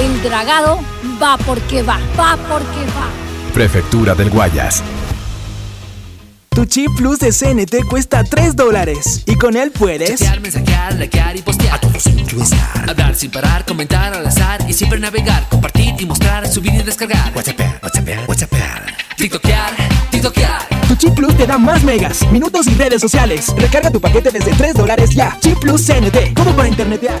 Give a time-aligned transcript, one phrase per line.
[0.00, 0.80] El dragado
[1.22, 3.52] va porque va, va porque va.
[3.52, 4.82] Prefectura del Guayas.
[6.48, 11.36] Tu chip plus de CNT cuesta 3 dólares y con él puedes chatear, mensajear, likear
[11.36, 11.74] y postear.
[11.74, 12.08] A todos
[12.88, 17.32] Hablar sin parar, comentar al azar y siempre navegar, compartir y mostrar, subir y descargar.
[17.36, 18.52] WhatsApp, WhatsApp, WhatsApp.
[19.18, 19.70] TikTokear,
[20.10, 20.66] TikTokear.
[20.88, 23.54] Tu chip plus te da más megas, minutos y redes sociales.
[23.54, 25.36] Recarga tu paquete desde 3 dólares ya.
[25.40, 27.20] Chip plus CNT, como para internetear.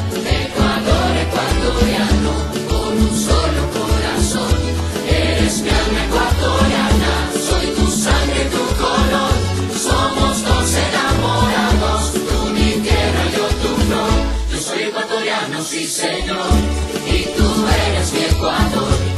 [1.49, 2.31] ecuatoriano
[2.69, 4.57] con un solo corazón.
[5.07, 7.13] Eres mi alma ecuatoriana,
[7.47, 9.35] soy tu sangre, tu color.
[9.87, 14.13] Somos dos enamorados, tú mi tierra, yo tu flor.
[14.51, 16.51] Yo soy ecuatoriano, sí señor,
[17.07, 17.47] y tú
[17.87, 19.10] eres mi Ecuador.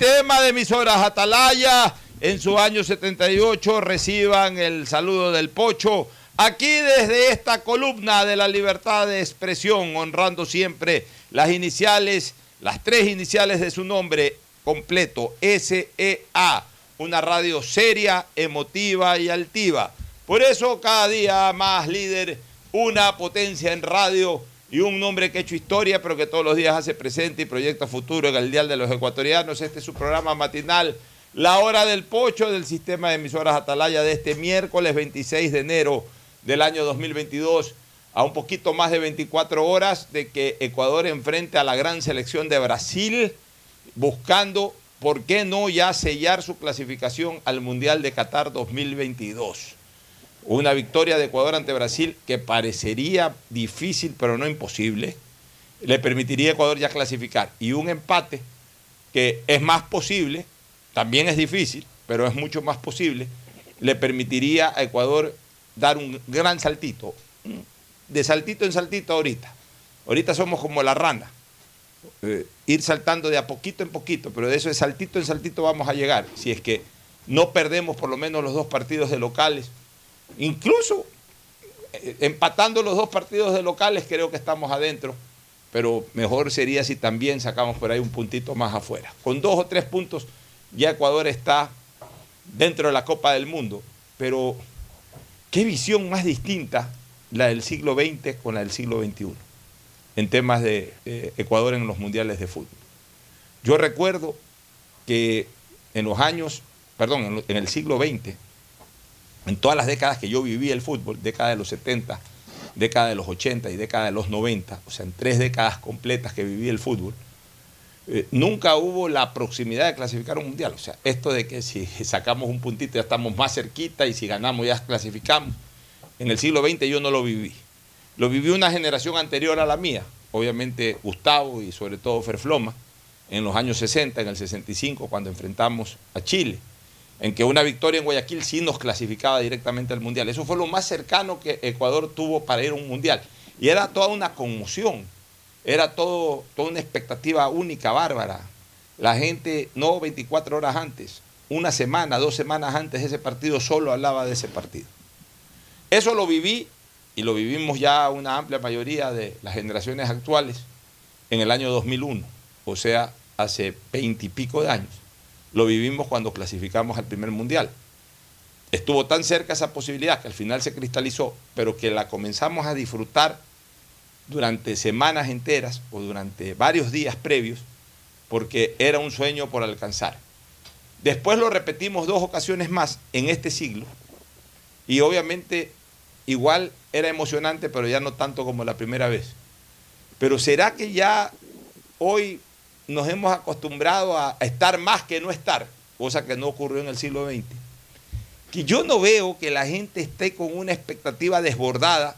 [0.00, 1.94] Sistema de Emisoras Atalaya.
[2.22, 6.08] En su año 78 reciban el saludo del Pocho
[6.38, 12.32] Aquí desde esta columna de la libertad de expresión, honrando siempre las iniciales,
[12.62, 16.64] las tres iniciales de su nombre completo, SEA,
[16.96, 19.92] una radio seria, emotiva y altiva.
[20.24, 22.38] Por eso cada día más líder,
[22.72, 26.56] una potencia en radio y un nombre que ha hecho historia, pero que todos los
[26.56, 29.60] días hace presente y proyecta futuro en el Dial de los Ecuatorianos.
[29.60, 30.96] Este es su programa matinal,
[31.34, 36.04] La Hora del Pocho del sistema de emisoras Atalaya de este miércoles 26 de enero
[36.42, 37.74] del año 2022,
[38.14, 42.48] a un poquito más de 24 horas de que Ecuador enfrente a la gran selección
[42.48, 43.32] de Brasil,
[43.96, 49.79] buscando, ¿por qué no ya sellar su clasificación al Mundial de Qatar 2022?
[50.44, 55.16] Una victoria de Ecuador ante Brasil que parecería difícil, pero no imposible,
[55.82, 57.50] le permitiría a Ecuador ya clasificar.
[57.58, 58.40] Y un empate
[59.12, 60.46] que es más posible,
[60.94, 63.28] también es difícil, pero es mucho más posible,
[63.80, 65.34] le permitiría a Ecuador
[65.76, 67.14] dar un gran saltito.
[68.08, 69.52] De saltito en saltito ahorita.
[70.06, 71.30] Ahorita somos como la rana.
[72.22, 75.62] Eh, ir saltando de a poquito en poquito, pero de eso de saltito en saltito
[75.62, 76.26] vamos a llegar.
[76.34, 76.82] Si es que
[77.26, 79.70] no perdemos por lo menos los dos partidos de locales.
[80.38, 81.06] Incluso
[81.92, 85.14] eh, empatando los dos partidos de locales creo que estamos adentro.
[85.72, 89.12] Pero mejor sería si también sacamos por ahí un puntito más afuera.
[89.22, 90.26] Con dos o tres puntos
[90.72, 91.70] ya Ecuador está
[92.44, 93.82] dentro de la Copa del Mundo.
[94.18, 94.56] Pero
[95.50, 96.92] ¿Qué visión más distinta
[97.32, 99.34] la del siglo XX con la del siglo XXI
[100.14, 102.68] en temas de eh, Ecuador en los mundiales de fútbol?
[103.64, 104.36] Yo recuerdo
[105.06, 105.48] que
[105.92, 106.62] en los años,
[106.96, 108.36] perdón, en, el siglo XX,
[109.46, 112.20] en todas las décadas que yo viví el fútbol, década de los 70,
[112.74, 116.32] década de los 80 y década de los 90, o sea, en tres décadas completas
[116.32, 117.14] que viví el fútbol,
[118.12, 120.72] eh, nunca hubo la proximidad de clasificar un mundial.
[120.74, 124.26] O sea, esto de que si sacamos un puntito ya estamos más cerquita y si
[124.26, 125.54] ganamos ya clasificamos.
[126.18, 127.54] En el siglo XX yo no lo viví.
[128.16, 130.02] Lo vivió una generación anterior a la mía,
[130.32, 132.74] obviamente Gustavo y sobre todo Ferfloma,
[133.30, 136.58] en los años 60, en el 65, cuando enfrentamos a Chile,
[137.20, 140.28] en que una victoria en Guayaquil sí nos clasificaba directamente al Mundial.
[140.28, 143.22] Eso fue lo más cercano que Ecuador tuvo para ir a un Mundial.
[143.60, 145.04] Y era toda una conmoción
[145.64, 148.40] era todo, toda una expectativa única, bárbara.
[148.98, 153.92] La gente, no 24 horas antes, una semana, dos semanas antes de ese partido, solo
[153.92, 154.86] hablaba de ese partido.
[155.90, 156.68] Eso lo viví
[157.16, 160.62] y lo vivimos ya una amplia mayoría de las generaciones actuales
[161.30, 162.26] en el año 2001,
[162.64, 164.99] o sea, hace veinte y pico de años.
[165.52, 167.70] Lo vivimos cuando clasificamos al primer mundial.
[168.72, 172.74] Estuvo tan cerca esa posibilidad que al final se cristalizó, pero que la comenzamos a
[172.74, 173.40] disfrutar
[174.28, 177.58] durante semanas enteras o durante varios días previos,
[178.28, 180.16] porque era un sueño por alcanzar.
[181.02, 183.86] Después lo repetimos dos ocasiones más en este siglo,
[184.86, 185.72] y obviamente
[186.26, 189.32] igual era emocionante, pero ya no tanto como la primera vez.
[190.18, 191.32] Pero ¿será que ya
[191.98, 192.40] hoy
[192.90, 195.66] nos hemos acostumbrado a estar más que no estar?
[195.96, 197.44] Cosa que no ocurrió en el siglo XX.
[198.50, 202.16] Que yo no veo que la gente esté con una expectativa desbordada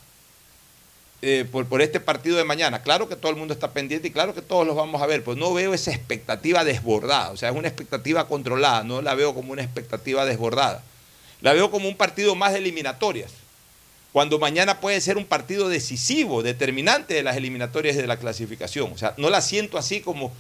[1.21, 2.83] eh, por, este partido de mañana.
[2.83, 5.23] Claro que todo el mundo está pendiente y claro que todos los vamos a ver,
[5.23, 9.33] pues no veo esa expectativa desbordada, o sea, es una expectativa controlada, no la veo
[9.33, 10.83] como una expectativa desbordada.
[11.41, 13.31] La veo como un partido más de eliminatorias,
[14.13, 18.91] cuando mañana puede ser un partido decisivo, determinante de las eliminatorias de la clasificación.
[18.93, 20.33] O sea, no la siento así como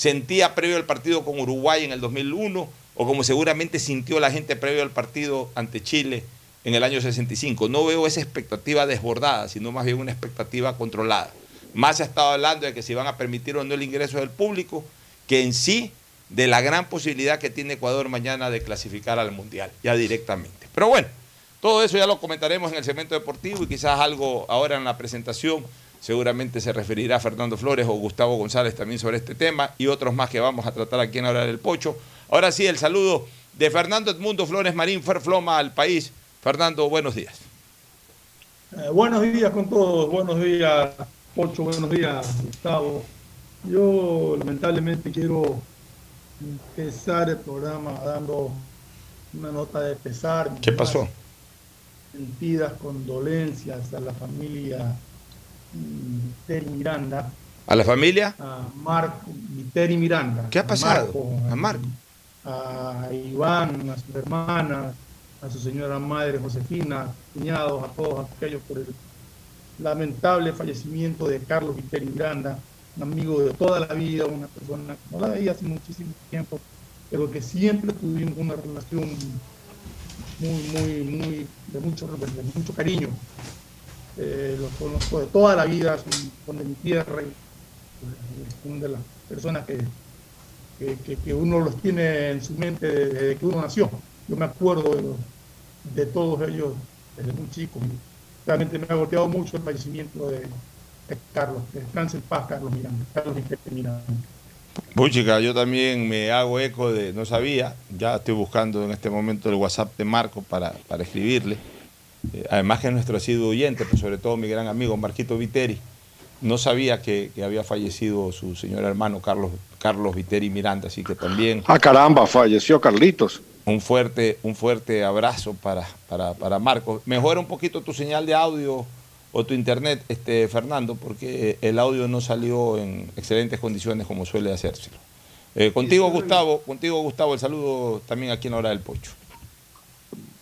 [0.00, 4.56] sentía previo al partido con Uruguay en el 2001 o como seguramente sintió la gente
[4.56, 6.24] previo al partido ante Chile
[6.64, 7.68] en el año 65.
[7.68, 11.30] No veo esa expectativa desbordada, sino más bien una expectativa controlada.
[11.74, 14.16] Más se ha estado hablando de que si van a permitir o no el ingreso
[14.16, 14.82] del público,
[15.26, 15.92] que en sí
[16.30, 20.66] de la gran posibilidad que tiene Ecuador mañana de clasificar al Mundial, ya directamente.
[20.74, 21.08] Pero bueno,
[21.60, 24.96] todo eso ya lo comentaremos en el segmento deportivo y quizás algo ahora en la
[24.96, 25.62] presentación.
[26.00, 30.30] Seguramente se referirá Fernando Flores o Gustavo González también sobre este tema y otros más
[30.30, 31.96] que vamos a tratar aquí en Hora del Pocho.
[32.30, 33.26] Ahora sí, el saludo
[33.58, 37.38] de Fernando Edmundo Flores Marín Ferfloma al país Fernando, buenos días.
[38.72, 40.90] Eh, buenos días con todos, buenos días,
[41.34, 43.04] Pocho, buenos días, Gustavo.
[43.64, 45.60] Yo lamentablemente quiero
[46.40, 48.52] empezar el programa dando
[49.34, 50.50] una nota de pesar.
[50.62, 51.06] ¿Qué pasó?
[52.12, 54.96] Sentidas condolencias a la familia
[55.72, 57.30] Viteri Miranda.
[57.66, 58.34] ¿A la familia?
[58.38, 60.48] A Marco Viteri Miranda.
[60.50, 61.12] ¿Qué ha pasado?
[61.50, 61.86] a Marco.
[62.44, 64.92] A Iván, a su hermana,
[65.42, 68.86] a su señora madre Josefina, cuñados, a todos aquellos por el
[69.78, 72.58] lamentable fallecimiento de Carlos Viteri Granda,
[72.96, 76.60] un amigo de toda la vida, una persona que no la veía hace muchísimo tiempo,
[77.10, 79.16] pero que siempre tuvimos una relación
[80.38, 83.08] muy, muy, muy, de mucho, de mucho cariño.
[84.22, 85.96] Eh, los conozco de toda la vida,
[86.44, 89.78] son, de mi tierra, y, eh, son de las personas que,
[91.24, 93.90] que, uno los tiene en su mente desde que uno nació.
[94.28, 95.16] Yo me acuerdo
[95.94, 96.74] de, todos ellos
[97.16, 97.80] desde muy chico.
[98.46, 100.46] Realmente me ha golpeado mucho el fallecimiento de,
[101.32, 101.62] Carlos.
[101.72, 103.02] Descanse en paz, Carlos Miranda.
[103.14, 103.36] Carlos
[103.70, 104.02] Miranda.
[104.94, 109.48] Puchica, yo también me hago eco de, no sabía, ya estoy buscando en este momento
[109.48, 111.56] el WhatsApp de Marco para, para escribirle.
[112.34, 115.78] Eh, además que es nuestro asiduo oyente, pero sobre todo mi gran amigo Marquito Viteri.
[116.42, 121.14] No sabía que, que había fallecido su señor hermano Carlos, Carlos Viteri Miranda, así que
[121.14, 123.42] también Ah, caramba, falleció Carlitos.
[123.66, 127.02] un fuerte, un fuerte abrazo para, para, para Marco.
[127.04, 128.86] Mejora un poquito tu señal de audio
[129.32, 134.52] o tu internet, este, Fernando, porque el audio no salió en excelentes condiciones como suele
[134.52, 134.96] hacérselo.
[135.54, 139.12] Eh, contigo, Gustavo, contigo, Gustavo, el saludo también aquí en la hora del pocho.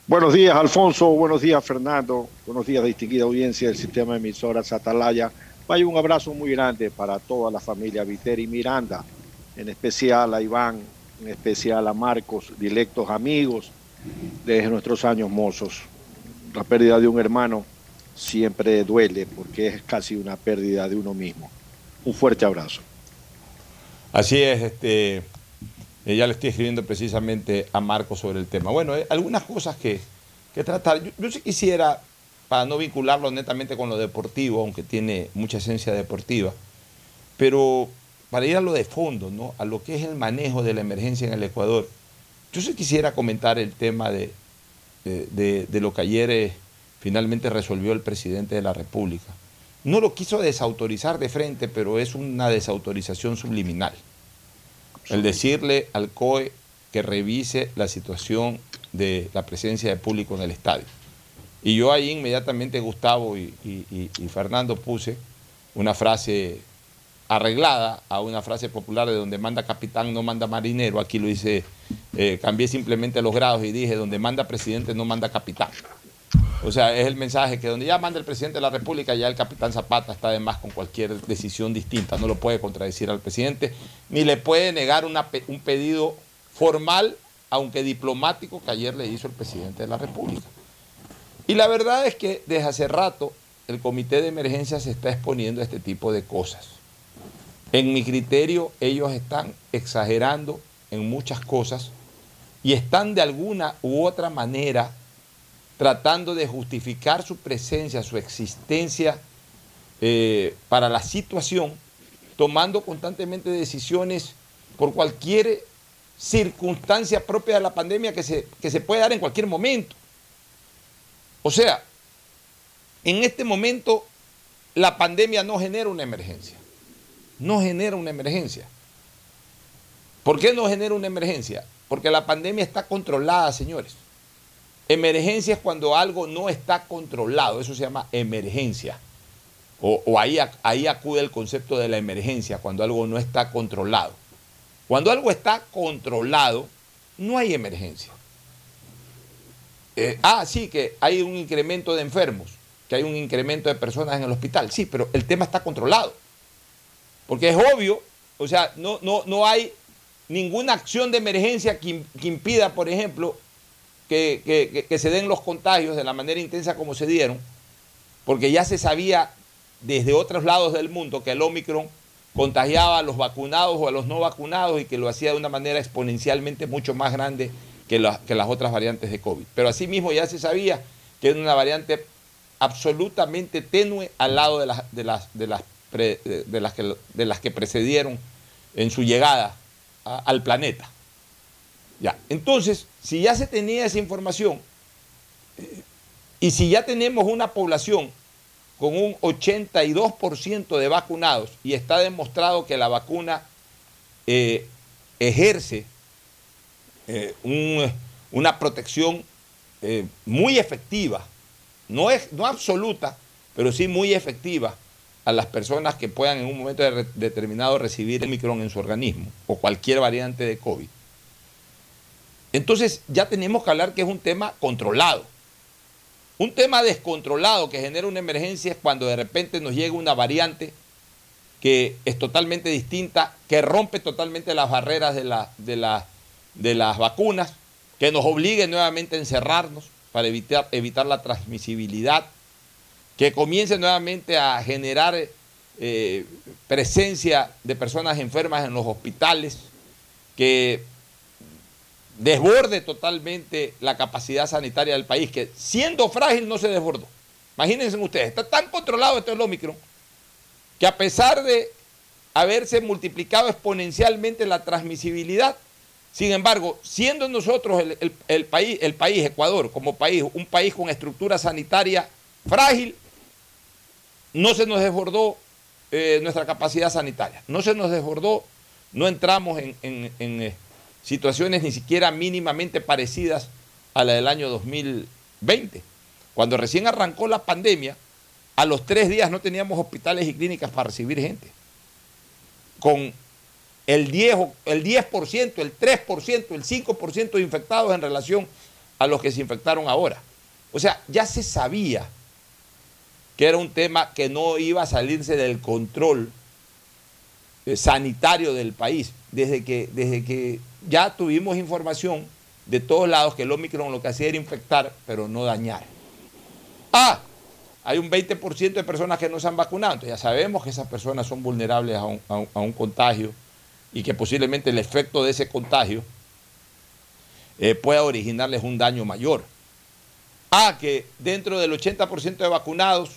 [0.09, 1.11] Buenos días, Alfonso.
[1.11, 2.31] Buenos días, Fernando.
[2.47, 5.31] Buenos días, distinguida audiencia del sistema de emisoras Atalaya.
[5.67, 9.05] Vaya un abrazo muy grande para toda la familia Viteri Miranda,
[9.55, 10.81] en especial a Iván,
[11.21, 13.71] en especial a Marcos, directos amigos
[14.47, 15.83] desde nuestros años mozos.
[16.55, 17.67] La pérdida de un hermano
[18.15, 21.51] siempre duele porque es casi una pérdida de uno mismo.
[22.07, 22.81] Un fuerte abrazo.
[24.15, 25.23] Así es, este,
[26.09, 28.71] eh, ya le estoy escribiendo precisamente a Marco sobre el tema.
[28.71, 30.01] Bueno, eh, algunas cosas que,
[30.65, 31.03] tratar.
[31.19, 32.01] Yo, sí quisiera,
[32.49, 36.55] para no vincularlo netamente con lo deportivo, aunque tiene mucha esencia deportiva,
[37.37, 37.91] pero
[38.31, 39.55] para ir a lo de fondo, ¿no?
[39.59, 41.87] a lo que es el manejo de la emergencia en el Ecuador,
[42.55, 44.33] yo sí quisiera comentar el tema de
[45.05, 46.53] lo que ayer eh,
[47.01, 49.31] finalmente resolvió el presidente de la República.
[49.85, 53.93] No lo quiso desautorizar de frente, pero es una desautorización subliminal.
[55.11, 56.53] El decirle al COE
[56.93, 58.59] que revise la situación
[58.93, 60.85] de la presencia de público en el estadio.
[61.63, 65.17] Y yo ahí inmediatamente, Gustavo y, y- y- y Fernando, puse
[65.75, 66.61] una frase
[67.29, 70.99] arreglada a una frase popular de donde manda capitán no manda marinero.
[70.99, 71.63] Aquí lo hice,
[72.17, 75.69] eh, cambié simplemente los grados y dije donde manda presidente no manda capitán.
[76.65, 79.29] O sea, es el mensaje que donde ya manda el presidente de la República, ya
[79.29, 82.19] el capitán Zapata está de más con cualquier decisión distinta.
[82.19, 83.73] No lo puede contradecir al presidente,
[84.09, 86.17] ni le puede negar un pedido
[86.53, 87.17] formal,
[87.51, 90.47] aunque diplomático, que ayer le hizo el presidente de la República.
[91.47, 93.33] Y la verdad es que desde hace rato
[93.69, 96.69] el comité de emergencia se está exponiendo a este tipo de cosas.
[97.71, 100.59] En mi criterio, ellos están exagerando
[100.91, 101.91] en muchas cosas
[102.63, 104.91] y están de alguna u otra manera
[105.79, 109.19] tratando de justificar su presencia, su existencia
[110.01, 111.73] eh, para la situación,
[112.37, 114.35] tomando constantemente decisiones
[114.77, 115.65] por cualquier
[116.19, 119.95] circunstancia propia de la pandemia que se, que se puede dar en cualquier momento.
[121.43, 121.83] O sea,
[123.05, 124.05] en este momento
[124.75, 126.57] la pandemia no genera una emergencia.
[127.39, 128.67] No genera una emergencia.
[130.25, 131.65] ¿Por qué no genera una emergencia?
[131.89, 133.95] Porque la pandemia está controlada, señores.
[134.89, 138.99] Emergencia es cuando algo no está controlado, eso se llama emergencia.
[139.81, 144.13] O, ahí, ahí acude el concepto de la emergencia, cuando algo no está controlado.
[144.89, 146.67] Cuando algo está controlado,
[147.19, 148.11] no hay emergencia.
[149.95, 152.53] Eh, ah, sí, que hay un incremento de enfermos,
[152.89, 154.73] que hay un incremento de personas en el hospital.
[154.73, 156.15] Sí, pero el tema está controlado.
[157.27, 158.03] Porque es obvio,
[158.39, 159.73] o sea, no, no, no hay
[160.29, 163.37] ninguna acción de emergencia que, que impida, por ejemplo,
[164.09, 167.39] que, que- que- se den los contagios de la manera intensa como se dieron,
[168.25, 169.31] porque ya se sabía
[169.83, 171.89] desde otros lados del mundo que el Omicron
[172.35, 175.49] contagiaba a los vacunados o a los no vacunados y que lo hacía de una
[175.49, 177.51] manera exponencialmente mucho más grande
[177.89, 179.45] que, la- que las otras variantes de COVID.
[179.55, 180.83] Pero asimismo ya se sabía
[181.21, 182.05] que era una variante
[182.59, 187.25] absolutamente tenue al lado de las, de las, de las, pre- de- las, que, de
[187.25, 188.19] las que precedieron
[188.75, 189.55] en su llegada
[190.05, 190.91] al planeta.
[192.29, 194.61] Entonces, si ya se tenía esa información
[195.59, 195.83] eh,
[196.41, 198.11] y si ya tenemos una población
[198.79, 203.43] con un 82% de vacunados y está demostrado que la vacuna
[204.27, 204.67] eh,
[205.19, 205.85] ejerce
[207.09, 207.91] eh, un-
[208.31, 209.25] una protección
[210.27, 211.25] muy efectiva,
[211.89, 213.17] no, es, no absoluta,
[213.57, 214.75] pero sí muy efectiva
[215.25, 218.79] a las personas que puedan en un momento de- determinado recibir el micrón en su
[218.79, 220.89] organismo o cualquier variante de COVID.
[222.53, 225.25] Entonces ya tenemos que hablar que es un tema controlado.
[226.39, 230.73] Un tema descontrolado que genera una emergencia es cuando de repente nos llega una variante
[231.61, 235.25] que es totalmente distinta, que rompe totalmente las barreras de,
[235.59, 236.01] de,
[236.55, 237.55] de las vacunas
[237.99, 242.27] que nos obligue nuevamente a encerrarnos para evitar, evitar la transmisibilidad,
[243.17, 245.17] que comience nuevamente a generar
[245.81, 246.27] eh,
[246.69, 249.59] presencia de personas enfermas en los hospitales,
[250.37, 250.85] que
[252.19, 257.07] desborde totalmente la capacidad sanitaria del país, que siendo frágil no se desbordó.
[257.57, 259.77] Imagínense ustedes, está tan controlado esto el Omicron
[260.79, 261.69] que a pesar de
[262.35, 265.57] haberse multiplicado exponencialmente la transmisibilidad,
[266.13, 267.83] sin embargo, siendo nosotros
[268.29, 272.09] el, país, el país, Ecuador, como país, un país con estructura sanitaria
[272.49, 272.95] frágil,
[274.33, 275.37] no se nos desbordó
[275.91, 278.45] eh, nuestra capacidad sanitaria, no se nos desbordó,
[278.93, 280.55] no entramos en,
[281.09, 283.49] situaciones ni siquiera mínimamente parecidas
[283.95, 285.81] a la del año 2020.
[286.35, 287.97] Cuando recién arrancó la pandemia,
[288.57, 291.49] a los tres días no teníamos hospitales y clínicas para recibir gente.
[292.79, 293.15] Con
[293.87, 298.47] el 10%, el, 10%, el 3%, el 5% de infectados en relación
[298.99, 300.21] a los que se infectaron ahora.
[300.73, 302.07] O sea, ya se sabía
[303.39, 306.31] que era un tema que no iba a salirse del control
[307.65, 312.27] eh, sanitario del país, desde que, desde que ya tuvimos información
[312.67, 315.83] de todos lados que el Omicron lo que hacía era infectar, pero no dañar.
[316.93, 317.21] Ah,
[317.85, 320.07] hay un 20% de personas que no se han vacunado.
[320.07, 323.33] Ya sabemos que esas personas son vulnerables a un, contagio
[323.93, 326.05] y que posiblemente el efecto de ese contagio
[327.59, 329.45] eh, pueda originarles un daño mayor.
[330.51, 333.11] Ah, que dentro del 80% de vacunados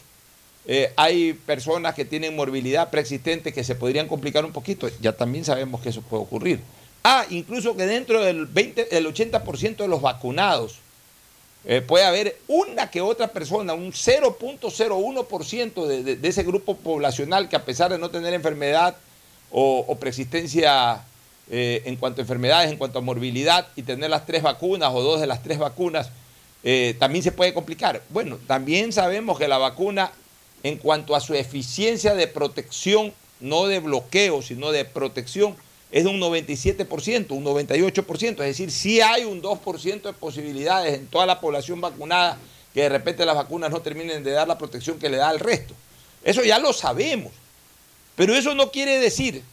[0.66, 4.88] eh, hay personas que tienen morbilidad preexistente que se podrían complicar un poquito.
[5.02, 6.62] Ya también sabemos que eso puede ocurrir.
[7.04, 10.76] Ah, incluso que dentro del, 20, del 80% de los vacunados
[11.66, 17.56] eh, puede haber una que otra persona, un 0.01% de, de, ese grupo poblacional que
[17.56, 18.96] a pesar de no tener enfermedad
[19.52, 21.04] o, o persistencia
[21.54, 25.02] eh, en cuanto a enfermedades, en cuanto a morbilidad y tener las tres vacunas o
[25.02, 26.10] dos de las tres vacunas,
[26.64, 28.02] eh, también se puede complicar.
[28.10, 30.12] Bueno, también sabemos que la vacuna
[30.64, 35.56] en cuanto a su eficiencia de protección, no de bloqueo, sino de protección,
[35.92, 41.08] es de un 97%, un 98%, es decir, sí hay un 2% de posibilidades en
[41.08, 42.38] toda la población vacunada
[42.74, 45.40] que de repente las vacunas no terminen de dar la protección que le da al
[45.40, 45.74] resto.
[46.24, 47.34] Eso ya lo sabemos.
[48.16, 49.44] Pero eso no quiere decir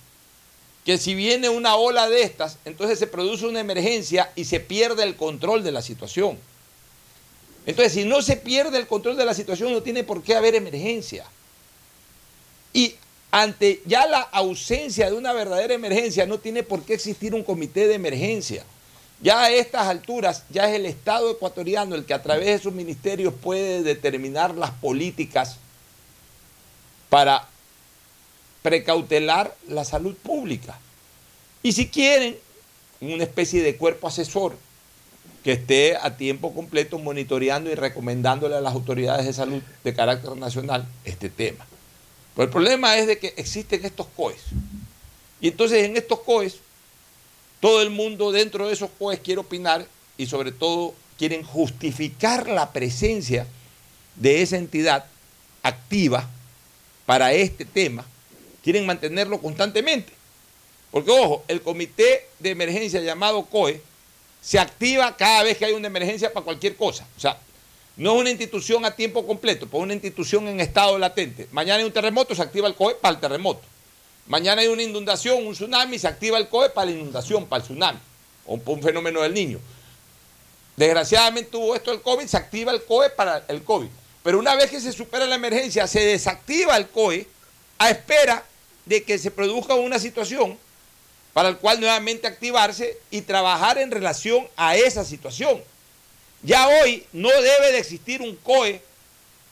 [0.84, 5.02] que si viene una ola de estas, entonces se produce una emergencia y se pierde
[5.02, 6.38] el control de la situación.
[7.66, 10.54] Entonces, si no se pierde el control de la situación, no tiene por qué haber
[10.54, 11.26] emergencia.
[12.72, 12.94] Y
[13.30, 17.86] ante ya la ausencia de una verdadera emergencia, no tiene por qué existir un comité
[17.86, 18.64] de emergencia.
[19.20, 22.72] Ya a estas alturas, ya es el Estado ecuatoriano el que a través de sus
[22.72, 25.56] ministerios puede determinar las políticas
[27.08, 27.48] para
[28.62, 30.78] precautelar la salud pública.
[31.62, 32.36] Y si quieren,
[33.00, 34.56] una especie de cuerpo asesor
[35.44, 40.36] que esté a tiempo completo monitoreando y recomendándole a las autoridades de salud de carácter
[40.36, 41.66] nacional este tema.
[42.38, 44.40] El problema es de que existen estos COEs.
[45.40, 46.56] Y entonces en estos COEs,
[47.60, 52.72] todo el mundo dentro de esos COEs quiere opinar y sobre todo quieren justificar la
[52.72, 53.46] presencia
[54.14, 55.06] de esa entidad
[55.62, 56.28] activa
[57.06, 58.04] para este tema,
[58.62, 60.12] quieren mantenerlo constantemente.
[60.90, 63.82] Porque ojo, el comité de emergencia llamado COE
[64.40, 67.06] se activa cada vez que hay una emergencia para cualquier cosa.
[67.16, 67.38] O sea,
[67.98, 71.48] no es una institución a tiempo completo, pues una institución en estado latente.
[71.50, 73.60] Mañana hay un terremoto, se activa el COE para el terremoto.
[74.28, 77.68] Mañana hay una inundación, un tsunami, se activa el COE para la inundación, para el
[77.68, 77.98] tsunami,
[78.46, 79.58] o un fenómeno del niño.
[80.76, 83.88] Desgraciadamente tuvo esto el COVID, se activa el COE para el COVID.
[84.22, 87.26] Pero una vez que se supera la emergencia, se desactiva el COE
[87.78, 88.44] a espera
[88.86, 90.56] de que se produzca una situación
[91.32, 95.60] para el cual nuevamente activarse y trabajar en relación a esa situación.
[96.42, 98.80] Ya hoy no debe de existir un COE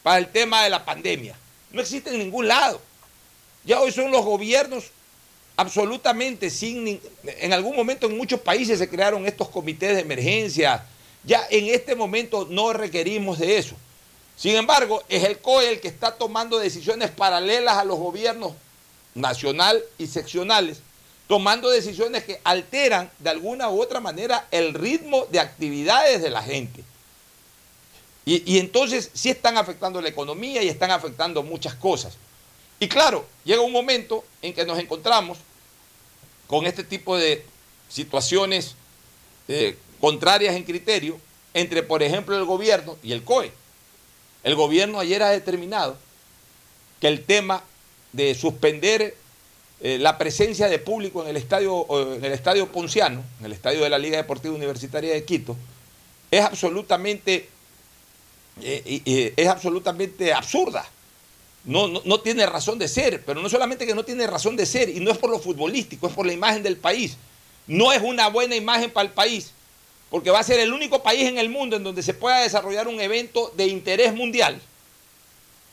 [0.03, 1.37] para el tema de la pandemia.
[1.73, 2.81] No existe en ningún lado.
[3.65, 4.85] Ya hoy son los gobiernos
[5.57, 7.01] absolutamente sin...
[7.25, 10.85] En algún momento en muchos países se crearon estos comités de emergencia.
[11.25, 13.75] Ya en este momento no requerimos de eso.
[14.37, 18.53] Sin embargo, es el COE el que está tomando decisiones paralelas a los gobiernos
[19.15, 20.83] nacional y seccionales
[21.27, 26.43] tomando decisiones que alteran de alguna u otra manera el ritmo de actividades de la
[26.43, 26.85] gente.
[28.25, 32.15] Y, entonces sí están afectando la economía y están afectando muchas cosas.
[32.81, 35.39] Y claro, llega un momento en que nos encontramos
[36.49, 37.45] con este tipo de
[37.89, 38.75] situaciones
[39.47, 41.21] eh, contrarias en criterio
[41.55, 43.53] entre, por ejemplo, el gobierno y el COE.
[44.43, 45.97] El gobierno ayer ha determinado
[47.01, 47.63] que el tema
[48.13, 49.17] de suspender
[49.81, 53.83] eh, la presencia de público en el estadio, en el estadio Ponciano, en el estadio
[53.83, 55.57] de la Liga Deportiva Universitaria de Quito,
[56.31, 57.49] es absolutamente,
[58.61, 60.89] es absolutamente absurda.
[61.67, 64.65] No, no, no, tiene razón de ser, pero no solamente que no tiene razón de
[64.67, 67.17] ser, y no es por lo futbolístico, es por la imagen del país.
[67.67, 69.51] No es una buena imagen para el país,
[70.09, 72.87] porque va a ser el único país en el mundo en donde se pueda desarrollar
[72.87, 74.61] un evento de interés mundial,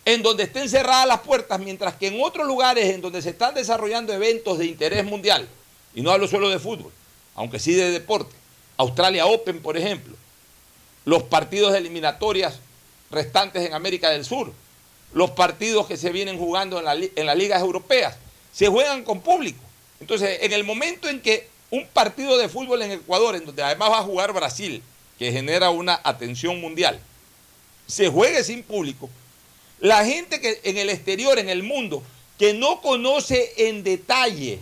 [0.05, 3.53] en donde estén cerradas las puertas, mientras que en otros lugares en donde se están
[3.53, 5.47] desarrollando eventos de interés mundial,
[5.95, 6.91] y no hablo solo de fútbol,
[7.35, 8.35] aunque sí de deporte,
[8.77, 10.15] Australia Open, por ejemplo,
[11.05, 12.59] los partidos de eliminatorias
[13.11, 14.51] restantes en América del Sur,
[15.13, 18.17] los partidos que se vienen jugando en, las ligas europeas,
[18.51, 19.63] se juegan con público.
[19.99, 23.91] Entonces, en el momento en que un partido de fútbol en Ecuador, en donde además
[23.91, 24.81] va a jugar Brasil,
[25.17, 26.99] que genera una atención mundial,
[27.87, 29.09] se juegue sin público,
[29.83, 32.01] la gente que en el exterior, en el mundo,
[32.39, 34.59] que no conoce en detalle,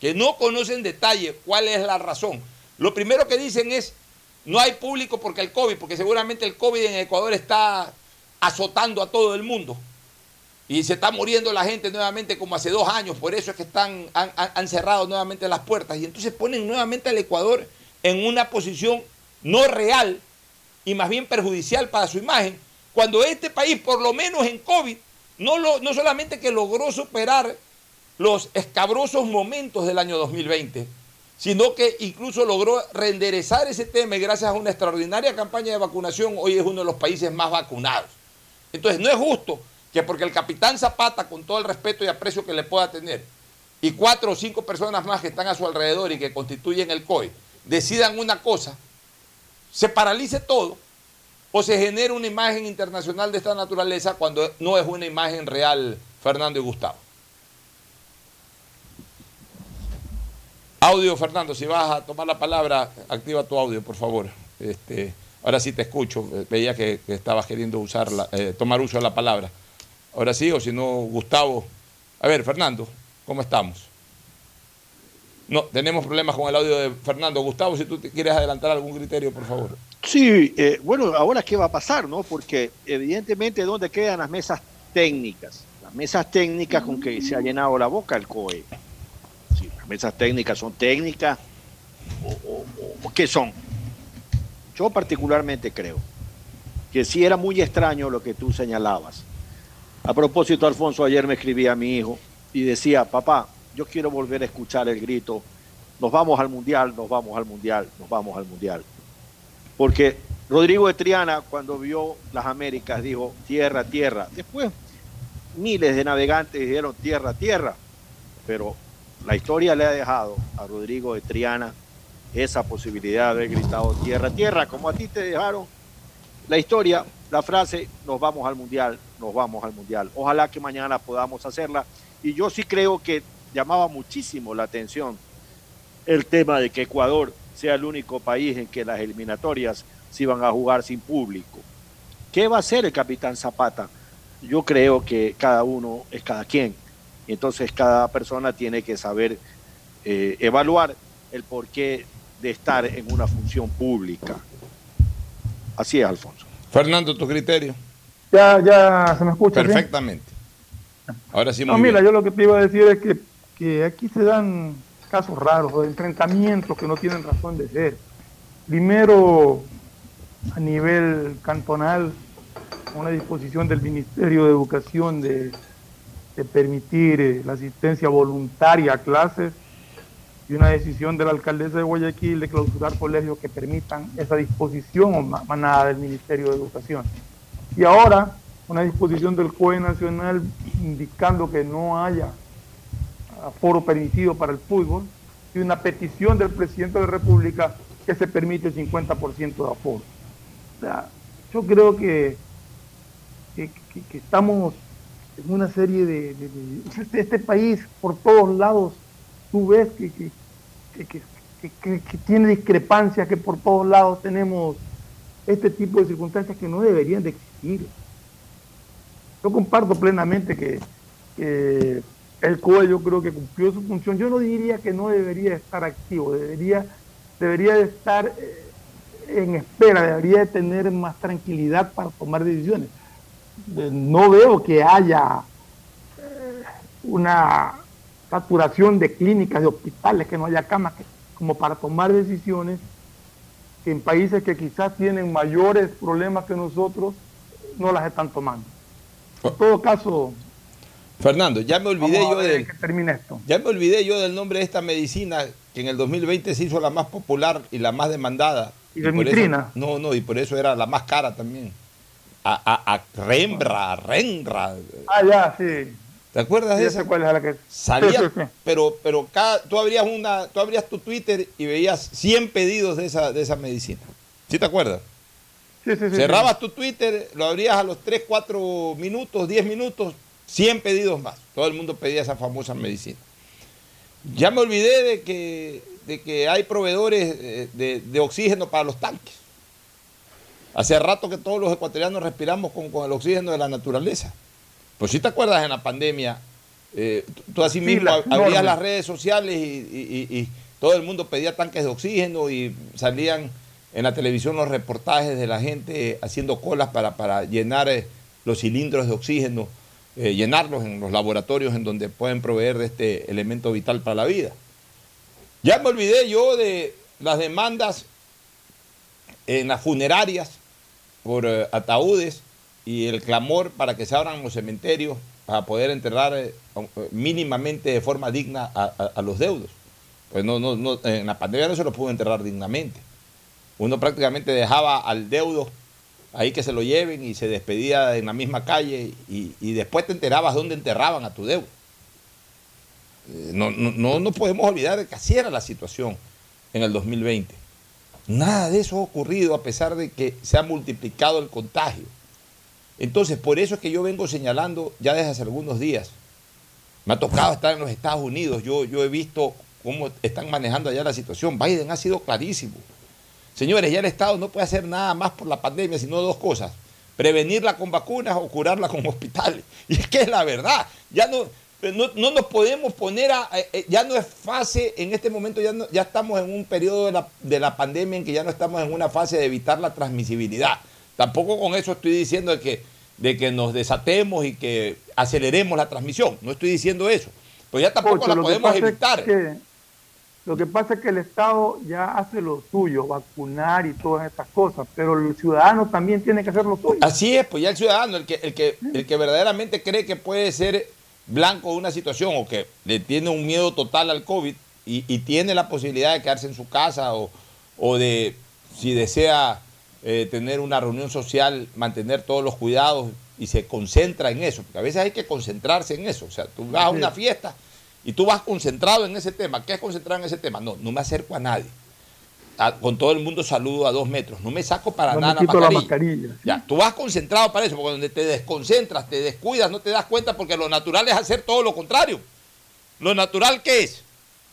[0.00, 2.42] que no conoce en detalle cuál es la razón,
[2.78, 3.92] lo primero que dicen es,
[4.44, 7.94] no hay público porque el COVID, porque seguramente el COVID en Ecuador está
[8.40, 9.76] azotando a todo el mundo.
[10.66, 13.62] Y se está muriendo la gente nuevamente como hace dos años, por eso es que
[13.62, 15.96] están, han, cerrado nuevamente las puertas.
[15.98, 17.68] Y entonces ponen nuevamente al Ecuador
[18.02, 19.00] en una posición
[19.44, 20.20] no real
[20.84, 22.58] y más bien perjudicial para su imagen,
[22.94, 24.96] cuando este país, por lo menos en COVID,
[25.38, 27.56] no, no solamente que logró superar
[28.18, 30.86] los escabrosos momentos del año 2020,
[31.36, 36.36] sino que incluso logró reenderezar ese tema y gracias a una extraordinaria campaña de vacunación,
[36.38, 38.08] hoy es uno de los países más vacunados.
[38.72, 39.58] Entonces, no es justo
[39.92, 43.24] que porque el capitán Zapata, con todo el respeto y aprecio que le pueda tener,
[43.80, 47.04] y cuatro o cinco personas más que están a su alrededor y que constituyen el
[47.04, 47.32] COE,
[47.64, 48.76] decidan una cosa,
[49.72, 50.76] se paralice todo
[51.56, 55.96] o se genere una imagen internacional de esta naturaleza cuando no es una imagen real,
[56.20, 56.96] Fernando y Gustavo.
[60.80, 64.28] Audio, Fernando, si vas a tomar la palabra, activa tu audio, por favor.
[64.58, 65.14] Este,
[65.44, 66.26] Ahora sí te escucho.
[66.50, 69.50] Veía que, estabas queriendo usar eh, tomar uso de la palabra.
[70.16, 71.64] Ahora sí, o si no, Gustavo.
[72.20, 72.88] A ver, Fernando,
[73.26, 73.84] ¿cómo estamos?
[75.46, 77.42] No, tenemos problemas con el audio de Fernando.
[77.42, 79.76] Gustavo, si tú quieres adelantar algún criterio, por favor.
[80.06, 82.22] Sí, eh, bueno, ahora qué va a pasar, ¿no?
[82.22, 84.60] Porque evidentemente, ¿dónde quedan las mesas
[84.92, 85.64] técnicas?
[85.82, 88.64] Las mesas técnicas con que se ha llenado la boca el COE.
[89.58, 91.38] Sí, las mesas técnicas son técnicas
[93.02, 93.52] o qué son?
[94.76, 95.98] Yo particularmente creo
[96.92, 99.24] que sí era muy extraño lo que tú señalabas.
[100.04, 102.18] A propósito, Alfonso, ayer me escribía a mi hijo
[102.52, 105.42] y decía, papá, yo quiero volver a escuchar el grito,
[105.98, 108.84] nos vamos al mundial, nos vamos al mundial, nos vamos al mundial.
[109.76, 110.16] Porque
[110.48, 114.28] Rodrigo de Triana, cuando vio las Américas, dijo, tierra, tierra.
[114.32, 114.70] Después,
[115.56, 117.74] miles de navegantes dijeron, tierra, tierra.
[118.46, 118.76] Pero
[119.26, 121.72] la historia le ha dejado a Rodrigo de Triana
[122.34, 125.66] esa posibilidad de haber gritado tierra, tierra, como a ti te dejaron
[126.48, 130.10] la historia, la frase, nos vamos al mundial, nos vamos al mundial.
[130.14, 131.86] Ojalá que mañana podamos hacerla.
[132.22, 133.22] Y yo sí creo que
[133.54, 135.16] llamaba muchísimo la atención
[136.06, 140.42] el tema de que Ecuador sea el único país en que las eliminatorias se iban
[140.44, 141.60] a jugar sin público.
[142.32, 143.88] ¿Qué va a hacer el capitán Zapata?
[144.42, 146.74] Yo creo que cada uno es cada quien.
[147.26, 149.38] Entonces cada persona tiene que saber
[150.04, 150.94] eh, evaluar
[151.32, 152.04] el por qué
[152.42, 154.36] de estar en una función pública.
[155.76, 156.46] Así es, Alfonso.
[156.70, 157.74] Fernando, tu criterio.
[158.30, 159.62] Ya, ya se me escucha.
[159.62, 160.24] Perfectamente.
[161.32, 163.18] Ahora sí, No, mira, yo lo que te iba a decir es que,
[163.56, 164.74] que aquí se dan
[165.14, 167.96] casos raros, de enfrentamientos que no tienen razón de ser.
[168.66, 169.62] Primero,
[170.56, 172.12] a nivel cantonal,
[172.96, 175.52] una disposición del Ministerio de Educación de,
[176.34, 179.52] de permitir eh, la asistencia voluntaria a clases
[180.48, 185.14] y una decisión de la alcaldesa de Guayaquil de clausurar colegios que permitan esa disposición
[185.14, 187.04] o manada del Ministerio de Educación.
[187.76, 188.32] Y ahora
[188.66, 190.42] una disposición del COE Nacional
[190.82, 192.32] indicando que no haya
[193.44, 195.04] aforo permitido para el fútbol
[195.54, 197.76] y una petición del presidente de la República
[198.06, 200.02] que se permite el 50% de aforo.
[201.52, 202.36] Yo creo que,
[203.54, 203.70] que,
[204.12, 204.74] estamos
[205.36, 206.36] en una serie de,
[207.12, 208.94] este país por todos lados
[209.50, 211.22] tú ves que, que,
[212.26, 214.76] tiene discrepancia, que por todos lados tenemos
[215.46, 217.86] este tipo de circunstancias que no deberían de existir.
[219.42, 222.02] Yo comparto plenamente que,
[222.44, 224.18] el COE yo creo que cumplió su función.
[224.18, 226.86] Yo no diría que no debería estar activo, debería,
[227.38, 228.72] debería de estar eh,
[229.28, 232.90] en espera, debería de tener más tranquilidad para tomar decisiones.
[233.76, 235.46] Eh, no veo que haya
[236.18, 236.62] eh,
[237.02, 237.72] una
[238.30, 242.80] saturación de clínicas, de hospitales, que no haya camas, que- como para tomar decisiones
[243.84, 247.14] en países que quizás tienen mayores problemas que nosotros,
[247.76, 248.68] no las están tomando.
[249.42, 250.34] En todo caso,
[251.24, 252.66] Fernando, ya me olvidé a yo del,
[253.08, 253.40] esto.
[253.46, 256.80] ya me olvidé yo del nombre de esta medicina que en el 2020 se hizo
[256.80, 258.72] la más popular y la más demandada.
[258.94, 261.72] ¿Y eso- no, no, y por eso era la más cara también.
[262.44, 264.76] A, a, a Rembra, Renra.
[265.08, 265.96] Ah, ya, sí.
[266.34, 267.04] ¿Te acuerdas Sí, de esa?
[267.04, 267.54] cuál es la que...
[267.70, 268.46] Salía, Sí, sí, sí.
[268.62, 273.06] pero, pero cada, tú abrías una, tú abrías tu Twitter y veías 100 pedidos de
[273.06, 274.00] esa, de esa medicina.
[274.50, 275.00] ¿Sí te acuerdas?
[275.84, 280.12] Sí, sí, sí, Cerrabas tu Twitter, lo abrías a los 3, 4 minutos, 10 minutos,
[280.46, 281.36] 100 pedidos más.
[281.54, 283.16] Todo el mundo pedía esa famosa medicina.
[284.34, 288.98] Ya me olvidé de que, de que hay proveedores eh, de, de oxígeno para los
[289.00, 289.34] tanques.
[290.74, 294.32] Hace rato que todos los ecuatorianos respiramos con, con el oxígeno de la naturaleza.
[294.98, 296.38] Pues si te acuerdas en la pandemia,
[296.96, 298.10] eh, tú- así mismo
[298.42, 300.48] abrías las redes sociales y, y- y- y
[300.80, 303.50] todo el mundo pedía tanques de oxígeno y salían
[303.92, 308.06] en la televisión los reportajes de la gente haciendo colas para, para llenar eh,
[308.44, 309.68] los cilindros de oxígeno,
[310.16, 314.24] eh, llenarlos en los laboratorios en donde pueden proveer de este elemento vital para la
[314.24, 314.50] vida.
[315.62, 318.04] Ya me olvidé yo de las demandas
[319.46, 320.52] en las funerarias
[321.22, 322.42] por eh, ataúdes
[322.84, 326.54] y el clamor para que se abran los cementerios para poder enterrar eh,
[327.10, 329.70] mínimamente de forma digna a los deudos.
[330.30, 333.00] Pues no, no, no, en la pandemia no se los pudo enterrar dignamente.
[333.78, 335.70] Uno prácticamente dejaba al deudo
[336.34, 340.06] ahí que se lo lleven y se despedía en la misma calle y, y después
[340.06, 341.66] te enterabas dónde enterraban a tu deudo.
[343.32, 346.16] Eh, No, no, no, no podemos olvidar de que así era la situación
[346.72, 347.54] en el 2020.
[348.26, 352.04] Nada de eso ha ocurrido a pesar de que se ha multiplicado el contagio.
[352.98, 356.10] Entonces, por eso es que yo vengo señalando ya desde hace algunos días.
[357.04, 360.88] Me ha tocado estar en los Estados Unidos, yo, yo he visto cómo están manejando
[360.88, 361.58] allá la situación.
[361.58, 362.74] Biden ha sido clarísimo.
[363.54, 366.72] Señores, ya el Estado no puede hacer nada más por la pandemia, sino dos cosas.
[367.16, 369.62] Prevenirla con vacunas o curarla con hospitales.
[369.88, 370.86] Y es que es la verdad.
[371.10, 371.44] Ya no,
[371.82, 373.48] no, no nos podemos poner a...
[373.54, 376.64] eh, eh, Ya no es fase, en este momento ya, no- ya estamos en un
[376.64, 379.44] periodo de la, de la pandemia en que ya no estamos en una fase de
[379.44, 380.78] evitar la transmisibilidad.
[381.16, 382.82] Tampoco con eso estoy diciendo de que,
[383.18, 386.36] de que nos desatemos y que aceleremos la transmisión.
[386.40, 387.28] No estoy diciendo eso.
[387.70, 389.24] Pero ya tampoco la podemos es evitar.
[389.24, 389.73] que-
[390.46, 394.46] lo que pasa es que el Estado ya hace lo suyo, vacunar y todas estas
[394.48, 396.98] cosas, pero el ciudadano también tiene que hacer lo suyo.
[397.00, 400.16] Así es, pues ya el ciudadano, el que, el que, el que verdaderamente cree que
[400.16, 400.90] puede ser
[401.26, 404.54] blanco de una situación o que le tiene un miedo total al COVID
[404.84, 407.30] y, y tiene la posibilidad de quedarse en su casa o,
[407.78, 408.36] o de,
[408.76, 409.60] si desea
[410.02, 414.78] eh, tener una reunión social, mantener todos los cuidados y se concentra en eso, porque
[414.78, 416.26] a veces hay que concentrarse en eso.
[416.26, 417.54] O sea, tú vas a una fiesta
[418.04, 419.64] y tú vas concentrado en ese tema.
[419.64, 420.60] ¿Qué es concentrar en ese tema?
[420.60, 421.64] No, no me acerco a nadie.
[422.58, 424.40] A- con todo el mundo saludo a dos metros.
[424.40, 426.28] No me saco para No me nada quito la mascarilla.
[426.44, 430.04] Ya, tú vas concentrado para eso, porque donde te desconcentras, te descuidas, no te das
[430.04, 432.20] cuenta, porque lo natural es hacer todo lo contrario.
[433.00, 434.02] Lo natural, ¿qué es?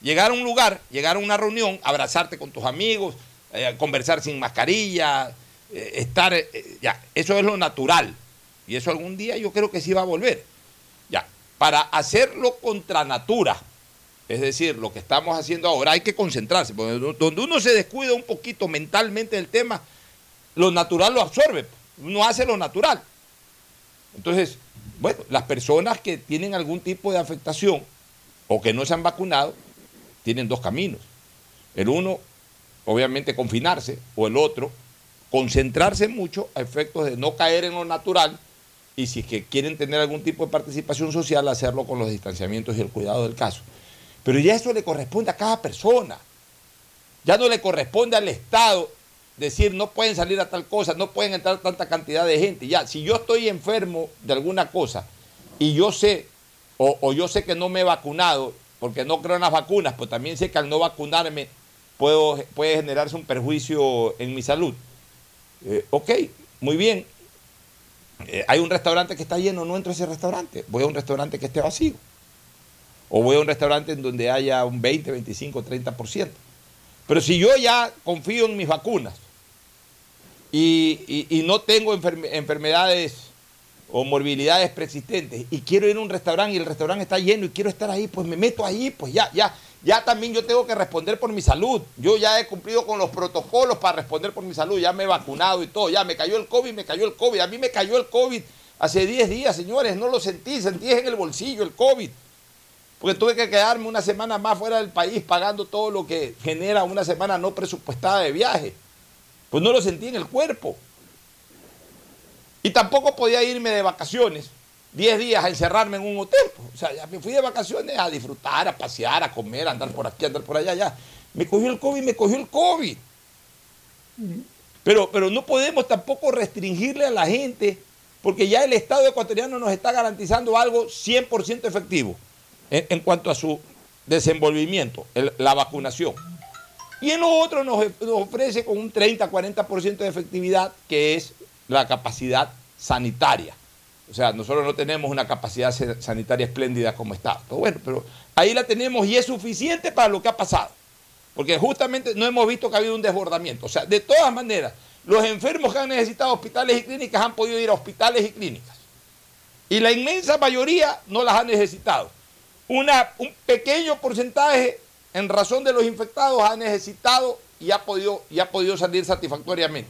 [0.02, 3.16] Llegar a un lugar, llegar a una reunión, abrazarte con tus amigos,
[3.54, 5.32] eh, conversar sin mascarilla,
[5.72, 6.50] eh, estar, eh,
[6.82, 8.16] ya, eso es lo natural.
[8.66, 10.44] Y eso algún día yo creo que sí va a volver.
[11.10, 11.28] Ya,
[11.62, 13.56] para hacerlo contra natura,
[14.28, 18.13] es decir, lo que estamos haciendo ahora, hay que concentrarse, porque donde uno se descuida
[18.13, 19.80] un poquito mentalmente del tema,
[20.56, 21.67] lo natural lo absorbe,
[22.02, 23.04] uno hace lo natural.
[24.15, 24.58] Entonces,
[25.00, 27.84] bueno, las personas que tienen algún tipo de afectación
[28.47, 29.54] o que no se han vacunado,
[30.24, 31.02] tienen dos caminos.
[31.76, 32.19] El uno,
[32.86, 34.71] obviamente, confinarse, o el otro,
[35.30, 38.39] concentrarse mucho a efectos de no caer en lo natural
[38.95, 42.77] y si es que quieren tener algún tipo de participación social, hacerlo con los distanciamientos
[42.77, 43.62] y el cuidado del caso.
[44.23, 46.17] Pero ya eso le corresponde a cada persona.
[47.23, 48.89] Ya no le corresponde al Estado
[49.38, 52.67] decir no pueden salir a tal cosa, no pueden entrar tanta cantidad de gente.
[52.67, 55.08] Ya, si yo estoy enfermo de alguna cosa
[55.60, 56.27] y yo sé,
[56.77, 60.10] o, yo sé que no me he vacunado porque no creo en las vacunas, pues
[60.10, 61.47] también sé que al no vacunarme
[61.97, 64.73] puedo, puede generarse un perjuicio en mi salud.
[65.65, 66.10] Eh, ok,
[66.60, 67.06] muy bien.
[68.27, 70.65] Eh, hay un restaurante que está lleno, no entro a ese restaurante.
[70.67, 71.93] Voy a un restaurante que esté vacío.
[73.10, 76.29] O voy a un restaurante en donde haya un 20, 25, 30%.
[77.07, 79.15] Pero si yo ya confío en mis vacunas
[80.51, 83.15] y, no tengo enferme- enfermedades
[83.91, 87.49] o morbilidades preexistentes y quiero ir a un restaurante y el restaurante está lleno y
[87.49, 89.53] quiero estar ahí, pues me meto ahí, pues ya, ya,
[89.84, 91.82] ya también yo tengo que responder por mi salud.
[91.98, 95.08] Yo ya he cumplido con los protocolos para responder por mi salud, ya me he
[95.08, 97.39] vacunado y todo, ya me cayó el COVID, me cayó el COVID.
[97.39, 98.41] A mí me cayó el COVID
[98.78, 102.10] hace 10 días, señores, no lo sentí, sentí en el bolsillo el COVID.
[103.00, 106.84] porque tuve que quedarme una semana más fuera del país pagando todo lo que genera
[106.84, 108.76] una semana no presupuestada de viaje.
[109.50, 110.78] Pues no lo sentí en el cuerpo.
[112.62, 114.52] Y tampoco podía irme de vacaciones,
[114.93, 116.51] 10 días a encerrarme en un hotel.
[116.56, 116.69] pues.
[116.73, 119.91] O sea, ya me fui de vacaciones a disfrutar, a pasear, a comer, a andar
[119.91, 120.95] por aquí, a andar por allá, ya.
[121.34, 122.97] Me cogió el COVID, me cogió el COVID.
[124.84, 127.77] Pero, pero no podemos tampoco restringirle a la gente,
[128.21, 132.15] porque ya el Estado ecuatoriano nos está garantizando algo 100% efectivo
[132.69, 133.60] en, cuanto a su
[134.06, 135.06] desenvolvimiento,
[135.38, 136.13] la vacunación.
[136.99, 141.34] Y en lo otro nos, nos ofrece con un 30-40% de efectividad, que es
[141.67, 143.56] la capacidad sanitaria.
[144.12, 147.39] O sea, nosotros no tenemos una capacidad sa- sanitaria espléndida como Estado.
[147.47, 150.69] Pero bueno, pero ahí la tenemos y es suficiente para lo que ha pasado.
[151.34, 153.65] Porque justamente no hemos visto que ha habido un desbordamiento.
[153.65, 154.74] O sea, de todas maneras,
[155.06, 158.76] los enfermos que han necesitado hospitales y clínicas han podido ir a hospitales y clínicas.
[159.69, 162.12] Y la inmensa mayoría no las ha necesitado.
[162.67, 162.88] Un
[163.45, 164.80] pequeño porcentaje,
[165.13, 169.89] en razón de los infectados, ha necesitado y ha podido, y ha podido salir satisfactoriamente.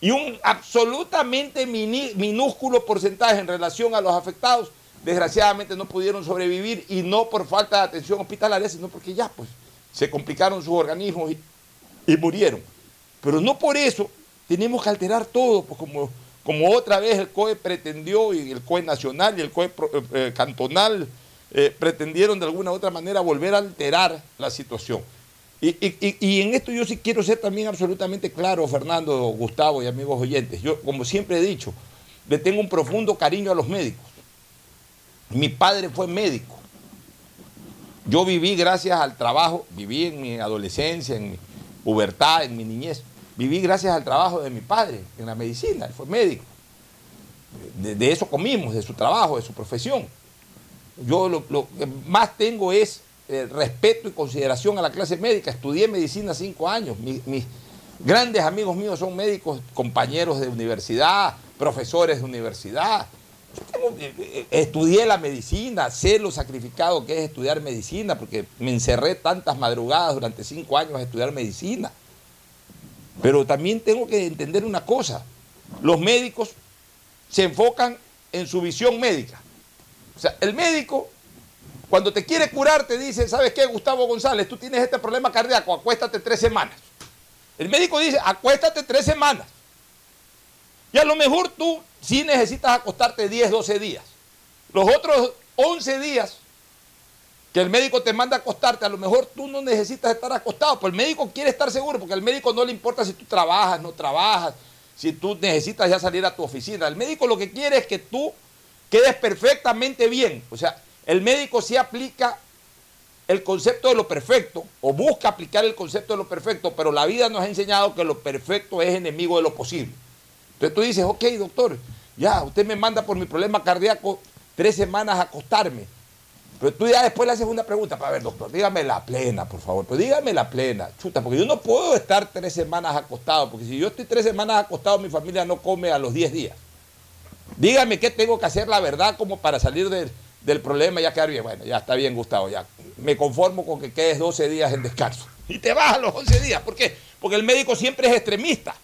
[0.00, 4.70] Y un absolutamente minúsculo porcentaje en relación a los afectados,
[5.04, 9.48] desgraciadamente no pudieron sobrevivir y no por falta de atención hospitalaria, sino porque ya pues
[9.92, 11.38] se complicaron sus organismos y,
[12.06, 12.62] y murieron.
[13.22, 14.10] Pero no por eso
[14.46, 16.10] tenemos que alterar todo, pues como,
[16.44, 19.72] como otra vez el COE pretendió, y el COE nacional y el COE
[20.12, 21.08] eh, cantonal
[21.50, 25.02] eh, pretendieron de alguna u otra manera volver a alterar la situación.
[25.80, 30.20] Y, y- en esto yo sí quiero ser también absolutamente claro, Fernando, Gustavo y amigos
[30.20, 30.62] oyentes.
[30.62, 31.72] Yo, como siempre he dicho,
[32.28, 34.04] le tengo un profundo cariño a los médicos.
[35.30, 36.54] Mi padre fue médico.
[38.08, 41.38] Yo viví gracias al trabajo, viví en mi adolescencia, en mi
[41.82, 43.02] pubertad, en mi niñez.
[43.36, 46.44] Viví gracias al trabajo de mi padre en la medicina, él fue médico.
[47.82, 50.06] De, de eso comimos, de su trabajo, de su profesión.
[51.04, 55.50] Yo lo, lo que más tengo es eh, respeto y consideración a la clase médica.
[55.50, 56.98] Estudié medicina cinco años.
[56.98, 57.44] Mi- mis
[58.00, 63.06] grandes amigos míos son médicos, compañeros de universidad, profesores de universidad.
[63.72, 68.70] Tengo- eh, eh, Estudié la medicina, sé lo sacrificado que es estudiar medicina, porque me
[68.72, 71.90] encerré tantas madrugadas durante cinco años a estudiar medicina.
[73.22, 75.24] Pero también tengo que entender una cosa.
[75.82, 76.50] Los médicos
[77.30, 77.96] se enfocan
[78.32, 79.40] en su visión médica.
[80.16, 81.08] O sea, el médico,
[81.88, 84.48] cuando te quiere curar, te dice, ¿sabes qué, Gustavo González?
[84.48, 86.76] Tú tienes este problema cardíaco, acuéstate tres semanas.
[87.58, 89.46] El médico dice, acuéstate tres semanas.
[90.92, 94.04] Y a lo mejor tú sí necesitas acostarte 10, 12 días.
[94.72, 96.36] Los otros 11 días
[97.52, 100.78] que el médico te manda a acostarte, a lo mejor tú no necesitas estar acostado,
[100.78, 103.80] pero el médico quiere estar seguro, porque al médico no le importa si tú trabajas,
[103.80, 104.54] no trabajas,
[104.94, 106.86] si tú necesitas ya salir a tu oficina.
[106.86, 108.32] El médico lo que quiere es que tú
[108.90, 110.44] quedes perfectamente bien.
[110.50, 112.38] O sea, el médico sí aplica
[113.28, 117.06] el concepto de lo perfecto, o busca aplicar el concepto de lo perfecto, pero la
[117.06, 119.92] vida nos ha enseñado que lo perfecto es enemigo de lo posible.
[120.54, 121.76] Entonces tú dices, ok, doctor,
[122.16, 124.20] ya, usted me manda por mi problema cardíaco
[124.54, 125.86] tres semanas a acostarme.
[126.60, 129.60] Pero tú ya después le haces una pregunta, para ver, doctor, dígame la plena, por
[129.60, 133.66] favor, pero dígame la plena, chuta, porque yo no puedo estar tres semanas acostado, porque
[133.66, 136.56] si yo estoy tres semanas acostado, mi familia no come a los 10 días.
[137.56, 140.10] Dígame qué tengo que hacer la verdad como para salir del,
[140.46, 141.42] del problema ya quedar bien.
[141.42, 142.64] Bueno, ya está bien, Gustavo, ya.
[142.98, 145.26] Me conformo con que quedes 12 días en descanso.
[145.48, 146.62] Y te vas a los 11 días.
[146.62, 146.96] ¿Por qué?
[147.20, 148.74] Porque el médico siempre es extremista.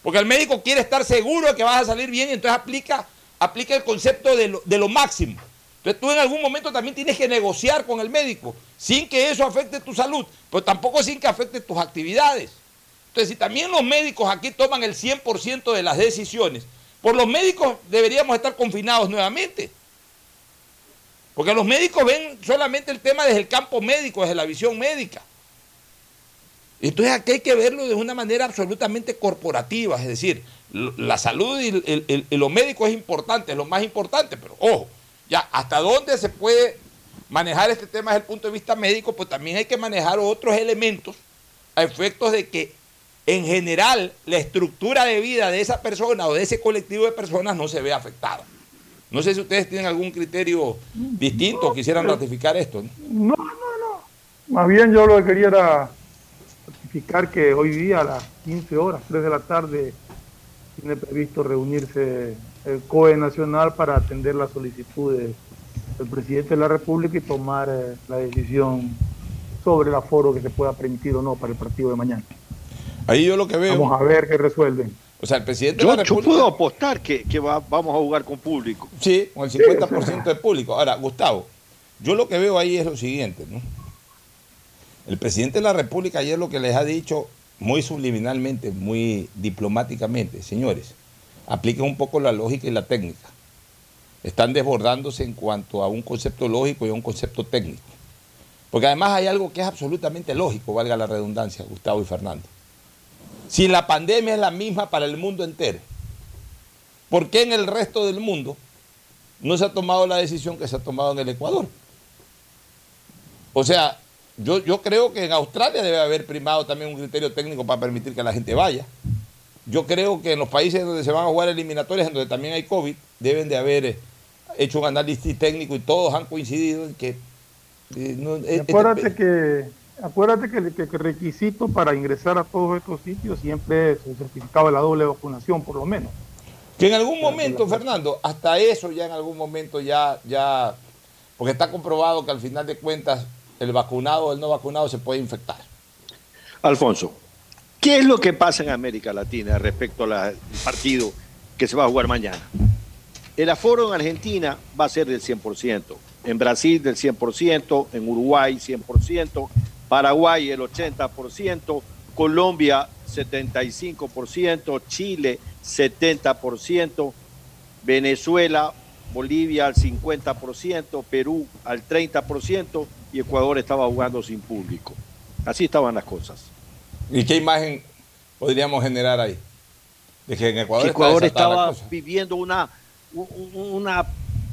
[0.00, 3.04] Porque el médico quiere estar seguro de que vas a salir bien y entonces aplica,
[3.40, 5.40] aplica el concepto de lo, de lo máximo.
[5.78, 9.44] Entonces tú en algún momento también tienes que negociar con el médico sin que eso
[9.44, 12.52] afecte tu salud, pero tampoco sin que afecte tus actividades.
[13.08, 16.64] Entonces si también los médicos aquí toman el 100% de las decisiones,
[17.02, 19.70] por los médicos deberíamos estar confinados nuevamente.
[21.38, 25.22] Porque los médicos ven solamente el tema desde el campo médico, desde la visión médica.
[26.80, 31.68] Entonces aquí hay que verlo de una manera absolutamente corporativa, es decir, la salud y,
[32.08, 34.88] el- lo médico es importante, es lo más importante, pero ojo,
[35.30, 36.76] ya hasta dónde se puede
[37.28, 40.56] manejar este tema desde el punto de vista médico, pues también hay que manejar otros
[40.56, 41.14] elementos
[41.76, 42.72] a efectos de que
[43.26, 47.54] en general la estructura de vida de esa persona o de ese colectivo de personas
[47.54, 48.42] no se vea afectada.
[49.10, 52.82] No sé si ustedes tienen algún criterio distinto o quisieran ratificar esto.
[52.82, 52.88] ¿no?
[53.10, 54.54] No, no, no.
[54.54, 55.90] Más bien yo lo que quería era
[56.66, 59.94] certificar que hoy día a las 15 horas, 3 de la tarde,
[60.78, 65.34] tiene previsto reunirse el COE Nacional para atender las solicitudes
[65.98, 68.90] del presidente de la República y tomar eh, la decisión
[69.64, 72.22] sobre el aforo que se pueda permitir o no para el partido de mañana.
[73.08, 73.72] Ahí yo lo que veo.
[73.78, 74.94] Vamos a ver qué resuelven.
[75.20, 76.30] O sea, el presidente Yo, de la yo República.
[76.30, 78.88] puedo apostar que, que va- vamos a jugar con público.
[79.00, 80.74] Sí, con el 50% del público.
[80.74, 81.46] Ahora, Gustavo,
[82.00, 83.60] yo lo que veo ahí es lo siguiente, ¿no?
[85.08, 87.26] El presidente de la República ayer lo que les ha dicho
[87.58, 90.94] muy subliminalmente, muy diplomáticamente, señores,
[91.48, 93.26] apliquen un poco la lógica y la técnica.
[94.22, 97.80] Están desbordándose en cuanto a un concepto lógico y a un concepto técnico.
[98.70, 102.44] Porque además hay algo que es absolutamente lógico, valga la redundancia, Gustavo y Fernando.
[103.48, 105.78] Si la pandemia es la misma para el mundo entero,
[107.08, 108.56] ¿por qué en el resto del mundo
[109.40, 111.66] no se ha tomado la decisión que se ha tomado en el Ecuador?
[113.52, 113.98] O sea,
[114.36, 118.14] yo, yo creo que en Australia debe haber primado también un criterio técnico para permitir
[118.14, 118.84] que la gente vaya.
[119.66, 122.54] Yo creo que en los países donde se van a jugar eliminatorias, en donde también
[122.54, 123.98] hay COVID, deben de haber eh,
[124.56, 127.08] hecho un análisis técnico y todos han coincidido en que...
[127.96, 129.68] eh, no- eh, acuérdate que
[130.02, 133.98] acuérdate que el que- que el requisito para ingresar a todos estos sitios siempre es
[134.06, 136.10] el certificado de la doble vacunación, por lo menos.
[136.78, 140.74] Que en algún momento, Fernando, hasta eso ya en algún momento ya, ya,
[141.36, 143.26] porque está comprobado que al final de cuentas
[143.58, 145.56] el vacunado o el no vacunado se puede infectar.
[146.62, 147.12] Alfonso,
[147.80, 151.12] ¿qué es lo que pasa en América Latina respecto al partido
[151.56, 152.40] que se va a jugar mañana?
[153.36, 158.58] El aforo en Argentina va a ser del 100%, en Brasil del 100%, en Uruguay
[158.58, 159.48] 100%,
[159.88, 161.82] Paraguay el 80%,
[162.14, 167.12] Colombia 75%, Chile 70%,
[167.84, 168.72] Venezuela,
[169.12, 174.94] Bolivia al 50%, Perú al 30% y Ecuador estaba jugando sin público.
[175.46, 176.44] Así estaban las cosas.
[177.10, 177.82] ¿Y qué imagen
[178.38, 179.38] podríamos generar ahí?
[180.26, 182.68] De que en Ecuador, que Ecuador estaba viviendo una,
[183.54, 184.06] una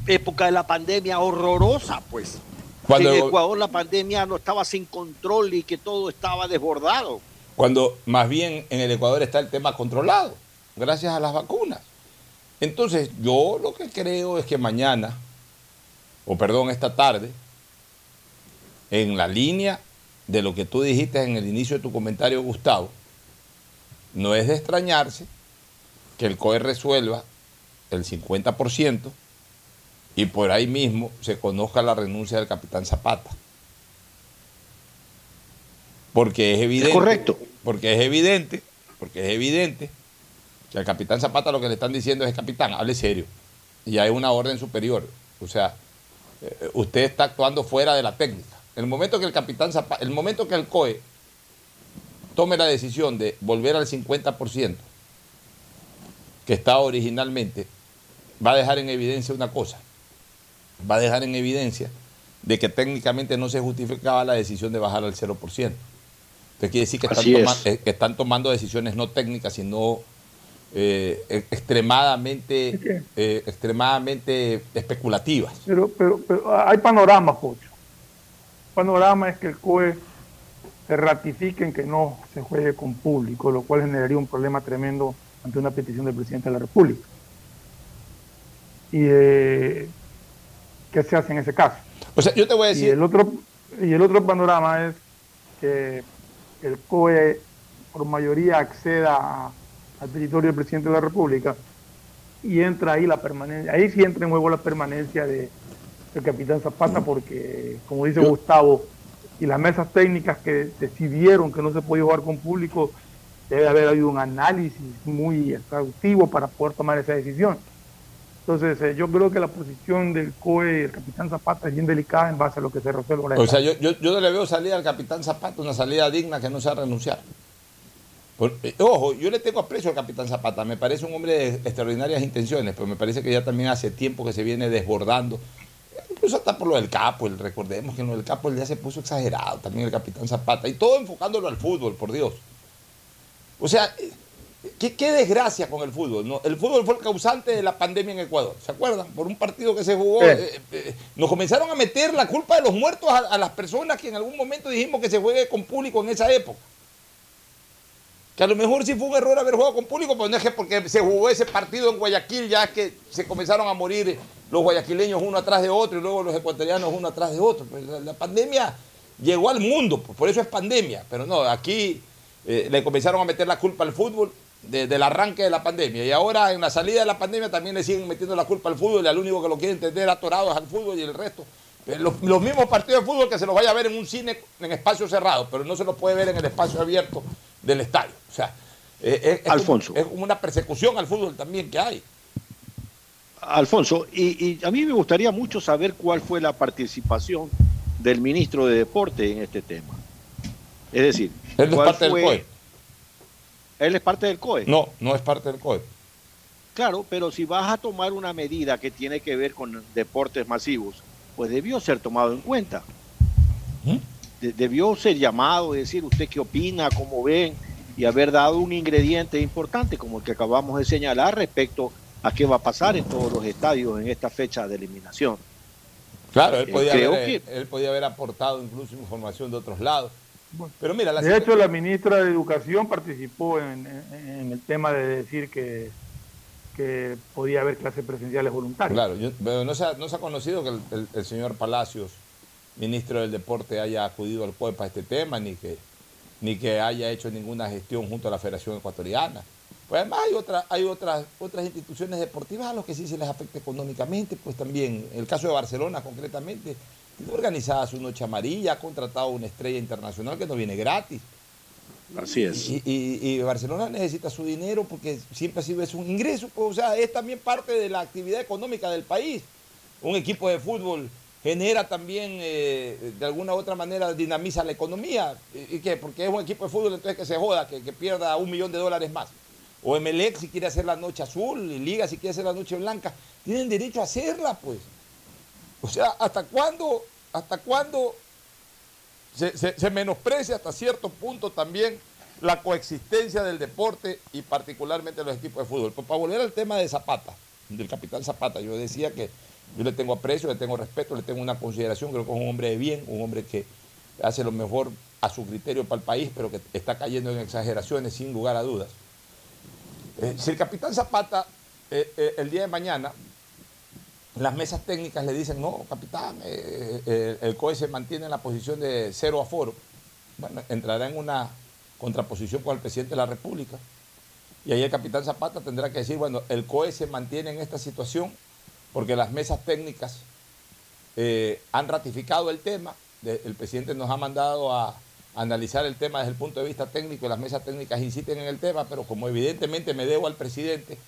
[0.06, 2.38] época de la pandemia horrorosa, pues.
[2.86, 7.20] Cuando- en Ecuador la pandemia no estaba sin control y que todo estaba desbordado.
[7.56, 10.34] Cuando más bien en el Ecuador está el tema controlado,
[10.76, 11.80] gracias a las vacunas.
[12.60, 15.16] Entonces, yo lo que creo es que mañana,
[16.26, 17.30] o perdón, esta tarde,
[18.90, 19.80] en la línea
[20.26, 22.90] de lo que tú dijiste en el inicio de tu comentario, Gustavo,
[24.14, 25.26] no es de extrañarse
[26.18, 27.24] que el COE resuelva
[27.90, 29.12] el 50%
[30.16, 33.30] y por ahí mismo se conozca la renuncia del capitán Zapata.
[36.14, 36.94] Porque es evidente.
[36.94, 37.38] correcto.
[37.62, 38.62] Porque es evidente,
[38.98, 39.90] porque es evidente
[40.72, 43.26] que al capitán Zapata lo que le están diciendo es, capitán, hable serio.
[43.84, 45.06] Y hay una orden superior.
[45.40, 45.74] O sea,
[46.40, 48.56] eh, usted está actuando fuera de la técnica.
[48.74, 51.02] El momento que el capitán Zapata, el momento que el COE
[52.34, 54.76] tome la decisión de volver al 50%
[56.46, 57.66] que estaba originalmente,
[58.44, 59.78] va a dejar en evidencia una cosa.
[60.88, 61.90] Va a dejar en evidencia
[62.42, 65.72] de que técnicamente no se justificaba la decisión de bajar al 0%.
[66.54, 67.40] Entonces quiere decir que están, Así es.
[67.44, 69.98] toma- eh, que están tomando decisiones no técnicas, sino
[70.74, 72.78] eh, e- extremadamente,
[73.16, 75.54] eh, extremadamente especulativas.
[75.64, 77.68] Pero, pero, pero hay panoramas, Pocho.
[78.74, 79.96] Panorama es que el COE
[80.86, 85.14] se ratifique en que no se juegue con público, lo cual generaría un problema tremendo
[85.44, 87.06] ante una petición del presidente de la República.
[88.92, 89.88] ¿Y eh,
[90.96, 91.76] qué se hace en ese caso?
[92.14, 93.30] O sea, yo te voy a Y el otro,
[93.82, 94.94] y el otro panorama es
[95.60, 96.02] que
[96.62, 97.38] el COE
[97.92, 99.50] por mayoría acceda
[100.00, 101.54] al territorio del presidente de la República
[102.42, 105.50] y entra ahí la permanencia, ahí sí entra en juego la permanencia de,
[106.14, 108.84] del capitán Zapata porque, como dice Gustavo,
[109.38, 112.90] y las mesas técnicas que decidieron que no se podía jugar con público,
[113.50, 117.58] debe haber habido un análisis muy exhaustivo para poder tomar esa decisión.
[118.48, 121.84] Entonces, eh, yo creo que la posición del COE y del capitán Zapata es bien
[121.86, 123.34] delicada en base a lo que se resuelva.
[123.36, 126.38] o sea, yo, yo, yo no le veo salida al capitán Zapata, una salida digna
[126.40, 127.18] que no sea renunciar.
[128.38, 131.48] Por- eh, ojo, yo le tengo aprecio al capitán Zapata, me parece un hombre de
[131.68, 135.40] extraordinarias intenciones, pero me parece que ya también hace tiempo que se viene desbordando.
[136.10, 138.76] Incluso hasta por lo del capo, el, recordemos que en lo del capo ya se
[138.76, 142.34] puso exagerado también el capitán Zapata, y todo enfocándolo al fútbol, por Dios.
[143.58, 144.12] O sea, eh,
[144.78, 146.26] qué, qué desgracia con el fútbol.
[146.26, 146.40] ¿no?
[146.44, 149.06] El fútbol fue el causante de la pandemia en Ecuador, ¿se acuerdan?
[149.08, 152.62] Por un partido que se jugó, eh, eh, nos comenzaron a meter la culpa de
[152.62, 155.64] los muertos a, a las personas que en algún momento dijimos que se juegue con
[155.64, 156.58] público en esa época.
[158.36, 160.42] Que a lo mejor sí fue un error haber jugado con público, pero no es
[160.42, 164.18] que porque se jugó ese partido en Guayaquil ya es que se comenzaron a morir
[164.50, 167.64] los guayaquileños uno atrás de otro y luego los ecuatorianos uno atrás de otro.
[167.64, 168.74] Pues la, la pandemia
[169.22, 171.04] llegó al mundo, pues por eso es pandemia.
[171.08, 172.02] Pero no, aquí
[172.46, 174.32] eh, le comenzaron a meter la culpa al fútbol
[174.68, 176.04] desde el arranque de la pandemia.
[176.04, 178.76] Y ahora en la salida de la pandemia también le siguen metiendo la culpa al
[178.76, 181.44] fútbol y al único que lo quiere entender atorado es al fútbol y el resto.
[181.98, 184.38] Los, los mismos partidos de fútbol que se los vaya a ver en un cine
[184.60, 187.22] en espacio cerrado, pero no se los puede ver en el espacio abierto
[187.62, 188.10] del estadio.
[188.30, 188.52] O sea,
[189.02, 189.92] eh, es, es Alfonso.
[189.94, 192.02] Es una persecución al fútbol también que hay.
[193.40, 197.48] Alfonso, y, y a mí me gustaría mucho saber cuál fue la participación
[198.00, 199.94] del ministro de Deporte en este tema.
[200.92, 202.44] Es decir, Él es ¿cuál parte del fue- COE.
[203.78, 204.64] Él es parte del COE.
[204.66, 205.80] No, no es parte del COE.
[206.74, 211.02] Claro, pero si vas a tomar una medida que tiene que ver con deportes masivos,
[211.34, 212.82] pues debió ser tomado en cuenta.
[213.84, 213.96] ¿Mm?
[214.40, 217.54] De- debió ser llamado y decir usted qué opina, cómo ven,
[217.96, 221.90] y haber dado un ingrediente importante como el que acabamos de señalar respecto
[222.22, 225.38] a qué va a pasar en todos los estadios en esta fecha de eliminación.
[226.32, 230.12] Claro, él Eh, podía, haber, él podía haber aportado incluso información de otros lados.
[230.80, 234.92] Pero mira, la De hecho, la ministra de Educación participó en, en- en el tema
[234.92, 235.90] de decir que,
[236.76, 238.94] que podía haber clases presenciales voluntarias.
[238.94, 241.56] Claro, yo- pero no, se ha, no se ha conocido que el, el- el señor
[241.56, 242.12] Palacios,
[242.76, 245.78] ministro del Deporte, haya acudido al COE para este tema, ni que,
[246.40, 249.42] ni que haya hecho ninguna gestión junto a la Federación Ecuatoriana.
[249.88, 253.28] Pues además hay, otra, hay otras, otras instituciones deportivas a los que sí se les
[253.28, 256.76] afecta económicamente, pues también, el caso de Barcelona concretamente,
[257.16, 261.20] tiene organizada su noche amarilla, ha contratado una estrella internacional que no viene gratis.
[262.16, 262.68] Así es.
[262.68, 266.70] Y, y- y Barcelona necesita su dinero porque siempre ha sido eso un ingreso, pues,
[266.70, 269.42] o sea, es también parte de la actividad económica del país.
[270.02, 271.08] Un equipo de fútbol
[271.42, 275.34] genera también, eh, de alguna u otra manera, dinamiza la economía.
[275.54, 275.96] ¿Y, y qué?
[275.96, 278.70] Porque es un equipo de fútbol, entonces que se joda, que, que pierda un millón
[278.70, 279.28] de dólares más.
[279.82, 282.76] O Emelec si quiere hacer la noche azul, y Liga si quiere hacer la noche
[282.76, 283.12] blanca,
[283.44, 284.78] tienen derecho a hacerla, pues.
[285.82, 287.02] O sea, ¿hasta cuándo,
[287.32, 288.14] hasta cuándo
[289.34, 291.98] se, menosprecia hasta cierto punto también
[292.40, 295.92] la coexistencia del deporte y particularmente los equipos de fútbol.
[295.92, 297.34] Pues para volver al tema de Zapata,
[297.68, 299.30] del capitán Zapata, yo decía que
[299.76, 302.48] yo le tengo aprecio, le tengo respeto, le tengo una consideración, creo que es un
[302.48, 303.66] hombre de bien, un hombre que
[304.22, 308.14] hace lo mejor a su criterio para el país, pero que está cayendo en exageraciones
[308.14, 308.88] sin lugar a dudas.
[310.20, 311.46] Eh, si el capitán Zapata
[311.90, 313.12] eh, eh, el día de mañana
[314.36, 318.38] las mesas técnicas le dicen, no, capitán, eh, eh, el COE se mantiene en la
[318.38, 319.74] posición de cero aforo.
[320.36, 321.48] Bueno, entrará en una
[321.98, 323.78] contraposición con el presidente de la República.
[324.66, 327.78] Y ahí el capitán Zapata tendrá que decir, bueno, el COE se mantiene en esta
[327.78, 328.30] situación
[328.92, 330.18] porque las mesas técnicas
[331.16, 332.94] eh, han ratificado el tema.
[333.24, 334.94] El presidente nos ha mandado a
[335.34, 338.46] analizar el tema desde el punto de vista técnico y las mesas técnicas insisten en
[338.46, 340.98] el tema, pero como evidentemente me debo al presidente,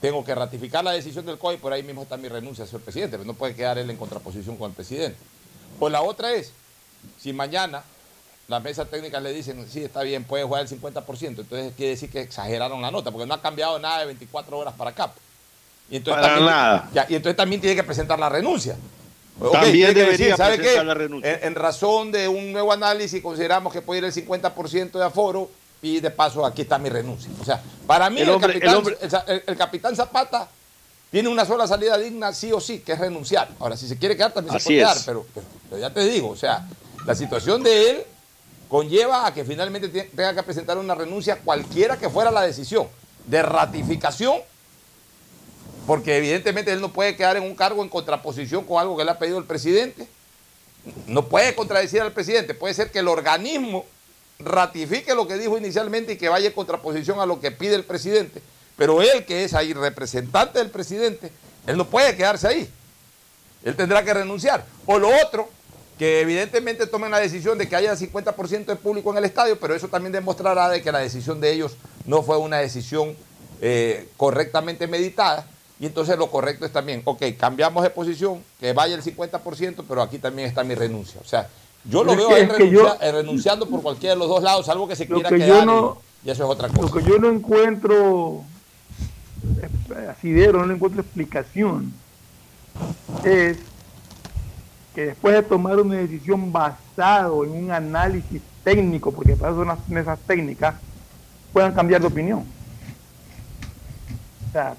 [0.00, 2.82] tengo que ratificar la decisión del COE y por ahí mismo está mi renuncia, señor
[2.82, 5.16] presidente, pero no puede quedar él en contraposición con el presidente.
[5.78, 6.52] O la otra es,
[7.18, 7.82] si mañana
[8.48, 12.10] las mesas técnicas le dicen, sí, está bien, puede jugar el 50%, entonces quiere decir
[12.10, 15.12] que exageraron la nota, porque no ha cambiado nada de 24 horas para acá.
[15.90, 16.90] Y entonces Para también, nada.
[16.92, 18.76] ya, y entonces también tiene que presentar la renuncia.
[19.52, 20.86] También debería ¿sabe presentar qué?
[20.86, 21.32] la renuncia.
[21.32, 25.50] En, en razón de un nuevo análisis, consideramos que puede ir el 50% de aforo
[25.82, 27.30] y de paso aquí está mi renuncia.
[27.40, 30.48] O sea, para mí El el, hombre- capitán, el hombre- el, el- el capitán Zapata
[31.10, 33.48] tiene una sola salida digna, sí o sí, que es renunciar.
[33.58, 35.26] Ahora, si se quiere quedar, también Así se puede quedar,
[35.70, 36.66] pero, ya te digo, o sea,
[37.06, 38.04] la situación de él
[38.68, 42.86] conlleva a que finalmente te- tenga que presentar una renuncia cualquiera que fuera la decisión
[43.26, 44.36] de ratificación,
[45.86, 49.10] porque evidentemente él no puede quedar en un cargo en contraposición con algo que le
[49.10, 50.06] ha pedido el presidente.
[51.06, 53.84] No puede contradecir al presidente, puede ser que el organismo
[54.44, 57.84] ratifique lo que dijo inicialmente y que vaya en contraposición a lo que pide el
[57.84, 58.42] presidente,
[58.76, 61.30] pero él que es ahí representante del presidente,
[61.66, 62.70] él no puede quedarse ahí.
[63.62, 64.64] Él tendrá que renunciar.
[64.86, 65.48] O lo otro,
[65.98, 69.74] que evidentemente tomen la decisión de que haya 50% de público en el estadio, pero
[69.74, 71.76] eso también demostrará de que la decisión de ellos
[72.06, 73.14] no fue una decisión
[73.60, 75.46] eh, correctamente meditada.
[75.78, 80.02] Y entonces lo correcto es también, ok, cambiamos de posición, que vaya el 50%, pero
[80.02, 81.20] aquí también está mi renuncia.
[81.22, 81.48] O sea,
[81.84, 84.18] yo lo Es veo que- a él es que renuncia- yo- renunciando por cualquiera de
[84.18, 86.50] los dos lados, salvo que se Lo quiera que yo quedar no- y, eso es
[86.50, 86.94] otra Lo cosa.
[86.98, 88.42] que yo no encuentro
[90.08, 91.92] asidero, no le encuentro explicación,
[93.24, 93.56] es
[94.94, 99.68] que después de tomar una decisión basado en un análisis técnico, porque para eso son
[99.68, 100.74] las mesas técnicas,
[101.52, 102.44] puedan cambiar de opinión.
[104.48, 104.74] O sea,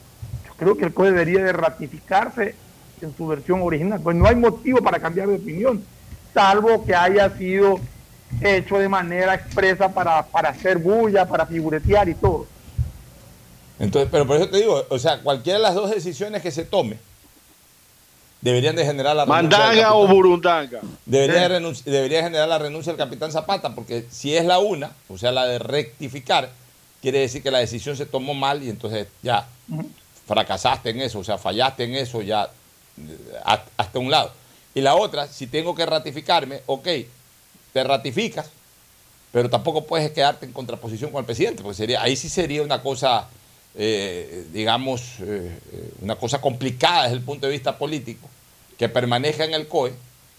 [0.46, 2.56] yo creo que el COE debería de ratificarse
[3.02, 5.84] en su versión original, pues no hay motivo para cambiar de opinión,
[6.34, 7.80] salvo que haya sido
[8.42, 12.46] hecho de manera expresa para, para hacer bulla, para figuretear y todo.
[13.80, 16.64] Entonces, pero por eso te digo, o sea, cualquiera de las dos decisiones que se
[16.66, 16.98] tome
[18.40, 20.80] deberían de generar la Mandanga o burundanga.
[21.06, 24.92] Debería, de renunci- debería generar la renuncia del capitán Zapata, porque si es la una,
[25.10, 26.50] o sea, la de rectificar,
[27.02, 29.46] quiere decir que la decisión se tomó mal y entonces ya
[30.28, 32.50] fracasaste en eso, o sea, fallaste en eso ya
[32.98, 34.32] eh, ha- hasta un lado.
[34.74, 36.88] Y la otra, si tengo que ratificarme, ok,
[37.74, 38.50] te ratificas,
[39.32, 42.82] pero tampoco puedes quedarte en contraposición con el presidente, porque sería, ahí sí sería una
[42.82, 43.28] cosa
[43.74, 45.58] eh, digamos, eh,
[46.02, 48.28] una cosa complicada desde el punto de vista político,
[48.78, 49.94] que permanezca en el COE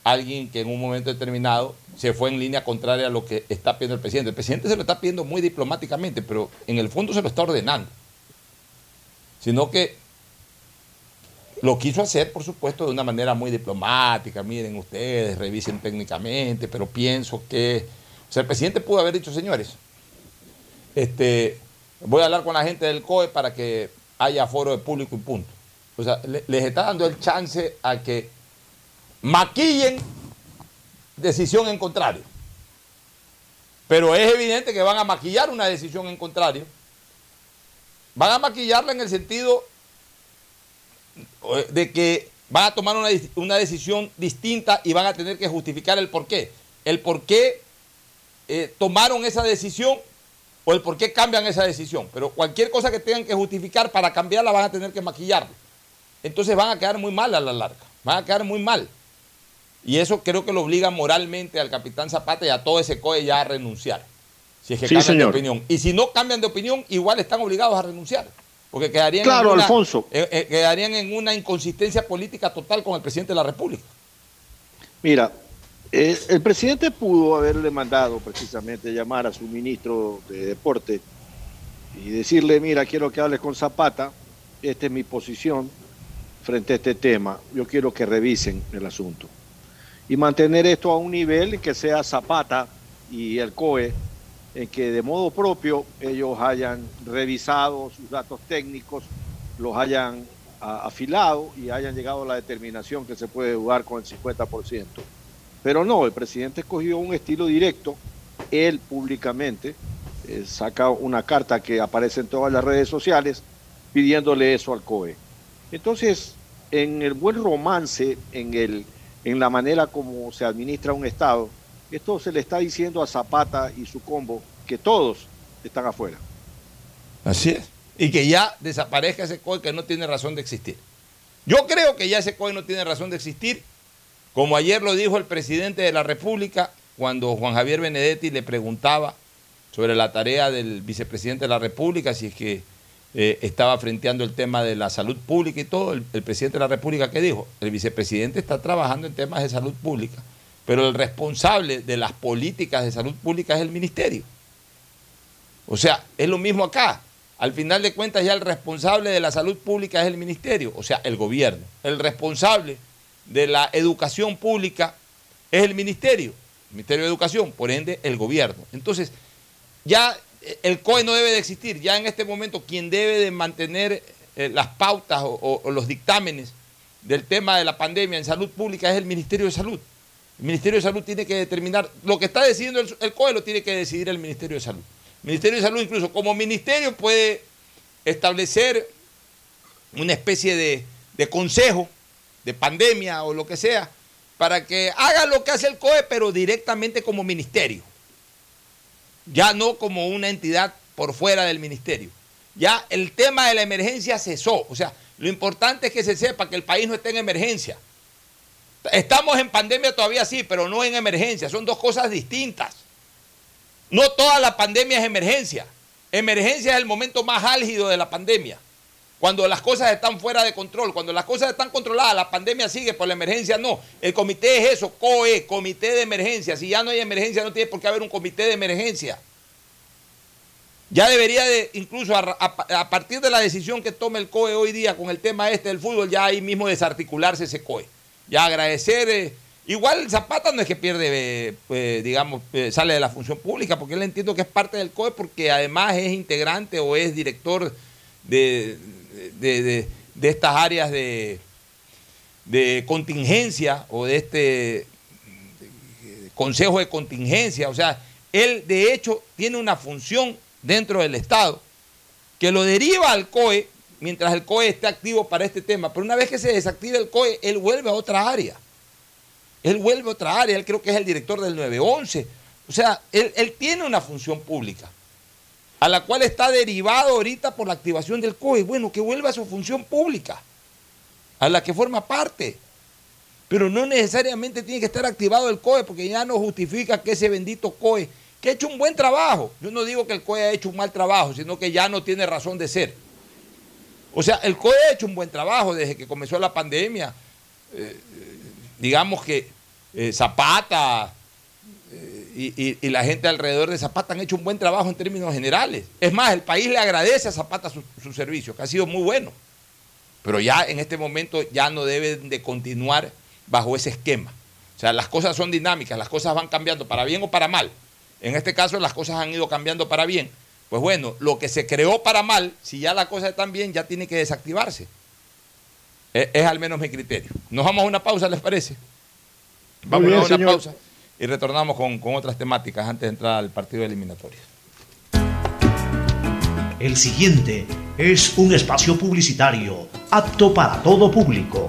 [0.05, 3.78] alguien que en un momento determinado se fue en línea contraria a lo que está
[3.78, 4.30] pidiendo el presidente.
[4.30, 7.43] El presidente se lo está pidiendo muy diplomáticamente, pero en el fondo se lo está
[7.43, 7.89] ordenando.
[9.41, 9.97] Sino que
[11.62, 14.42] lo quiso hacer, por supuesto, de una manera muy diplomática.
[14.42, 17.86] Miren ustedes, revisen técnicamente, pero pienso que...
[18.28, 19.74] O sea, el presidente pudo haber dicho, señores,
[20.94, 21.58] este,
[22.00, 25.18] voy a hablar con la gente del COE para que haya foro de público y
[25.18, 25.48] punto.
[25.96, 28.28] O sea, les está dando el chance a que
[29.20, 29.98] maquillen
[31.16, 32.22] decisión en contrario.
[33.86, 36.64] Pero es evidente que van a maquillar una decisión en contrario.
[38.16, 39.62] Van a maquillarla en el sentido
[41.70, 45.99] de que van a tomar una, una decisión distinta y van a tener que justificar
[45.99, 46.51] el por qué.
[46.84, 47.62] El por qué
[48.49, 49.99] eh, tomaron esa decisión
[50.64, 52.09] o el por qué cambian esa decisión.
[52.12, 55.51] Pero cualquier cosa que tengan que justificar para cambiarla van a tener que maquillarla.
[56.22, 57.80] Entonces van a quedar muy mal a la larga.
[58.05, 58.88] Van a quedar muy mal.
[59.84, 63.24] Y eso creo que lo obliga moralmente al capitán Zapata y a todo ese COE
[63.24, 64.05] ya a renunciar.
[64.62, 65.64] Si es que cambian de opinión.
[65.68, 68.28] Y si no cambian de opinión, igual están obligados a renunciar.
[68.73, 70.09] Porque quedarían, claro, en, una, Alfonso.
[70.11, 73.85] Eh, eh, quedarían en una inconsistencia política total con el presidente de la República.
[75.03, 75.31] Mira,
[75.93, 81.01] eh, el presidente pudo haberle mandado precisamente llamar a su ministro de Deporte
[82.05, 84.11] y decirle, mira, quiero que hables con Zapata,
[84.61, 85.70] esta es mi posición
[86.43, 89.29] frente a este tema, yo quiero que revisen el asunto
[90.09, 92.66] y mantener esto a un nivel que sea Zapata
[93.11, 93.93] y el COE,
[94.55, 99.05] en que de modo propio ellos hayan revisado sus datos técnicos,
[99.59, 100.26] los hayan
[100.61, 104.86] afilado y hayan llegado a la determinación que se puede jugar con el 50%.
[105.62, 107.96] Pero no, el presidente escogió un estilo directo,
[108.50, 109.74] él públicamente
[110.24, 113.42] eh, saca una carta que aparece en todas las redes sociales
[113.92, 115.16] pidiéndole eso al COE.
[115.70, 116.36] Entonces,
[116.70, 118.86] en el buen romance, en el
[119.24, 121.48] en la manera como se administra un Estado,
[121.93, 125.26] esto se le está diciendo a Zapata y su combo que todos
[125.62, 126.18] están afuera.
[127.24, 127.68] Así es.
[127.99, 130.76] Y que ya desaparezca ese COE que no tiene razón de existir.
[131.47, 133.62] Yo creo que ya ese COE no tiene razón de existir,
[134.32, 139.14] como ayer lo dijo el presidente de la República cuando Juan Javier Benedetti le preguntaba
[139.72, 142.62] sobre la tarea del vicepresidente de la República, si es que
[143.14, 146.68] eh, estaba frenteando el tema de la salud pública y todo, el, presidente de la
[146.68, 147.47] República, ¿qué dijo?
[147.61, 150.22] El vicepresidente está trabajando en temas de salud pública,
[150.66, 154.22] pero el responsable de las políticas de salud pública es el ministerio.
[155.66, 157.00] O sea, es lo mismo acá.
[157.38, 160.82] Al final de cuentas ya el responsable de la salud pública es el ministerio, o
[160.82, 161.64] sea, el gobierno.
[161.82, 162.76] El responsable
[163.26, 164.94] de la educación pública
[165.50, 166.32] es el ministerio,
[166.70, 168.62] el Ministerio de Educación, por ende el gobierno.
[168.72, 169.12] Entonces,
[169.84, 170.16] ya
[170.62, 171.80] el COE no debe de existir.
[171.80, 174.02] Ya en este momento quien debe de mantener
[174.36, 176.52] eh, las pautas o, los dictámenes
[177.02, 179.80] del tema de la pandemia en salud pública es el Ministerio de Salud.
[180.39, 183.62] El Ministerio de Salud tiene que determinar, lo que está decidiendo el, COE lo tiene
[183.62, 184.83] que decidir el Ministerio de Salud.
[185.22, 187.43] El Ministerio de Salud incluso como ministerio puede
[188.05, 188.89] establecer
[189.95, 191.89] una especie de, consejo
[192.45, 193.89] de pandemia o lo que sea,
[194.37, 197.85] para que haga lo que hace el COE, pero directamente como ministerio
[199.26, 202.11] ya no como una entidad por fuera del ministerio.
[202.55, 204.66] Ya el tema de la emergencia cesó.
[204.68, 207.78] O sea, lo importante es que se sepa que el país no está en emergencia.
[208.91, 211.49] Estamos en pandemia todavía sí, pero no en emergencia.
[211.49, 212.74] Son dos cosas distintas.
[213.91, 215.66] No toda la pandemia es emergencia.
[216.11, 218.59] Emergencia es el momento más álgido de la pandemia.
[219.20, 222.93] Cuando las cosas están fuera de control, cuando las cosas están controladas, la pandemia sigue,
[222.93, 223.80] por la emergencia no.
[224.01, 226.57] El comité es eso, COE, comité de emergencia.
[226.57, 229.20] Si ya no hay emergencia, no tiene por qué haber un comité de emergencia.
[230.91, 234.97] Ya debería de, incluso a, partir de la decisión que tome el COE hoy día
[234.97, 237.87] con el tema este del fútbol, ya ahí mismo desarticularse ese COE.
[238.33, 239.11] Ya agradecer.
[239.11, 239.35] Eh,
[239.66, 241.09] igual Zapata no es que pierde,
[241.49, 244.78] eh, pues, digamos, eh, sale de la función pública, porque él entiendo que es parte
[244.78, 247.76] del COE, porque además es integrante o es director
[248.24, 248.78] de,
[249.39, 249.87] de,
[250.22, 251.41] estas áreas de,
[252.47, 254.87] de contingencia o de este
[256.35, 257.68] consejo de contingencia.
[257.68, 258.01] O sea,
[258.33, 261.61] él de hecho tiene una función dentro del Estado
[262.39, 263.68] que lo deriva al COE
[264.03, 265.92] mientras el COE esté activo para este tema.
[265.92, 268.57] Pero una vez que se desactive el COE, él vuelve a otra área.
[269.62, 272.26] Él vuelve a otra área, él creo que es el director del 911.
[272.68, 274.90] O sea, él, él tiene una función pública
[275.78, 278.64] a la cual está derivado ahorita por la activación del COE.
[278.64, 280.42] Bueno, que vuelva a su función pública,
[281.38, 282.59] a la que forma parte.
[283.46, 287.28] Pero no necesariamente tiene que estar activado el COE, porque ya no justifica que ese
[287.28, 288.09] bendito COE,
[288.40, 290.76] que ha hecho un buen trabajo, yo no digo que el COE ha hecho un
[290.76, 292.94] mal trabajo, sino que ya no tiene razón de ser.
[294.14, 297.14] O sea, el COE ha hecho un buen trabajo desde que comenzó la pandemia.
[297.74, 297.98] Eh,
[298.78, 299.48] digamos que
[299.94, 301.12] eh, Zapata
[302.34, 305.84] y, y, la gente alrededor de Zapata han hecho un buen trabajo en términos generales.
[306.00, 309.02] Es más, el país le agradece a Zapata su, su servicio, que ha sido muy
[309.02, 309.32] bueno.
[310.22, 313.12] Pero ya en este momento ya no deben de continuar
[313.46, 314.32] bajo ese esquema.
[314.76, 317.70] O sea, las cosas son dinámicas, las cosas van cambiando para bien o para mal.
[318.20, 320.30] En este caso las cosas han ido cambiando para bien.
[320.73, 323.87] Pues bueno, lo que se creó para mal, si ya la cosa está bien, ya
[323.87, 324.89] tiene que desactivarse.
[326.14, 327.31] Es, es al menos mi criterio.
[327.51, 328.75] Nos vamos a una pausa, ¿les parece?
[329.85, 330.49] Vamos a una señor.
[330.49, 330.75] pausa
[331.18, 334.39] y retornamos con, con otras temáticas antes de entrar al partido eliminatorio.
[336.81, 337.66] El siguiente
[337.99, 341.68] es un espacio publicitario apto para todo público.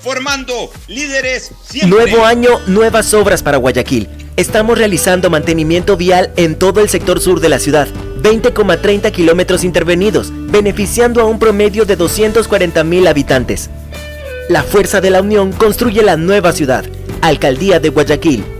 [0.00, 1.90] formando líderes siempre.
[1.90, 4.08] Nuevo año, nuevas obras para Guayaquil.
[4.36, 7.88] Estamos realizando mantenimiento vial en todo el sector sur de la ciudad.
[8.22, 13.70] 20,30 kilómetros intervenidos, beneficiando a un promedio de 240 mil habitantes.
[14.48, 16.84] La fuerza de la unión construye la nueva ciudad.
[17.20, 18.59] Alcaldía de Guayaquil.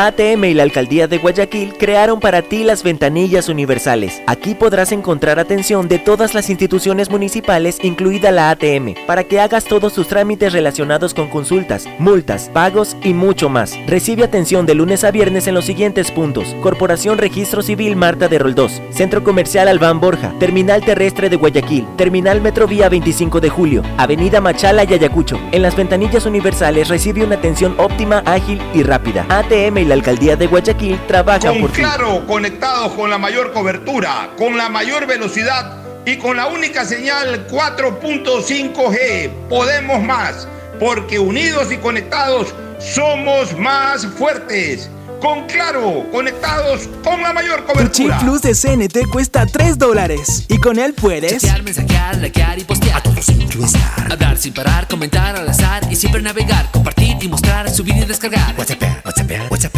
[0.00, 4.22] ATM y la Alcaldía de Guayaquil crearon para ti las ventanillas universales.
[4.28, 9.64] Aquí podrás encontrar atención de todas las instituciones municipales, incluida la ATM, para que hagas
[9.64, 13.76] todos tus trámites relacionados con consultas, multas, pagos y mucho más.
[13.88, 16.54] Recibe atención de lunes a viernes en los siguientes puntos.
[16.62, 22.40] Corporación Registro Civil Marta de Roldós, Centro Comercial Albán Borja, Terminal Terrestre de Guayaquil, Terminal
[22.40, 25.40] Metrovía 25 de Julio, Avenida Machala y Ayacucho.
[25.50, 29.26] En las ventanillas universales recibe una atención óptima, ágil y rápida.
[29.28, 31.80] ATM y la Alcaldía de Guayaquil trabaja con por ti.
[31.80, 37.46] Claro, conectados con la mayor cobertura, con la mayor velocidad y con la única señal
[37.48, 39.30] 4.5G.
[39.48, 40.46] Podemos más,
[40.78, 44.90] porque unidos y conectados somos más fuertes.
[45.20, 48.18] Con Claro, conectados con la mayor Tu chip cobertura.
[48.20, 52.98] plus de CNT cuesta 3 dólares y con él puedes Chatear, mensajear, likear y postear.
[52.98, 54.12] A todos estar.
[54.12, 58.54] Hablar sin parar, comentar al azar y siempre navegar, compartir y mostrar, subir y descargar.
[58.56, 59.74] WhatsApp, WhatsApp, WhatsApp.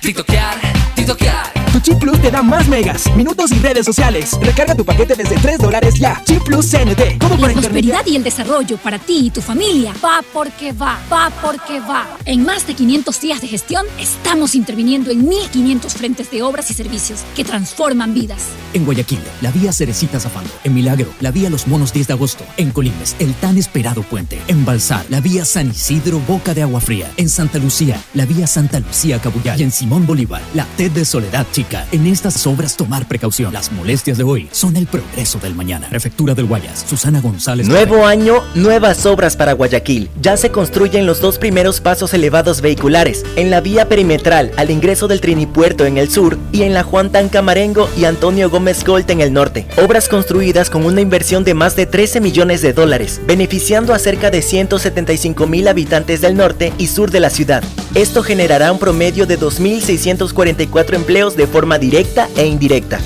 [0.00, 0.56] TikTokear,
[0.94, 1.49] TikTokear.
[1.80, 4.36] Tu chip plus te da más megas, minutos y redes sociales.
[4.42, 6.20] Recarga tu paquete desde 3 dólares ya.
[6.26, 7.18] Chip plus CNT.
[7.18, 7.54] Todo La internet.
[7.54, 12.18] prosperidad y el desarrollo para ti y tu familia va porque va, va porque va.
[12.26, 16.74] En más de 500 días de gestión, estamos interviniendo en 1.500 frentes de obras y
[16.74, 18.48] servicios que transforman vidas.
[18.74, 20.50] En Guayaquil, la vía Cerecita Zafando.
[20.64, 22.44] En Milagro, la vía Los Monos 10 de agosto.
[22.58, 24.38] En Colimes, el tan esperado puente.
[24.48, 27.10] En Balsar, la vía San Isidro Boca de Agua Fría.
[27.16, 29.58] En Santa Lucía, la vía Santa Lucía Cabuyal.
[29.58, 31.69] Y en Simón Bolívar, la TED de Soledad Chica.
[31.92, 33.52] En estas obras tomar precaución.
[33.52, 35.88] Las molestias de hoy son el progreso del mañana.
[35.88, 37.68] Prefectura del Guayas, Susana González.
[37.68, 40.10] Nuevo año, nuevas obras para Guayaquil.
[40.20, 45.06] Ya se construyen los dos primeros pasos elevados vehiculares, en la vía perimetral al ingreso
[45.06, 49.20] del Trinipuerto en el sur y en la Juan Tancamarengo y Antonio Gómez Colt en
[49.20, 49.68] el norte.
[49.76, 54.30] Obras construidas con una inversión de más de 13 millones de dólares, beneficiando a cerca
[54.30, 57.62] de 175 mil habitantes del norte y sur de la ciudad.
[57.94, 63.00] Esto generará un promedio de 2.644 empleos de forma directa e indirecta.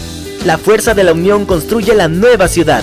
[0.44, 2.82] La fuerza de la unión construye la nueva ciudad.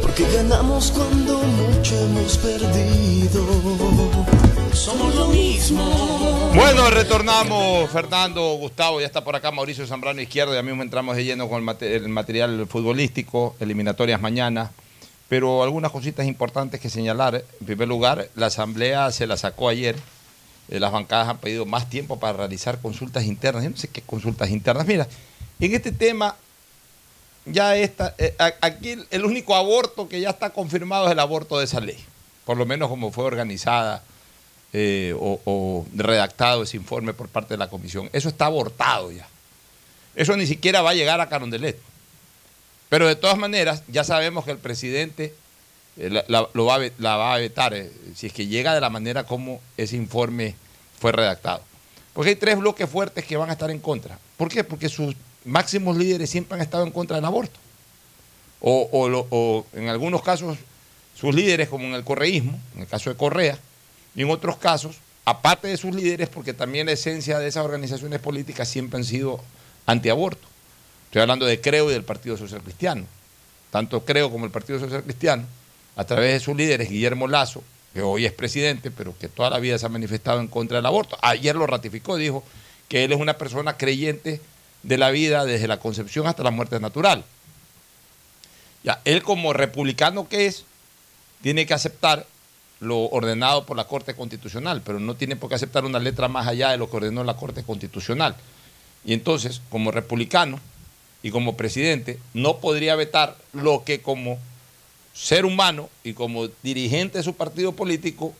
[0.00, 3.46] Porque ganamos cuando mucho hemos perdido.
[4.72, 6.50] Somos lo mismo.
[6.54, 11.24] Bueno, retornamos, Fernando, Gustavo, ya está por acá Mauricio Zambrano Izquierdo, ya mismo entramos de
[11.24, 14.72] lleno con el, el material futbolístico, eliminatorias mañana,
[15.28, 17.44] pero algunas cositas importantes que señalar.
[17.60, 19.96] En primer lugar, la asamblea se la sacó ayer,
[20.68, 24.00] Eh, las bancadas han pedido más tiempo para realizar consultas internas, yo no sé qué
[24.00, 24.86] consultas internas.
[24.86, 25.08] Mira,
[25.58, 26.36] en este tema,
[27.44, 31.64] ya está, eh, aquí el, único aborto que ya está confirmado es el aborto de
[31.64, 31.98] esa ley,
[32.44, 34.02] por lo menos como fue organizada
[34.72, 38.08] eh, o, redactado ese informe por parte de la comisión.
[38.12, 39.26] Eso está abortado ya.
[40.14, 41.78] Eso ni siquiera va a llegar a Carondelet.
[42.88, 45.34] Pero de todas maneras, ya sabemos que el presidente
[45.96, 47.74] eh, la, lo va la va a vetar
[48.14, 50.54] si es que llega de la manera como ese informe
[51.00, 51.62] fue redactado.
[52.12, 54.18] Porque hay tres bloques fuertes que van a estar en contra.
[54.36, 54.64] ¿Por qué?
[54.64, 57.58] Porque sus máximos líderes siempre han estado en contra del aborto.
[58.60, 60.56] O, en algunos casos
[61.18, 63.58] sus líderes, como en el correísmo, en el caso de Correa,
[64.14, 68.20] y en otros casos, aparte de sus líderes, porque también la esencia de esas organizaciones
[68.20, 69.40] políticas siempre han sido
[69.86, 70.46] antiaborto.
[71.06, 73.04] Estoy hablando de Creo y del Partido Social Cristiano.
[73.70, 75.44] Tanto Creo como el Partido Social Cristiano,
[75.96, 77.62] a través de sus líderes, Guillermo Lazo,
[77.92, 80.86] que hoy es presidente, pero que toda la vida se ha manifestado en contra del
[80.86, 81.18] aborto.
[81.20, 82.42] Ayer lo ratificó, dijo
[82.88, 84.40] que él es una persona creyente
[84.82, 87.24] de la vida desde la concepción hasta la muerte natural.
[88.84, 90.64] Ya, él como republicano que es,
[91.42, 92.26] tiene que aceptar
[92.80, 96.48] lo ordenado por la Corte Constitucional, pero no tiene por qué aceptar una letra más
[96.48, 98.34] allá de lo que ordenó la Corte Constitucional.
[99.04, 100.58] Y entonces, como republicano
[101.22, 104.38] y como presidente, no podría vetar lo que como
[105.14, 108.34] ser humano y como dirigente de su partido político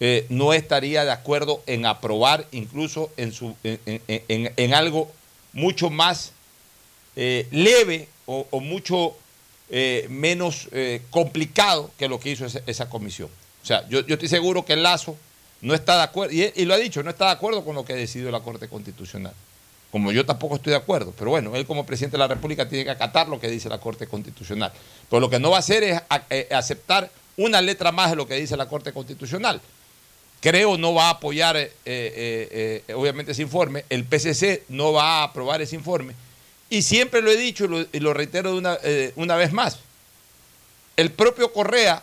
[0.00, 5.12] eh, no estaría de acuerdo en aprobar incluso en, su, en, en- en- en algo
[5.52, 6.32] mucho más
[7.16, 9.16] eh, leve o, mucho
[9.70, 13.28] eh, menos eh, complicado que lo que hizo esa, comisión.
[13.62, 15.16] O sea, yo, estoy seguro que el Lazo
[15.60, 17.94] no está de acuerdo, y, lo ha dicho, no está de acuerdo con lo que
[17.94, 19.32] decidió la Corte Constitucional.
[19.90, 21.12] como yo tampoco estoy de acuerdo.
[21.18, 23.80] Pero bueno, él como presidente de la República tiene que acatar lo que dice la
[23.80, 24.72] Corte Constitucional.
[25.10, 26.02] Pero lo que no va a hacer es
[26.52, 29.60] aceptar una letra más de lo que dice la Corte Constitucional.
[30.40, 33.84] Creo no va a apoyar, eh, eh, eh, obviamente, ese informe.
[33.88, 36.14] El PCC no va a aprobar ese informe.
[36.70, 39.78] Y siempre lo he dicho y lo, reitero de una, eh, una vez más.
[40.96, 42.02] El propio Correa,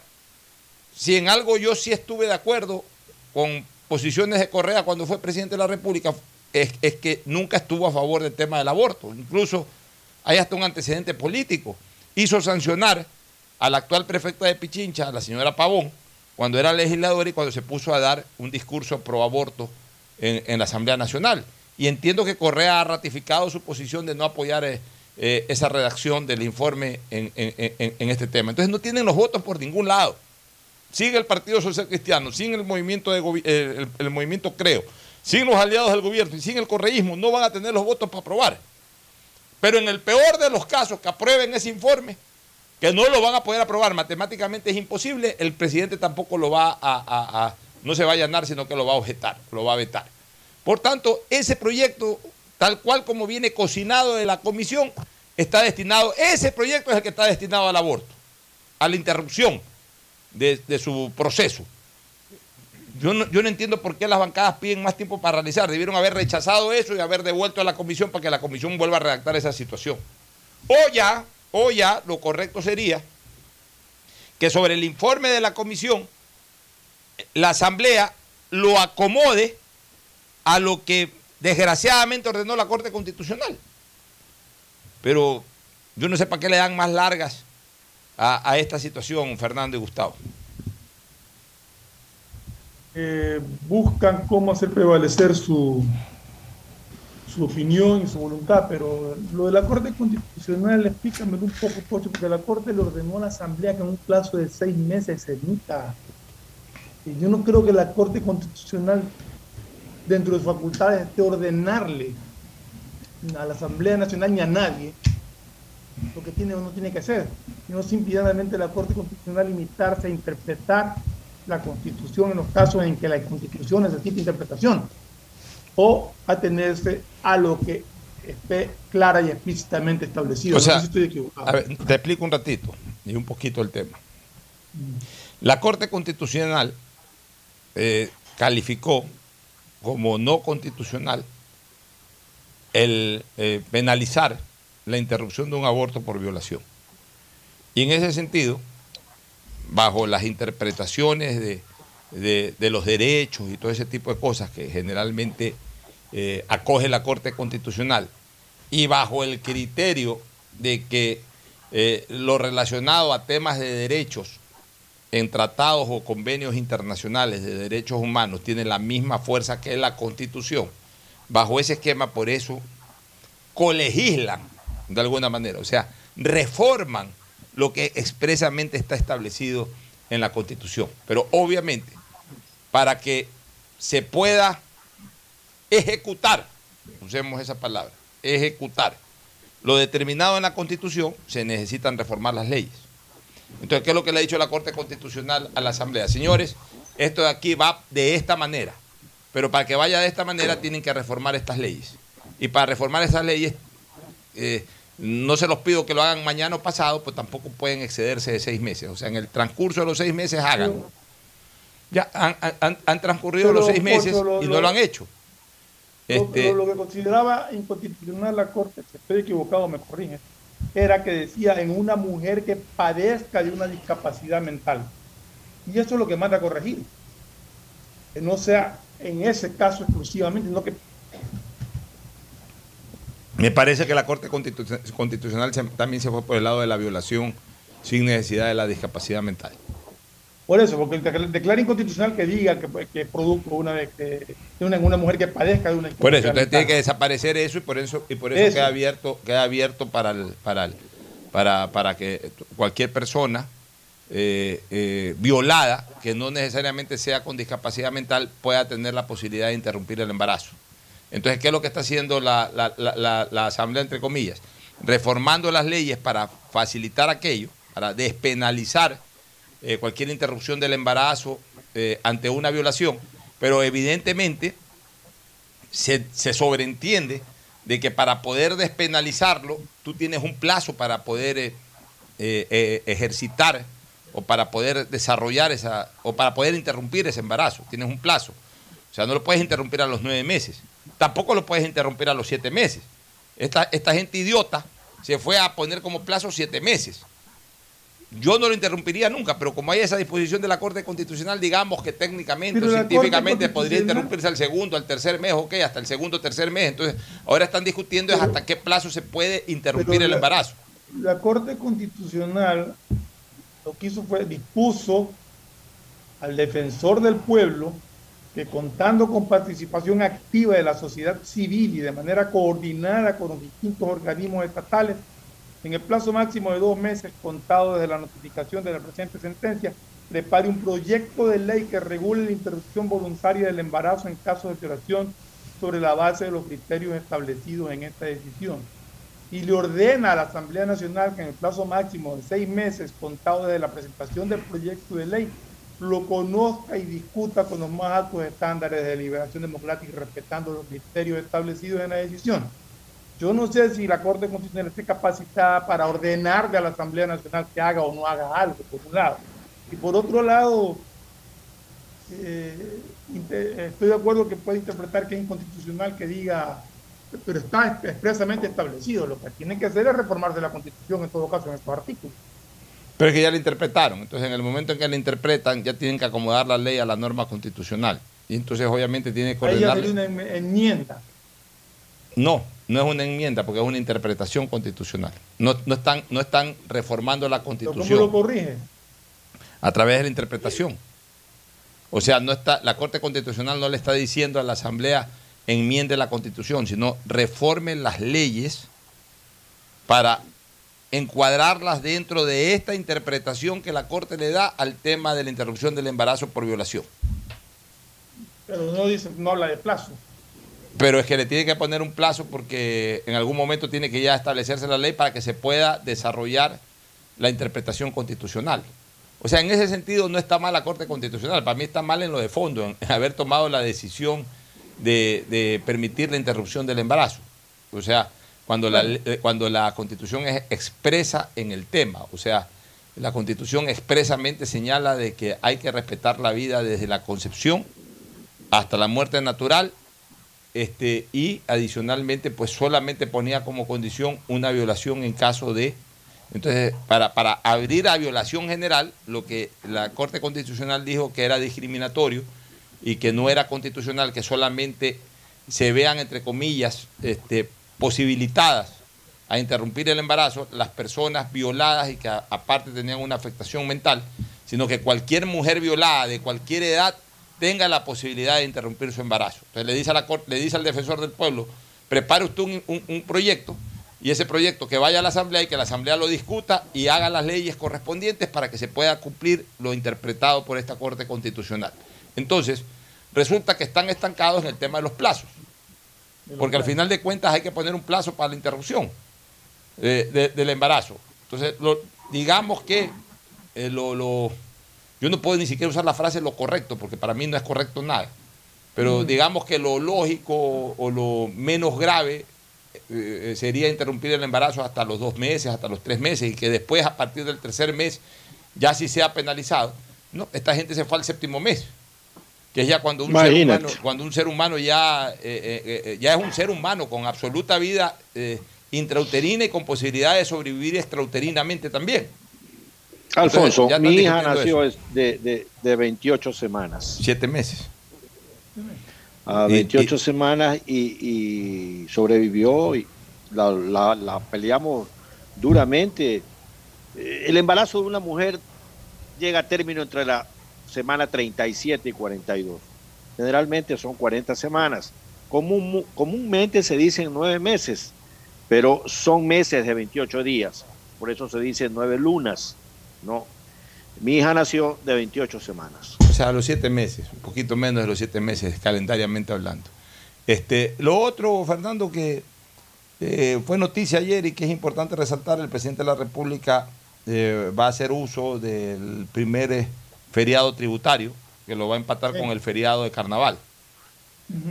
[0.96, 2.84] si en algo yo sí estuve de acuerdo
[3.34, 6.14] con posiciones de Correa cuando fue presidente de la República,
[6.52, 9.14] es, es que nunca estuvo a favor del tema del aborto.
[9.14, 9.68] Incluso
[10.24, 11.76] hay hasta un antecedente político.
[12.16, 13.06] Hizo sancionar
[13.60, 15.92] a la actual prefecta de Pichincha, la señora Pavón,
[16.36, 19.70] cuando era legisladora y cuando se puso a dar un discurso pro aborto
[20.20, 21.46] en, la Asamblea Nacional.
[21.78, 24.80] Y entiendo que Correa ha ratificado su posición de no apoyar eh,
[25.18, 28.52] eh, esa redacción del informe en, este tema.
[28.52, 30.16] Entonces no tienen los votos por ningún lado.
[30.92, 34.84] Sigue el Partido Social Cristiano, sin el movimiento, de eh, el, el movimiento Creo,
[35.24, 38.10] sin los aliados del gobierno y sin el correísmo, no van a tener los votos
[38.10, 38.60] para aprobar.
[39.60, 42.16] Pero en el peor de los casos que aprueben ese informe,
[42.80, 46.78] que no lo van a poder aprobar, matemáticamente es imposible, el presidente tampoco lo va
[46.82, 49.78] a, no se va a allanar, sino que lo va a objetar, lo va a
[49.78, 50.06] vetar.
[50.64, 52.20] Por tanto, ese proyecto,
[52.58, 54.92] tal cual como viene cocinado de la comisión,
[55.38, 58.14] está destinado, ese proyecto es el que está destinado al aborto,
[58.80, 59.62] a la interrupción
[60.32, 61.66] de, de su proceso.
[63.00, 65.70] Yo no, yo no entiendo por qué las bancadas piden más tiempo para realizar.
[65.70, 68.98] Debieron haber rechazado eso y haber devuelto a la comisión para que la comisión vuelva
[68.98, 69.98] a redactar esa situación.
[70.68, 71.26] O ya,
[71.58, 73.02] o ya, lo correcto sería
[74.38, 76.06] que sobre el informe de la comisión,
[77.34, 78.14] la asamblea
[78.50, 79.58] lo acomode
[80.44, 83.58] a lo que desgraciadamente ordenó la Corte Constitucional.
[85.02, 85.46] Pero
[85.96, 87.44] yo no sé para qué le dan más largas
[88.18, 90.14] a, esta situación, Fernando y Gustavo.
[92.96, 93.40] eh,
[93.70, 95.86] buscan cómo hacer prevalecer su,
[97.36, 102.10] su opinión y su voluntad, pero lo de la Corte Constitucional, explícame un poco, Pocho,
[102.10, 105.24] porque la Corte le ordenó a la Asamblea que en un plazo de seis meses
[105.24, 105.94] se emita.
[107.06, 109.04] Y yo no creo que la Corte Constitucional,
[110.08, 112.14] dentro de sus facultades, esté ordenarle
[113.38, 114.94] a la Asamblea Nacional ni a nadie
[116.16, 117.28] lo que tiene o no tiene que hacer,
[117.68, 120.96] sino simplemente la Corte Constitucional limitarse a interpretar
[121.48, 124.84] la Constitución en los casos en que la Constitución necesita interpretación
[125.76, 127.84] o atenerse a lo que
[128.28, 130.56] esté clara y explícitamente establecido.
[130.56, 131.48] O No sé sea, si estoy equivocado.
[131.48, 132.74] a ver, te explico un ratito
[133.06, 133.98] y un poquito el tema.
[135.42, 136.74] La Corte Constitucional
[137.76, 139.06] eh, calificó
[139.82, 141.24] como no constitucional
[142.74, 144.40] el eh, penalizar
[144.86, 146.62] la interrupción de un aborto por violación.
[147.74, 148.60] Y en ese sentido,
[149.70, 151.62] bajo las interpretaciones de,
[152.12, 155.56] de- de los derechos y todo ese tipo de cosas que generalmente
[156.12, 158.10] eh, acoge la Corte Constitucional,
[158.72, 160.20] y bajo el criterio
[160.60, 161.22] de que
[161.72, 164.40] eh, lo relacionado a temas de derechos
[165.12, 170.70] en tratados o convenios internacionales de derechos humanos tiene la misma fuerza que la Constitución,
[171.30, 172.62] bajo ese esquema por eso
[173.54, 174.42] colegislan
[174.90, 177.10] de alguna manera, o sea, reforman
[177.56, 179.70] lo que expresamente está establecido
[180.10, 180.90] en la Constitución.
[181.08, 181.92] Pero obviamente,
[182.72, 183.28] para que
[183.80, 184.60] se pueda
[185.70, 186.46] ejecutar,
[187.02, 187.92] usemos esa palabra,
[188.24, 188.96] ejecutar
[189.64, 192.72] lo determinado en la Constitución, se necesitan reformar las leyes.
[193.62, 196.08] Entonces, ¿qué es lo que le ha dicho la Corte Constitucional a la Asamblea?
[196.08, 196.56] Señores,
[196.98, 198.74] esto de aquí va de esta manera,
[199.34, 201.96] pero para que vaya de esta manera tienen que reformar estas leyes.
[202.40, 203.54] Y para reformar esas leyes,
[204.36, 204.66] eh,
[204.98, 208.40] no se los pido que lo hagan mañana o pasado, pues tampoco pueden excederse de
[208.40, 208.90] seis meses.
[208.90, 210.90] O sea, en el transcurso de los seis meses háganlo.
[211.92, 215.08] Ya han, han- han transcurrido Pero, los seis meses lo- y no lo han hecho.
[216.08, 220.20] Lo- Este, Lo, lo que consideraba inconstitucional la Corte, si estoy equivocado, me corrige,
[220.74, 224.86] era que decía en una mujer que padezca de una discapacidad mental.
[225.72, 226.84] Y eso es lo que manda a corregir.
[228.14, 230.74] Que no sea en ese caso exclusivamente, sino que
[233.38, 236.78] Me parece que la Corte Constitu- Constitucional también se fue por el lado de la
[236.78, 237.34] violación
[237.84, 239.52] sin necesidad de la discapacidad mental.
[240.46, 244.98] Por eso, porque declara inconstitucional que diga que, que es producto una de, una, una
[244.98, 248.06] mujer que padezca de una Por eso, entonces tiene que desaparecer eso y por eso,
[248.10, 248.54] y por eso, Eso.
[248.56, 250.76] queda abierto, queda abierto para el- para el-
[251.32, 253.48] para, para que cualquier persona
[254.12, 259.56] eh, eh, violada, que no necesariamente sea con discapacidad mental, pueda tener la posibilidad de
[259.56, 260.52] interrumpir el embarazo.
[261.10, 264.42] Entonces, ¿qué es lo que está haciendo la- la- la- la Asamblea, entre comillas?
[264.84, 269.00] Reformando las leyes para facilitar aquello, para despenalizar
[269.68, 271.40] eh, cualquier interrupción del embarazo
[271.74, 273.00] eh, ante una violación,
[273.40, 274.54] pero evidentemente
[275.72, 276.06] se,
[276.36, 277.24] sobreentiende
[277.66, 281.52] de que para poder despenalizarlo, tú tienes un plazo para poder
[282.20, 283.66] eh, ejercitar
[284.14, 287.66] o para poder desarrollar esa, o para poder interrumpir ese embarazo.
[287.68, 288.34] Tienes un plazo.
[288.92, 290.60] O sea, no lo puedes interrumpir a los nueve meses.
[291.00, 292.84] Tampoco lo puedes interrumpir a los siete meses.
[293.36, 294.64] Esta, esta gente idiota
[295.02, 297.02] se fue a poner como plazo siete meses.
[298.20, 301.82] Yo no lo interrumpiría nunca, pero como hay esa disposición de la Corte Constitucional, digamos
[301.84, 306.22] que técnicamente o científicamente podría interrumpirse al segundo, al tercer mes, ok, hasta el segundo
[306.22, 306.70] tercer mes.
[306.70, 306.96] Entonces,
[307.26, 310.54] ahora están discutiendo es hasta qué plazo se puede interrumpir el la- embarazo.
[311.02, 312.74] La Corte Constitucional
[313.66, 315.12] lo que hizo fue dispuso
[316.22, 317.74] al defensor del pueblo
[318.34, 323.42] que contando con participación activa de la sociedad civil y de manera coordinada con los
[323.42, 324.98] distintos organismos estatales,
[325.66, 329.76] en el plazo máximo de dos meses contado desde la notificación de la presente sentencia,
[330.08, 334.56] prepare un proyecto de ley que regule la interrupción voluntaria del embarazo en caso de
[334.56, 335.18] violación
[335.60, 338.70] sobre la base de los criterios establecidos en esta decisión
[339.30, 342.96] y le ordena a la Asamblea Nacional que en el plazo máximo de seis meses
[342.98, 345.34] contado desde la presentación del proyecto de ley
[345.80, 350.68] lo conozca y discuta con los más altos estándares de deliberación democrática y respetando los
[350.68, 352.56] criterios establecidos en la decisión.
[353.20, 357.48] Yo no sé si la Corte Constitucional esté capacitada para ordenarle a la Asamblea Nacional
[357.54, 359.18] que haga o no haga algo, por un lado.
[359.72, 360.76] Y por otro lado,
[362.12, 362.80] eh,
[363.58, 366.62] estoy de acuerdo que puede interpretar que es inconstitucional que diga,
[367.26, 369.08] pero está expresamente establecido.
[369.08, 372.16] Lo que tiene que hacer es reformarse la Constitución en todo caso en estos artículos.
[372.98, 374.00] Pero es que ya la interpretaron.
[374.00, 376.86] Entonces, en el momento en que la interpretan, ya tienen que acomodar la ley a
[376.86, 378.00] la norma constitucional.
[378.28, 379.92] Y entonces, obviamente, tiene que Ahí ya ordenarle.
[379.92, 381.02] una enm- enmienda.
[382.16, 385.14] No, no es una enmienda, porque es una interpretación constitucional.
[385.38, 388.56] No, no, están, no están reformando la Pero ¿Cómo constitución lo corrige?
[389.62, 390.78] a través de la interpretación.
[391.92, 395.10] O sea, no está, la Corte Constitucional no le está diciendo a la Asamblea
[395.48, 398.68] enmiende la Constitución, sino reforme las leyes
[399.88, 400.22] para
[400.92, 405.76] encuadrarlas dentro de esta interpretación que la Corte le da al tema de la interrupción
[405.76, 406.84] del embarazo por violación.
[408.48, 409.92] Pero no dice, no habla de plazo.
[410.78, 414.02] Pero es que le tiene que poner un plazo porque en algún momento tiene que
[414.02, 416.60] ya establecerse la ley para que se pueda desarrollar
[417.18, 418.64] la interpretación constitucional.
[419.22, 422.04] O sea, en ese sentido no está mal la Corte Constitucional, para mí está mal
[422.04, 424.26] en lo de fondo, en haber tomado la decisión
[424.80, 427.20] de, de permitir la interrupción del embarazo.
[427.72, 428.10] O sea,
[428.46, 432.48] cuando la, eh, cuando la Constitución es expresa en el tema, o sea,
[432.96, 437.66] la Constitución expresamente señala de que hay que respetar la vida desde la concepción
[438.52, 439.74] hasta la muerte natural
[440.56, 445.76] este, y adicionalmente pues solamente ponía como condición una violación en caso de...
[446.34, 451.40] Entonces, para, para abrir a violación general, lo que la Corte Constitucional dijo que era
[451.40, 452.24] discriminatorio
[452.82, 454.98] y que no era constitucional, que solamente
[455.50, 458.72] se vean, entre comillas, este, posibilitadas
[459.28, 464.04] a interrumpir el embarazo las personas violadas y que aparte tenían una afectación mental,
[464.46, 466.96] sino que cualquier mujer violada de cualquier edad
[467.40, 469.40] tenga la posibilidad de interrumpir su embarazo.
[469.48, 471.48] Entonces le dice, a la le dice al defensor del pueblo,
[471.90, 473.56] prepare usted un, un- un proyecto
[474.02, 476.88] y ese proyecto que vaya a la Asamblea y que la Asamblea lo discuta y
[476.88, 481.74] haga las leyes correspondientes para que se pueda cumplir lo interpretado por esta Corte Constitucional.
[482.16, 482.64] Entonces,
[483.14, 485.26] resulta que están estancados en el tema de los plazos,
[486.38, 488.90] porque al final de cuentas hay que poner un plazo para la interrupción
[489.82, 490.98] eh, de- del embarazo.
[491.24, 491.80] Entonces, lo-
[492.12, 492.90] digamos que
[493.56, 494.32] eh, lo, lo-
[495.06, 497.44] yo no puedo ni siquiera usar la frase lo correcto, porque para mí no es
[497.44, 498.10] correcto nada.
[498.74, 499.06] Pero Mm.
[499.06, 502.26] digamos que lo lógico o lo menos grave
[502.74, 506.36] eh, eh, sería interrumpir el embarazo hasta los dos meses, hasta los tres meses, y
[506.36, 508.02] que después, a partir del tercer mes,
[508.56, 509.76] ya sí sea penalizado.
[510.12, 511.66] No, esta gente se fue al séptimo mes,
[512.56, 516.24] que es ya cuando un, ser humano, cuando un ser humano ya, eh, ya es
[516.24, 517.96] un ser humano con absoluta vida
[518.72, 522.08] intrauterina y con posibilidad de sobrevivir extrauterinamente también.
[523.16, 524.78] Alfonso, Entonces, mi hija nació eso.
[524.94, 527.00] de, de, de 28 semanas.
[527.02, 527.68] Siete meses.
[529.26, 530.78] A Y- 28 y- semanas y,
[531.86, 532.86] y sobrevivió y
[533.32, 534.88] la, la- la peleamos
[535.36, 536.22] duramente.
[536.96, 538.40] Eh, El embarazo de una mujer
[539.20, 540.28] llega a término entre la
[540.70, 542.60] semana 37 y 42.
[543.18, 544.92] Generalmente son 40 semanas.
[545.30, 547.92] Común- comúnmente se dicen nueve meses,
[548.48, 550.66] pero son meses de 28 días.
[551.00, 552.56] Por eso se dice nueve lunas.
[553.06, 553.26] No.
[554.02, 555.96] Mi hija nació de 28 semanas.
[556.10, 559.70] O sea, a los siete meses, un poquito menos de los siete meses, calendariamente hablando.
[560.28, 562.24] Este, lo otro, Fernando, que
[563.00, 566.68] eh, fue noticia ayer y que es importante resaltar, el presidente de la República
[567.06, 569.68] eh, va a hacer uso del primer eh,
[570.12, 571.12] feriado tributario,
[571.46, 572.20] que lo va a empatar Sí.
[572.20, 573.38] con el feriado de carnaval.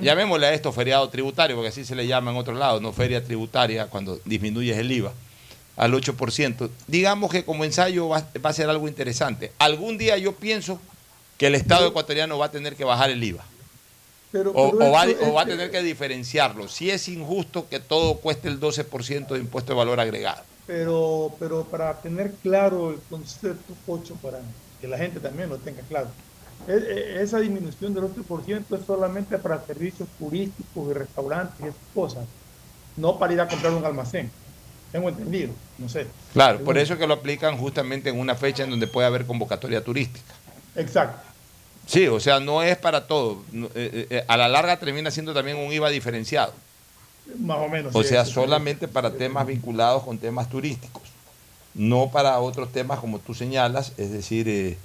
[0.00, 3.24] Llamémosle a esto feriado tributario, porque así se le llama en otros lados, no feria
[3.24, 5.12] tributaria, cuando disminuyes el IVA
[5.76, 6.70] al 8%.
[6.86, 9.52] Digamos que como ensayo va, va a ser algo interesante.
[9.58, 10.80] Algún día yo pienso
[11.38, 13.44] que el Estado ecuatoriano va a tener que bajar el IVA.
[14.30, 16.68] Pero, O, pero o va, esto- o va a tener que diferenciarlo.
[16.68, 20.42] Si es injusto que todo cueste el 12% de impuesto de valor agregado.
[20.66, 24.40] Pero, pero para tener claro el concepto, Pocho, para
[24.80, 26.08] que la gente también lo tenga claro,
[26.66, 31.76] e- e- esa disminución del 8% es solamente para servicios turísticos y restaurantes y esas
[31.94, 32.24] cosas,
[32.96, 34.30] no para ir a comprar un almacén.
[34.94, 36.06] Tengo entendido, no sé.
[36.32, 39.26] Claro, por eso es que lo aplican justamente en una fecha en donde puede haber
[39.26, 40.32] convocatoria turística.
[40.76, 41.20] Exacto.
[41.84, 43.42] Sí, o sea, no es para todo.
[43.50, 46.52] No, eh, eh, a la larga termina siendo también un IVA diferenciado.
[47.40, 47.92] Más o menos.
[47.92, 48.34] O sí, sea, sí, sí.
[48.34, 51.02] solamente para temas vinculados con temas turísticos,
[51.74, 54.78] no para otros temas como tú señalas, es decir, eh,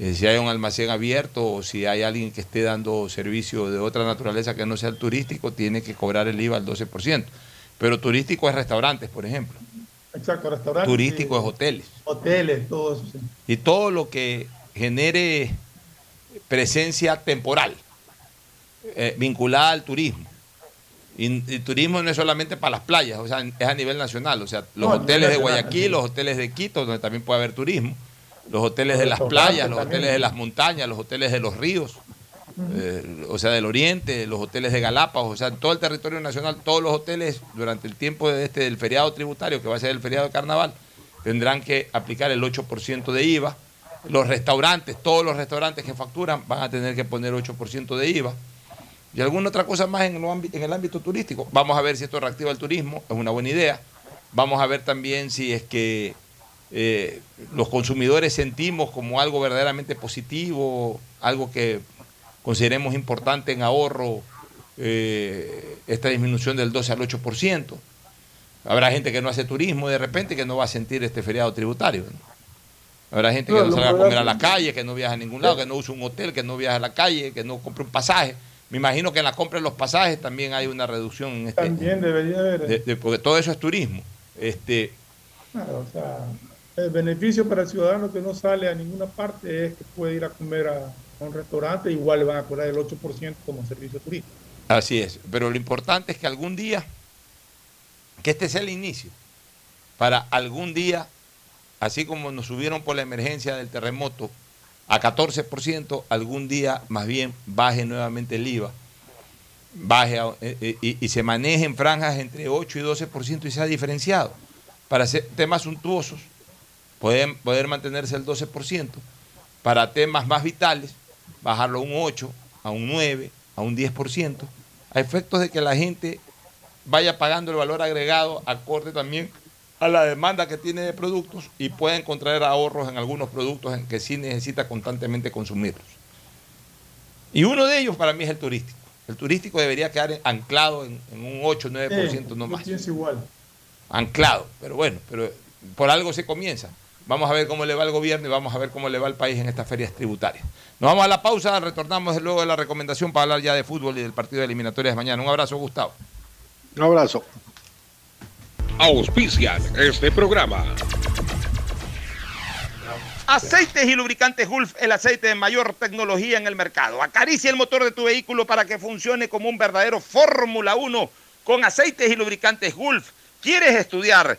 [0.00, 3.78] eh, si hay un almacén abierto o si hay alguien que esté dando servicio de
[3.78, 7.26] otra naturaleza que no sea el turístico, tiene que cobrar el IVA al 12%.
[7.78, 9.58] Pero turístico es restaurantes, por ejemplo.
[10.14, 10.90] Exacto, restaurantes.
[10.90, 11.86] Turístico es hoteles.
[12.04, 13.04] Hoteles, todo eso.
[13.12, 13.18] sí.
[13.46, 15.50] Y todo lo que genere
[16.48, 17.74] presencia temporal
[18.96, 20.26] eh, vinculada al turismo.
[21.16, 24.40] Y, turismo no es solamente para las playas, o sea, es a nivel nacional.
[24.42, 25.88] O sea, los No, hoteles de Guayaquil, sí.
[25.88, 27.94] los hoteles de Quito, donde también puede haber turismo,
[28.50, 31.96] los hoteles de las playas, los hoteles de las montañas, los hoteles de los ríos,
[32.74, 36.20] eh, o sea, del oriente, los hoteles de Galápagos, o sea, en todo el territorio
[36.20, 39.80] nacional, todos los hoteles durante el tiempo de este, del feriado tributario, que va a
[39.80, 40.74] ser el feriado de carnaval,
[41.24, 43.56] tendrán que aplicar el 8% de IVA.
[44.08, 48.34] Los restaurantes, todos los restaurantes que facturan van a tener que poner 8% de IVA.
[49.14, 51.46] Y alguna otra cosa más en, el ámbito turístico.
[51.52, 53.80] Vamos a ver si esto reactiva el turismo, es una buena idea.
[54.32, 56.14] Vamos a ver también si es que
[56.70, 57.20] eh,
[57.54, 61.80] los consumidores sentimos como algo verdaderamente positivo, algo que
[62.42, 64.20] consideremos importante en ahorro,
[64.78, 67.76] eh, esta disminución del 12 al 8%.
[68.64, 71.52] Habrá gente que no hace turismo de repente que no va a sentir este feriado
[71.52, 72.04] tributario.
[72.04, 72.32] ¿no?
[73.16, 75.16] Habrá gente que No, no salga a comer a la calle, que no viaja a
[75.16, 77.58] ningún lado, que no usa un hotel, que no viaja a la calle, que no
[77.58, 78.36] compre un pasaje.
[78.70, 81.62] Me imagino que en la compra de los pasajes también hay una reducción en este,
[81.62, 82.66] También debería haber.
[82.66, 84.02] de- de- porque todo eso es turismo.
[84.40, 84.92] Este,
[85.52, 86.18] Claro, o sea,
[86.82, 90.24] el beneficio para el ciudadano que no sale a ninguna parte es que puede ir
[90.24, 94.34] a comer a, un restaurante, igual le van a cobrar el 8% como servicio turístico.
[94.68, 96.84] Así es, pero lo importante es que algún día,
[98.22, 99.10] que este sea el inicio,
[99.98, 101.06] para algún día,
[101.80, 104.30] así como nos subieron por la emergencia del terremoto
[104.88, 108.72] a 14%, algún día más bien baje nuevamente el IVA,
[109.74, 113.66] baje eh, eh, y, y se maneje en franjas entre 8 y 12% y sea
[113.66, 114.32] diferenciado.
[114.88, 116.20] Para hacer temas suntuosos,
[116.98, 118.88] poder, poder mantenerse el 12%,
[119.62, 120.94] para temas más vitales,
[121.40, 122.30] bajarlo a un 8,
[122.62, 124.36] a un 9, a un 10%,
[124.92, 126.20] a efectos de que la gente
[126.84, 129.30] vaya pagando el valor agregado acorde también
[129.80, 133.86] a la demanda que tiene de productos y pueda encontrar ahorros en algunos productos en
[133.86, 135.84] que sí necesita constantemente consumirlos.
[137.32, 138.78] Y uno de ellos para mí es el turístico.
[139.08, 143.24] El turístico debería quedar anclado en, en un 8 9% no yo más pienso igual.
[143.90, 144.46] anclado.
[144.60, 145.30] Pero bueno, pero
[145.74, 146.70] por algo se comienza.
[147.06, 149.06] Vamos a ver cómo le va al gobierno y vamos a ver cómo le va
[149.06, 150.44] al país en estas ferias tributarias.
[150.78, 153.98] Nos vamos a la pausa, retornamos luego de la recomendación para hablar ya de fútbol
[153.98, 155.22] y del partido de eliminatorias de mañana.
[155.22, 155.92] Un abrazo, Gustavo.
[156.76, 157.24] Un abrazo.
[158.78, 160.64] Auspician este programa.
[163.26, 167.02] Aceites y lubricantes Gulf, el aceite de mayor tecnología en el mercado.
[167.02, 171.10] Acaricia el motor de tu vehículo para que funcione como un verdadero Fórmula 1
[171.44, 173.10] con aceites y lubricantes Gulf.
[173.40, 174.38] ¿Quieres estudiar,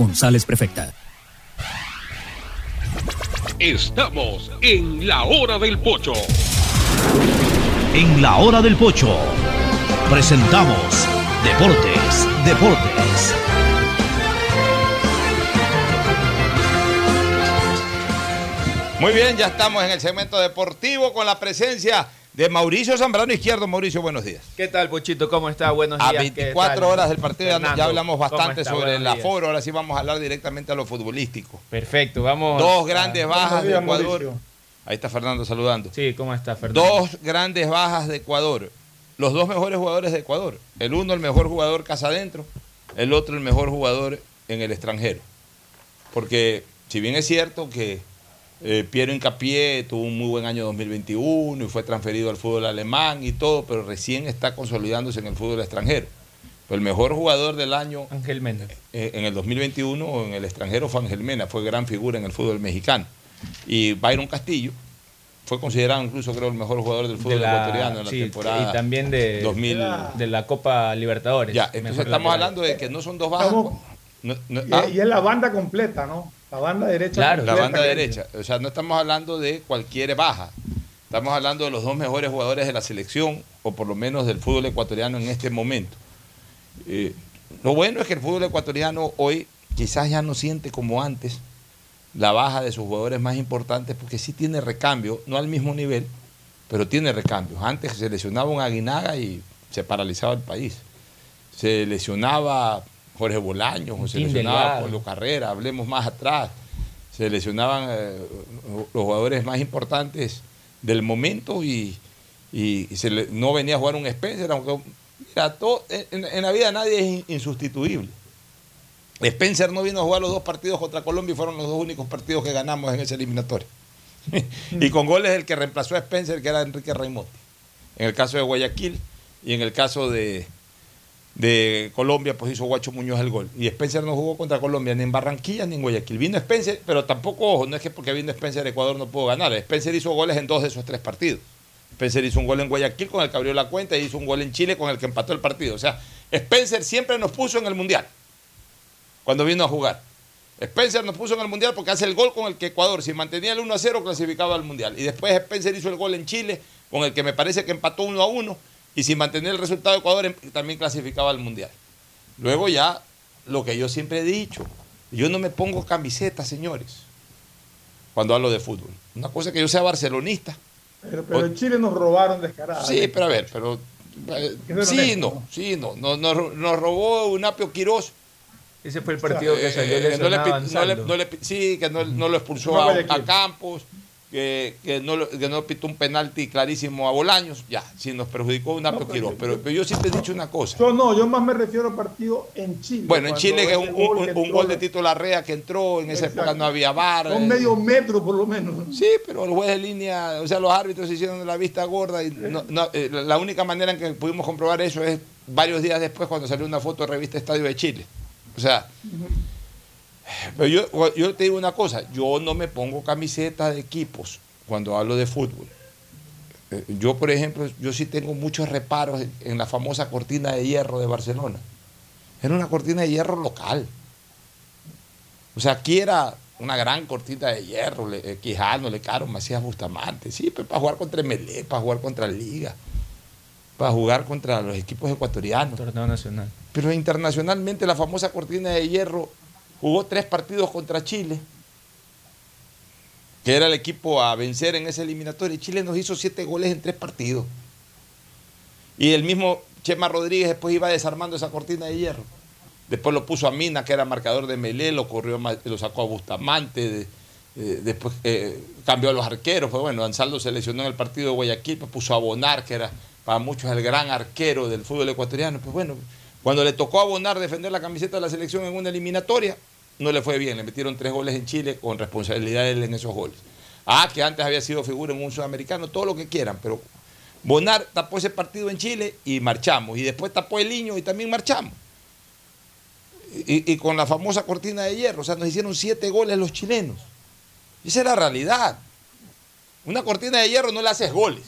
[0.00, 0.94] González Prefecta.
[3.58, 6.14] Estamos en la hora del pocho.
[7.92, 9.14] En la hora del pocho
[10.08, 11.06] presentamos
[11.44, 13.34] Deportes, Deportes.
[19.00, 22.08] Muy bien, ya estamos en el segmento deportivo con la presencia
[22.40, 23.66] de Mauricio Zambrano Izquierdo.
[23.66, 24.42] Mauricio, buenos días.
[24.56, 25.28] ¿Qué tal, Pochito?
[25.28, 25.72] ¿Cómo está?
[25.72, 26.22] Buenos A días.
[26.22, 28.72] 24 horas del partido ya- Fernando, ya hablamos ¿cómo bastante está?
[28.72, 31.60] sobre el aforo, ahora sí vamos a hablar directamente a lo futbolístico.
[31.68, 32.58] Perfecto, vamos.
[32.58, 34.06] Dos grandes a- bajas de Ecuador.
[34.06, 34.40] Mauricio.
[34.86, 35.90] Ahí está Fernando saludando.
[35.92, 36.80] Sí, ¿cómo está, Fernando?
[36.82, 38.72] Dos grandes bajas de Ecuador.
[39.18, 40.58] Los dos mejores jugadores de Ecuador.
[40.78, 42.46] El uno el mejor jugador casa adentro,
[42.96, 44.18] el otro el mejor jugador
[44.48, 45.20] en el extranjero.
[46.14, 48.00] Porque si bien es cierto que
[48.62, 53.22] eh, Piero Incapié tuvo un muy buen año 2021 y fue transferido al fútbol alemán
[53.24, 56.06] y todo, pero recién está consolidándose en el fútbol extranjero.
[56.68, 58.66] Pero el mejor jugador del año Ángel Mena.
[58.92, 62.32] eh, en el 2021 en el extranjero fue Ángel Mena, fue gran figura en el
[62.32, 63.06] fútbol mexicano.
[63.66, 64.70] Y Byron Castillo
[65.46, 68.68] fue considerado incluso creo el mejor jugador del fútbol De la- ecuatoriano en la temporada
[68.70, 69.78] y también de, 2000.
[70.14, 71.54] de la Copa Libertadores.
[71.54, 72.32] Ya, entonces estamos lateral.
[72.34, 73.46] hablando de que no son dos bajas.
[73.48, 73.72] Estamos-
[74.22, 76.30] no- no- Y, ah, y es la banda completa, ¿no?
[76.50, 77.36] La banda derecha.
[77.36, 78.26] la banda derecha.
[78.34, 80.50] O sea, no estamos hablando de cualquier baja.
[81.04, 84.38] Estamos hablando de los dos mejores jugadores de la selección, o por lo menos del
[84.38, 85.96] fútbol ecuatoriano en este momento.
[86.86, 87.14] Eh,
[87.62, 89.46] lo bueno es que el fútbol ecuatoriano hoy
[89.76, 91.38] quizás ya no siente como antes
[92.14, 96.06] la baja de sus jugadores más importantes, porque sí tiene recambio, no al mismo nivel,
[96.68, 97.62] pero tiene recambios.
[97.62, 100.78] Antes se lesionaba un Aguinaga y se paralizaba el país.
[101.56, 102.84] Se lesionaba
[103.20, 104.80] Jorge Bolaños, o se Tim lesionaba.
[104.80, 106.50] Pablo Carrera, hablemos más atrás.
[107.16, 108.16] Se lesionaban eh,
[108.94, 110.40] los jugadores más importantes
[110.82, 111.96] del momento y,
[112.52, 114.78] y se le- no venía a jugar un Spencer, aunque
[115.28, 118.08] mira, todo- en, en la vida nadie es in- insustituible.
[119.20, 122.06] Spencer no vino a jugar los dos partidos contra Colombia y fueron los dos únicos
[122.08, 123.66] partidos que ganamos en ese eliminatorio.
[124.72, 127.28] y con goles el que reemplazó a Spencer, que era Enrique Raimotti.
[127.96, 128.98] En el caso de Guayaquil
[129.44, 130.46] y en el caso de,
[131.40, 133.48] de Colombia, pues hizo Guacho Muñoz el gol.
[133.56, 136.18] Y Spencer no jugó contra Colombia ni en Barranquilla ni en Guayaquil.
[136.18, 139.52] Vino Spencer, pero tampoco, ojo, no es que porque vino Spencer Ecuador no pudo ganar.
[139.54, 141.40] Spencer hizo goles en dos de esos tres partidos.
[141.92, 144.26] Spencer hizo un gol en Guayaquil con el que abrió la cuenta y hizo un
[144.26, 145.74] gol en Chile con el que empató el partido.
[145.74, 146.00] O sea,
[146.30, 148.06] Spencer siempre nos puso en el Mundial
[149.24, 150.02] cuando vino a jugar.
[150.60, 153.14] Spencer nos puso en el Mundial porque hace el gol con el que Ecuador, si
[153.14, 154.94] mantenía el 1 a 0, clasificaba al Mundial.
[154.98, 156.60] Y después Spencer hizo el gol en Chile,
[156.90, 158.58] con el que me parece que empató 1 a 1.
[158.94, 161.70] Y si mantenía el resultado de Ecuador, em- también clasificaba al Mundial.
[162.38, 163.00] Luego ya,
[163.46, 164.64] lo que yo siempre he dicho,
[165.10, 166.98] yo no me pongo camiseta, señores,
[168.14, 168.90] cuando hablo de fútbol.
[169.14, 170.56] Una cosa es que yo sea barcelonista.
[171.02, 172.84] Pero, pero en Chile nos robaron descarada.
[172.84, 173.78] Sí, pero a ver, pero...
[174.28, 175.94] eh, sí, no, sí, no.
[175.96, 178.12] Nos, nos- nos robó Unapio Quirós.
[178.82, 181.90] Ese fue el partido que salió Eh, no le no le- no le sí, que
[181.90, 183.10] no, no lo expulsó No a, Guayaquil.
[183.10, 183.82] a Campos,
[184.30, 187.64] que, que no, que no pitó un penalti clarísimo a Bolaños.
[187.68, 189.30] Ya, sí nos perjudicó Unapio pero Quirós.
[189.32, 190.78] yo- Pero, pero yo siempre he dicho una cosa.
[190.78, 193.04] Yo no, yo más me refiero al partido en Chile.
[193.06, 196.42] Bueno, en Chile que es un, gol de Tito Larrea que entró, en esa Exacto.
[196.42, 197.26] época no había VAR.
[197.32, 198.96] Un eh, medio metro por lo menos.
[198.96, 202.22] Sí, pero el juez de línea, o sea, los árbitros se hicieron la vista gorda
[202.22, 205.82] y no- no, eh, la la única manera en que pudimos comprobar eso es varios
[205.82, 208.06] días después cuando salió una foto de revista Estadio de Chile.
[208.56, 208.86] O sea,
[210.56, 214.96] pero yo, yo te digo una cosa, yo no me pongo camiseta de equipos cuando
[214.96, 215.66] hablo de fútbol.
[216.70, 221.00] Eh, Yo, por ejemplo, yo sí tengo muchos reparos en, la famosa cortina de hierro
[221.00, 221.58] de Barcelona.
[222.42, 223.86] Era una cortina de hierro local.
[225.56, 229.62] O sea, aquí era una gran cortina de hierro, le, eh, Quijano, Le Caro, Macías
[229.62, 232.74] Bustamante, sí, pero para jugar contra Melé, para jugar contra Liga.
[233.76, 235.74] para jugar contra los equipos ecuatorianos.
[235.76, 236.48] Torneo nacional.
[236.72, 239.30] Pero internacionalmente la famosa cortina de hierro
[239.80, 241.38] jugó tres partidos contra Chile,
[243.44, 245.54] que era el equipo a vencer en esa eliminatoria.
[245.54, 247.46] Y Chile nos hizo siete goles en tres partidos.
[248.98, 252.22] Y el mismo Chema Rodríguez después iba desarmando esa cortina de hierro.
[252.88, 256.06] Después lo puso a Mina, que era marcador de Melé, lo, corrió, lo sacó a
[256.06, 257.06] Bustamante,
[257.56, 259.70] eh, después eh, cambió a los arqueros.
[259.70, 262.74] Pues bueno, Ansaldo se lesionó en el partido de Guayaquil, pues puso a Bonar, que
[262.74, 262.90] era
[263.24, 265.60] para muchos el gran arquero del fútbol ecuatoriano.
[265.60, 265.94] Pues bueno,
[266.42, 269.56] cuando le tocó a Bonar defender la camiseta de la selección en una eliminatoria,
[270.00, 270.56] no le fue bien.
[270.56, 273.36] Le metieron tres goles en Chile con responsabilidad en esos goles.
[273.86, 276.80] Ah, que antes había sido figura en un sudamericano, todo lo que quieran, pero
[277.42, 279.96] Bonar tapó ese partido en Chile y marchamos.
[279.98, 281.72] Y después tapó el niño y también marchamos.
[283.46, 286.52] Y, y con la famosa cortina de hierro, o sea, nos hicieron siete goles los
[286.52, 286.98] chilenos.
[287.84, 288.78] Esa es la realidad.
[289.84, 291.44] Una cortina de hierro no le haces goles.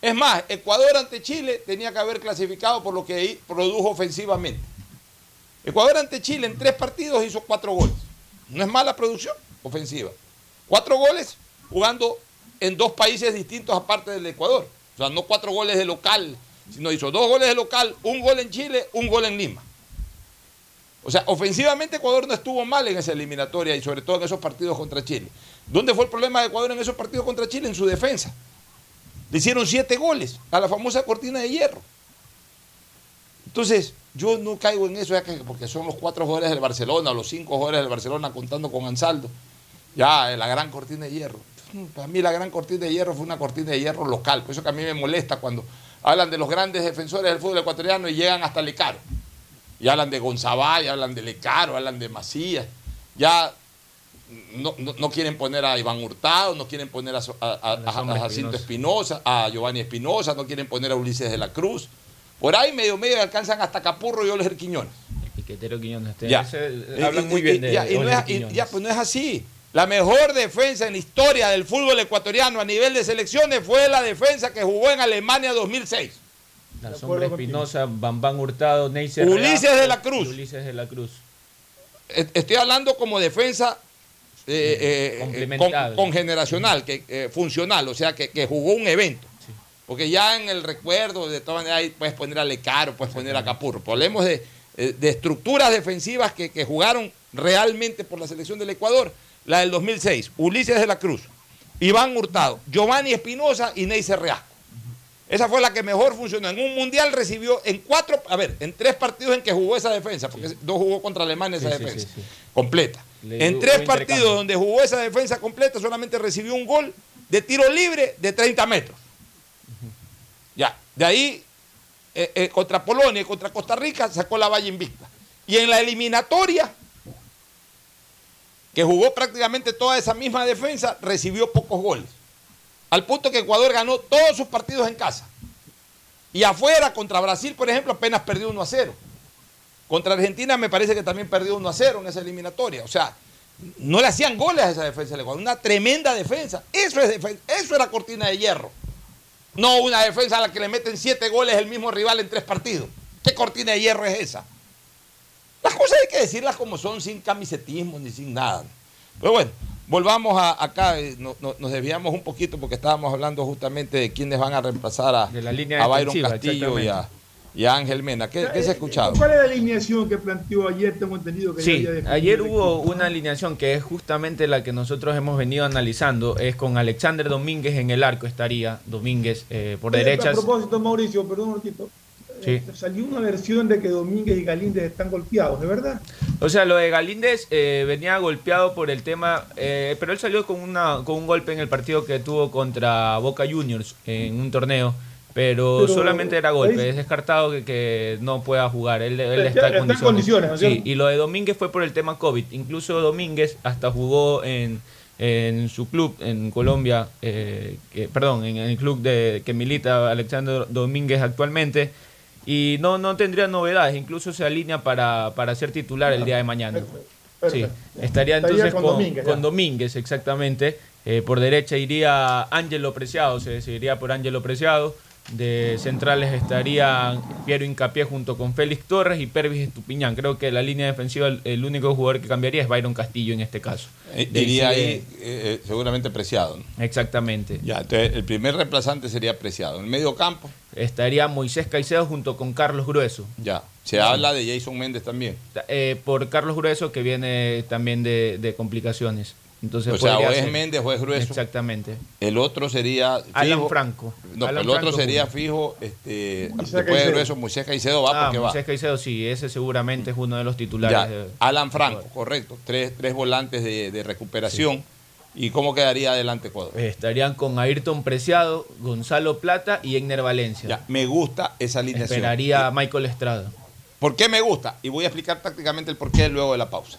[0.00, 4.60] Es más, Ecuador ante Chile tenía que haber clasificado por lo que produjo ofensivamente.
[5.64, 7.94] Ecuador ante Chile en tres partidos hizo cuatro goles.
[8.48, 10.10] No es mala producción ofensiva.
[10.68, 11.36] Cuatro goles
[11.70, 12.18] jugando
[12.60, 14.66] en dos países distintos aparte del Ecuador.
[14.94, 16.36] O sea, no cuatro goles de local,
[16.72, 19.62] sino hizo dos goles de local, un gol en Chile, un gol en Lima.
[21.04, 24.38] O sea, ofensivamente Ecuador no estuvo mal en esa eliminatoria y sobre todo en esos
[24.38, 25.28] partidos contra Chile.
[25.66, 27.68] ¿Dónde fue el problema de Ecuador en esos partidos contra Chile?
[27.68, 28.32] En su defensa.
[29.30, 31.82] Le hicieron siete goles a la famosa cortina de hierro.
[33.46, 35.14] Entonces, yo no caigo en eso,
[35.46, 38.84] porque son los cuatro jugadores del Barcelona o los cinco jugadores del Barcelona contando con
[38.84, 39.28] Ansaldo.
[39.94, 41.38] Ya, eh, la gran cortina de hierro.
[41.94, 44.42] Para mí la gran cortina de hierro fue una cortina de hierro local.
[44.42, 45.64] Por eso que a mí me molesta cuando
[46.02, 48.98] hablan de los grandes defensores del fútbol ecuatoriano y llegan hasta Lecaro.
[49.80, 52.66] Y hablan de Gonzabal, hablan de Lecaro, hablan de Macías.
[53.16, 53.52] Ya
[54.56, 57.92] no, no- no quieren poner a Iván Hurtado, no quieren poner a, a- a- a
[58.20, 61.88] Jacinto Espinosa, a Giovanni Espinosa, no quieren poner a Ulises de la Cruz.
[62.42, 64.92] Por ahí medio medio alcanzan hasta Capurro y Oliver Quiñones.
[65.36, 66.14] Piquetero Quiñones.
[66.20, 66.40] Ya.
[67.06, 68.54] hablan y- muy y- bien de ya, no es- Quiñones.
[68.54, 69.44] ya, pues no es así.
[69.72, 74.02] La mejor defensa en la historia del fútbol ecuatoriano a nivel de selecciones fue la
[74.02, 76.10] defensa que jugó en Alemania 2006.
[76.82, 80.28] La sombra Espinosa, Bambán Hurtado, Neisser Ulises de la Cruz.
[80.28, 81.12] Ulises de la Cruz.
[82.08, 83.78] Estoy hablando como defensa
[84.48, 85.94] eh, eh, Complementado.
[85.94, 89.26] con, con generacional, que, eh, funcional, o sea, que, que jugó un evento.
[89.92, 93.44] Porque ya en el recuerdo, de todas maneras, puedes poner a Lecaro, puedes poner a
[93.44, 93.82] Capurro.
[93.86, 94.42] Hablemos de,
[94.78, 99.12] eh, de estructuras defensivas que, que jugaron realmente por la selección del Ecuador.
[99.44, 101.20] La del 2006, Ulises de la Cruz,
[101.78, 104.46] Iván Hurtado, Giovanni Espinosa y Neisser Reasco.
[105.28, 106.48] Esa fue la que mejor funcionó.
[106.48, 109.90] En un mundial recibió en cuatro, a ver, en tres partidos en que jugó esa
[109.90, 112.26] defensa, porque dos jugó contra Alemania esa Sí, sí, defensa, sí, sí.
[112.54, 113.04] completa.
[113.24, 116.94] Le en tres partidos donde jugó esa defensa completa, solamente recibió un gol
[117.28, 119.01] de tiro libre de 30 metros.
[120.56, 121.44] Ya, de ahí,
[122.14, 125.08] eh, eh, contra Polonia y contra Costa Rica, sacó la valla invicta.
[125.46, 126.70] Y en la eliminatoria,
[128.74, 132.06] que jugó prácticamente toda esa misma defensa, recibió pocos goles.
[132.90, 135.26] Al punto que Ecuador ganó todos sus partidos en casa.
[136.32, 138.94] Y afuera, contra Brasil, por ejemplo, apenas perdió 1 a 0.
[139.88, 142.82] Contra Argentina me parece que también perdió 1 a 0 en esa eliminatoria.
[142.84, 143.14] O sea,
[143.78, 145.40] no le hacían goles a esa defensa Ecuador.
[145.40, 146.62] Una tremenda defensa.
[146.72, 148.70] Eso es defen- eso era cortina de hierro.
[149.54, 152.42] No una defensa a la que le meten siete goles el mismo rival en tres
[152.42, 152.88] partidos.
[153.22, 154.44] ¿Qué cortina de hierro es esa?
[155.62, 158.64] Las cosas hay que decirlas como son, sin camisetismo ni sin nada.
[159.20, 159.50] Pero bueno,
[159.86, 160.98] volvamos a, acá.
[160.98, 164.60] eh, no- no- nos desviamos un poquito porque estábamos hablando justamente de quiénes van a
[164.60, 167.08] reemplazar a, la línea a Byron Castillo y a,
[167.54, 168.28] y a Ángel Mena.
[168.30, 169.12] ¿Qué, qué se ha escuchado?
[169.14, 170.94] ¿Cuál es la alineación que planteó ayer?
[170.98, 172.92] Tengo entendido que Sí, ayer el hubo equipo.
[172.94, 176.36] una alineación que es justamente la que nosotros hemos venido analizando.
[176.38, 178.80] Es con Alexander Domínguez en el arco estaría.
[178.86, 180.30] Domínguez eh, por Oye, derecha.
[180.30, 181.88] A propósito, Mauricio, perdón un ratito.
[182.42, 182.50] Sí.
[182.52, 186.00] Eh, Salió una versión de que Domínguez y Galíndez están golpeados, ¿de verdad?
[186.40, 190.44] O sea, lo de Galíndez eh, venía golpeado por el tema, eh, pero él salió
[190.44, 194.50] con, una, con un golpe en el partido que tuvo contra Boca Juniors en un
[194.50, 194.92] torneo,
[195.34, 199.46] pero, Pero solamente era golpe, ahí- es descartado que, que no pueda jugar, él, él
[199.46, 200.00] Está- en condiciones.
[200.02, 203.56] condiciones, ¿no es Sí, y lo de Domínguez fue por el tema COVID, incluso Domínguez
[203.62, 204.80] hasta jugó en,
[205.18, 210.66] en su club en Colombia, eh, que- perdón, en el club de, que milita Alexander
[210.68, 211.90] Domínguez actualmente.
[212.44, 216.42] Y no, no tendría novedades, incluso se alinea para, para ser titular el día de
[216.42, 216.80] mañana.
[216.80, 216.84] Sí,
[217.40, 217.68] Perfecto.
[218.00, 219.40] estaría Estaría entonces con con, Domínguez, con ya.
[219.42, 220.78] Domínguez, exactamente.
[221.04, 224.94] Eh, por derecha iría Ángelo Preciado, se decidiría por Ángelo Preciado.
[225.30, 230.14] De centrales estarían Piero Incapié junto con Félix Torres y Pervis Estupiñán.
[230.14, 233.60] Creo que la línea defensiva, el, único jugador que cambiaría es Byron Castillo en este
[233.60, 233.88] caso.
[234.14, 236.58] Eh, Iría ahí eh, seguramente Preciado.
[236.58, 236.84] ¿no?
[236.84, 237.60] Exactamente.
[237.62, 239.78] Ya, entonces el primer reemplazante sería Preciado.
[239.78, 243.26] En el medio campo, estaría Moisés Caicedo junto con Carlos Grueso.
[243.42, 243.62] Ya.
[243.84, 245.36] Se habla de Jason Méndez también.
[245.68, 249.34] Eh, por Carlos Grueso, que viene también de, de complicaciones.
[249.62, 251.28] Entonces o sea, o es Méndez o es Grueso.
[251.28, 251.96] Exactamente.
[252.18, 253.18] El otro sería.
[253.32, 254.12] Alan Franco.
[254.34, 255.76] No, Alan el otro Franco sería fijo.
[255.80, 257.10] Este, Moisés después de.
[257.12, 258.44] Grueso, Moisés Caicedo va Ah, porque va.
[258.46, 260.98] Moisés Caicedo, sí, ese seguramente es uno de los titulares.
[260.98, 262.58] Ya, de- Alan Franco, correcto.
[262.64, 264.82] Tres, tres volantes de, de recuperación.
[265.34, 266.72] ¿Y cómo quedaría adelante Ecuador?
[266.76, 270.68] Eh, Estarían con Ayrton Preciado, Gonzalo Plata y Egner Valencia.
[270.68, 272.18] Ya, me gusta esa alineación.
[272.18, 273.50] Esperaría a Michael Estrada.
[273.98, 274.76] ¿Por qué me gusta?
[274.82, 276.98] Y voy a explicar tácticamente el porqué luego de la pausa.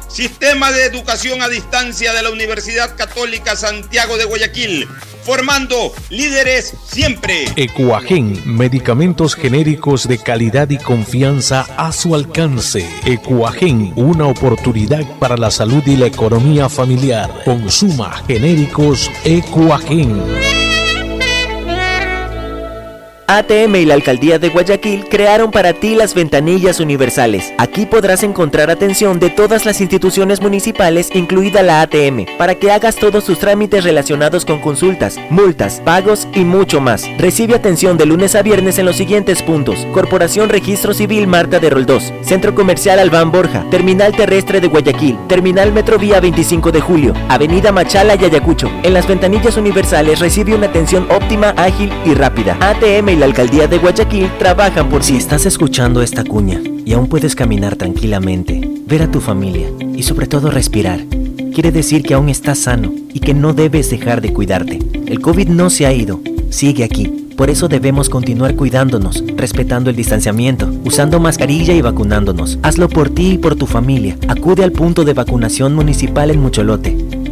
[0.11, 4.85] Sistema de Educación a Distancia de la Universidad Católica Santiago de Guayaquil,
[5.23, 7.45] formando líderes siempre.
[7.55, 12.85] Ecuagen, medicamentos genéricos de calidad y confianza a su alcance.
[13.05, 17.31] Ecuagen, una oportunidad para la salud y la economía familiar.
[17.45, 20.60] Consuma genéricos Ecuagen.
[23.37, 27.53] ATM y la Alcaldía de Guayaquil crearon para ti las ventanillas universales.
[27.57, 32.97] Aquí podrás encontrar atención de todas las instituciones municipales, incluida la ATM, para que hagas
[32.97, 37.05] todos tus trámites relacionados con consultas, multas, pagos y mucho más.
[37.17, 39.87] Recibe atención de lunes a viernes en los siguientes puntos.
[39.93, 45.71] Corporación Registro Civil Marta de Roldós, Centro Comercial Albán Borja, Terminal Terrestre de Guayaquil, Terminal
[45.71, 48.69] Metrovía 25 de Julio, Avenida Machala y Ayacucho.
[48.83, 52.57] En las ventanillas universales recibe una atención óptima, ágil y rápida.
[52.59, 57.05] ATM y la Alcaldía de Guayaquil trabajan por si estás escuchando esta cuña y aún
[57.05, 61.01] puedes caminar tranquilamente, ver a tu familia y sobre todo respirar.
[61.53, 64.79] Quiere decir que aún estás sano y que no debes dejar de cuidarte.
[65.05, 66.19] El COVID no se ha ido,
[66.49, 67.27] sigue aquí.
[67.37, 72.57] Por eso debemos continuar cuidándonos, respetando el distanciamiento, usando mascarilla y vacunándonos.
[72.63, 74.17] Hazlo por ti y por tu familia.
[74.29, 77.20] Acude al punto de vacunación municipal en Mucholote.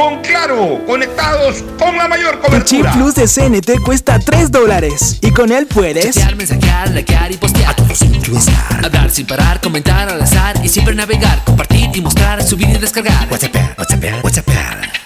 [0.00, 2.92] Con Claro, conectados con la mayor El chip cobertura.
[2.92, 7.72] plus de CNT cuesta 3 dólares y con él puedes Chatear, mensajear, likear y postear.
[7.72, 8.18] A todos sin
[8.82, 13.28] Hablar sin parar, comentar al azar y siempre navegar, compartir y mostrar, subir y descargar.
[13.30, 14.48] WhatsApp, WhatsApp, WhatsApp.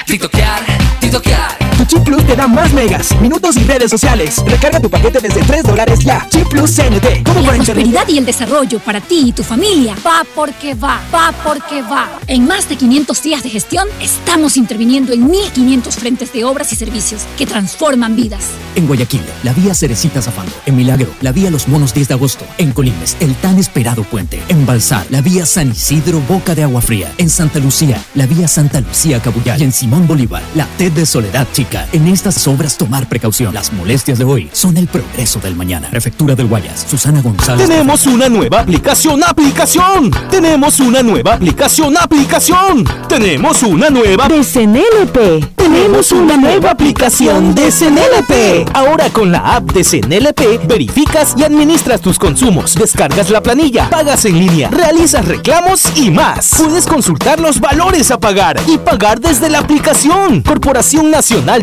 [0.07, 0.63] TikTokear,
[1.01, 1.64] TikTokear.
[1.95, 4.43] Chip Plus te da más megas, minutos y redes sociales.
[4.45, 6.27] Recarga tu paquete desde 3 dólares ya.
[6.29, 7.23] Chip Plus CNT.
[7.25, 11.33] Como La prosperidad y el desarrollo para ti y tu familia va porque va, va
[11.45, 12.19] porque va.
[12.27, 16.77] En más de 500 días de gestión, estamos interviniendo en 1.500 frentes de obras y
[16.77, 18.43] servicios que transforman vidas.
[18.75, 20.53] En Guayaquil, la vía Cerecita Zafando.
[20.67, 22.45] En Milagro, la vía Los Monos 10 de agosto.
[22.59, 24.43] En Colimes, el tan esperado puente.
[24.49, 27.13] En Balsar, la vía San Isidro Boca de Agua Fría.
[27.19, 29.61] En Santa Lucía, la vía Santa Lucía Cabuyal.
[29.61, 31.84] Y en Simón Bolívar, la TED de Soledad Chica.
[31.93, 33.53] En estas estas obras tomar precaución.
[33.53, 35.91] Las molestias de hoy son el progreso del mañana.
[35.91, 37.69] Prefectura del Guayas, Susana González.
[37.69, 40.11] Tenemos una nueva aplicación, aplicación.
[40.31, 42.85] Tenemos una nueva aplicación, aplicación.
[43.11, 45.55] Tenemos una nueva de CNLP.
[45.75, 48.71] Tenemos una nueva aplicación de CNLP.
[48.73, 54.25] Ahora con la app de CNLP verificas y administras tus consumos, descargas la planilla, pagas
[54.25, 56.55] en línea, realizas reclamos y más.
[56.59, 60.43] Puedes consultar los valores a pagar y pagar desde la aplicación.
[60.43, 61.63] Corporación Nacional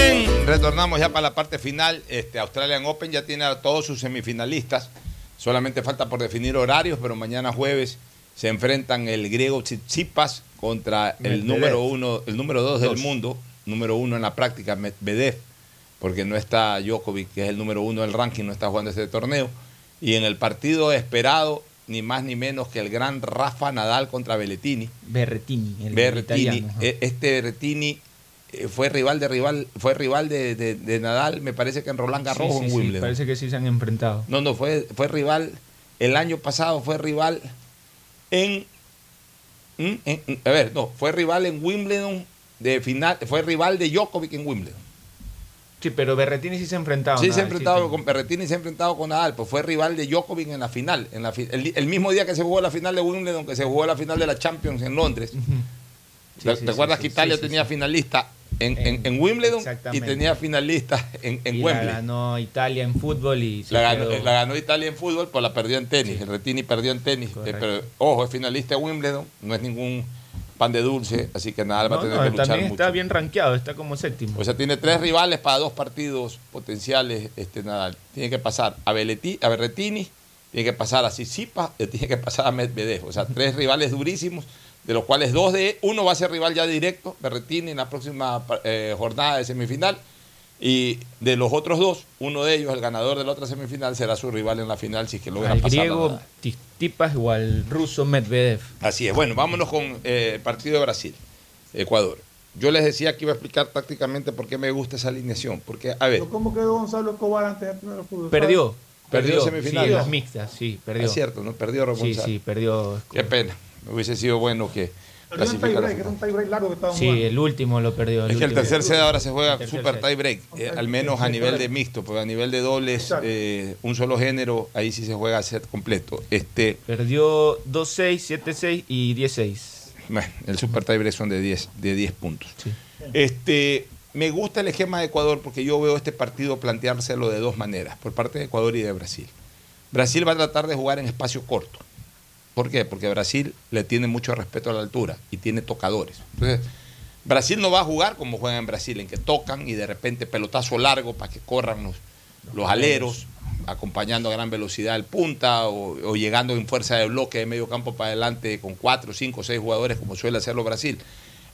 [0.51, 2.03] retornamos ya para la parte final.
[2.09, 4.89] Este Australian Open ya tiene a todos sus semifinalistas.
[5.37, 7.97] Solamente falta por definir horarios, pero mañana jueves
[8.35, 11.45] se enfrentan el griego Tsitsipas contra el Medvedev.
[11.45, 15.37] número uno, el número dos, del mundo, número uno en la práctica, Medvedev,
[15.99, 19.07] porque no está Djokovic, que es el número uno del ranking, no está jugando este
[19.07, 19.49] torneo.
[20.01, 24.35] Y en el partido esperado, ni más ni menos que el gran Rafa Nadal contra
[24.35, 24.89] Belletini.
[25.07, 26.67] Berretini, el italiano.
[26.69, 26.77] ajá.
[26.81, 27.99] E- Este Berrettini eh,
[28.69, 32.25] fue rival de rival, fue rival de, de- de Nadal, me parece que en Roland
[32.25, 33.01] Garros Sí, sí, en sí, Wimbledon.
[33.01, 34.23] parece que sí se han enfrentado.
[34.27, 35.51] No, no, fue, fue rival,
[35.99, 37.41] el año pasado fue rival
[38.31, 38.65] en,
[39.77, 42.25] en- en- a ver, no, fue rival en Wimbledon
[42.59, 44.79] de final, fue rival de Djokovic en Wimbledon.
[45.81, 47.17] Sí, pero Berretini sí se ha enfrentado.
[47.17, 47.89] Sí, se ha enfrentado sí.
[47.89, 51.07] con Berrettini, se ha enfrentado con Nadal, pues fue rival de Djokovic en la final,
[51.11, 53.63] en la el, el mismo día que se jugó la final de Wimbledon, que se
[53.63, 55.31] jugó la final de la Champions en Londres.
[56.43, 57.69] ¿Te, sí, te acuerdas sí, que sí, Italia sí, sí, tenía sí.
[57.69, 58.27] finalista
[58.61, 59.63] en, en- en Wimbledon
[59.93, 61.85] y tenía finalista en, en Y Wembley?
[61.87, 65.41] La ganó Italia en fútbol y se La ganó, la ganó Italia en fútbol, pues
[65.41, 66.21] la perdió en tenis.
[66.21, 67.29] El Retini perdió en tenis.
[67.45, 70.05] eh, pero ojo, es finalista de Wimbledon, no es ningún
[70.57, 72.83] pan de dulce, así que Nadal va a No, tener no, que luchar también mucho.
[72.83, 74.39] está bien rankeado, está como séptimo.
[74.39, 77.97] O sea, tiene tres rivales para dos partidos potenciales este Nadal.
[78.13, 80.07] Tiene que pasar a, Belletti- a Berretini,
[80.51, 83.05] tiene que pasar a Tsitsipas, y tiene que pasar a Medvedev.
[83.05, 84.45] O sea, tres rivales durísimos,
[84.83, 87.89] de los cuales dos de uno va a ser rival ya directo, Berretini en la
[87.89, 89.97] próxima eh, jornada de semifinal.
[90.63, 94.15] Y de los otros dos, uno de ellos, el ganador de la otra semifinal, será
[94.15, 95.79] su rival en la final si es que logra al pasar.
[95.79, 96.19] a griego.
[96.77, 98.59] Tipas o al ruso Medvedev.
[98.79, 99.15] Así es.
[99.15, 101.15] Bueno, vámonos con eh, el partido de Brasil,
[101.73, 102.19] Ecuador.
[102.53, 105.61] Yo les decía que iba a explicar tácticamente por qué me gusta esa alineación.
[105.65, 108.29] Porque, a ver, Pero ¿Cómo quedó Gonzalo Escobar antes de tener fútbol?
[108.29, 108.75] Perdió.
[109.09, 109.89] Perdió Sí, semifinales.
[109.91, 111.05] en las mixtas, sí, perdió.
[111.05, 111.53] Es cierto, ¿no?
[111.53, 113.01] Perdió Sí, sí, perdió.
[113.11, 113.55] Qué pena.
[113.87, 114.91] Hubiese sido bueno que
[115.29, 115.87] Perdió un clasificara.
[115.87, 117.25] tiebreak, era un tiebreak largo que estaban Sí, jugando.
[117.27, 118.25] el último lo perdió.
[118.27, 118.61] Es que el último.
[118.61, 120.01] tercer set ahora se juega super set.
[120.03, 123.77] tie break, eh, al menos a nivel de mixto, porque a nivel de dobles, eh,
[123.81, 126.21] un solo género, ahí sí se juega set completo.
[126.31, 129.93] Este, Perdió 2-6, 7-6 y 10-6.
[130.09, 132.49] bueno, el super tie break son de 10, de 10 puntos.
[133.13, 137.55] Este, me gusta el esquema de Ecuador porque yo veo este partido planteárselo de dos
[137.57, 139.27] maneras, por parte de Ecuador y de Brasil.
[139.91, 141.79] Brasil va a tratar de jugar en espacio corto.
[142.61, 142.85] ¿Por qué?
[142.85, 146.17] Porque Brasil le tiene mucho respeto a la altura y tiene tocadores.
[146.35, 146.59] Entonces,
[147.25, 150.27] Brasil no va a jugar como juegan en Brasil, en que tocan y de repente
[150.27, 151.95] pelotazo largo para que corran los,
[152.53, 153.25] los aleros,
[153.65, 157.67] acompañando a gran velocidad el punta o, o llegando en fuerza de bloque de medio
[157.67, 160.99] campo para adelante con cuatro, cinco, seis jugadores como suele hacerlo Brasil.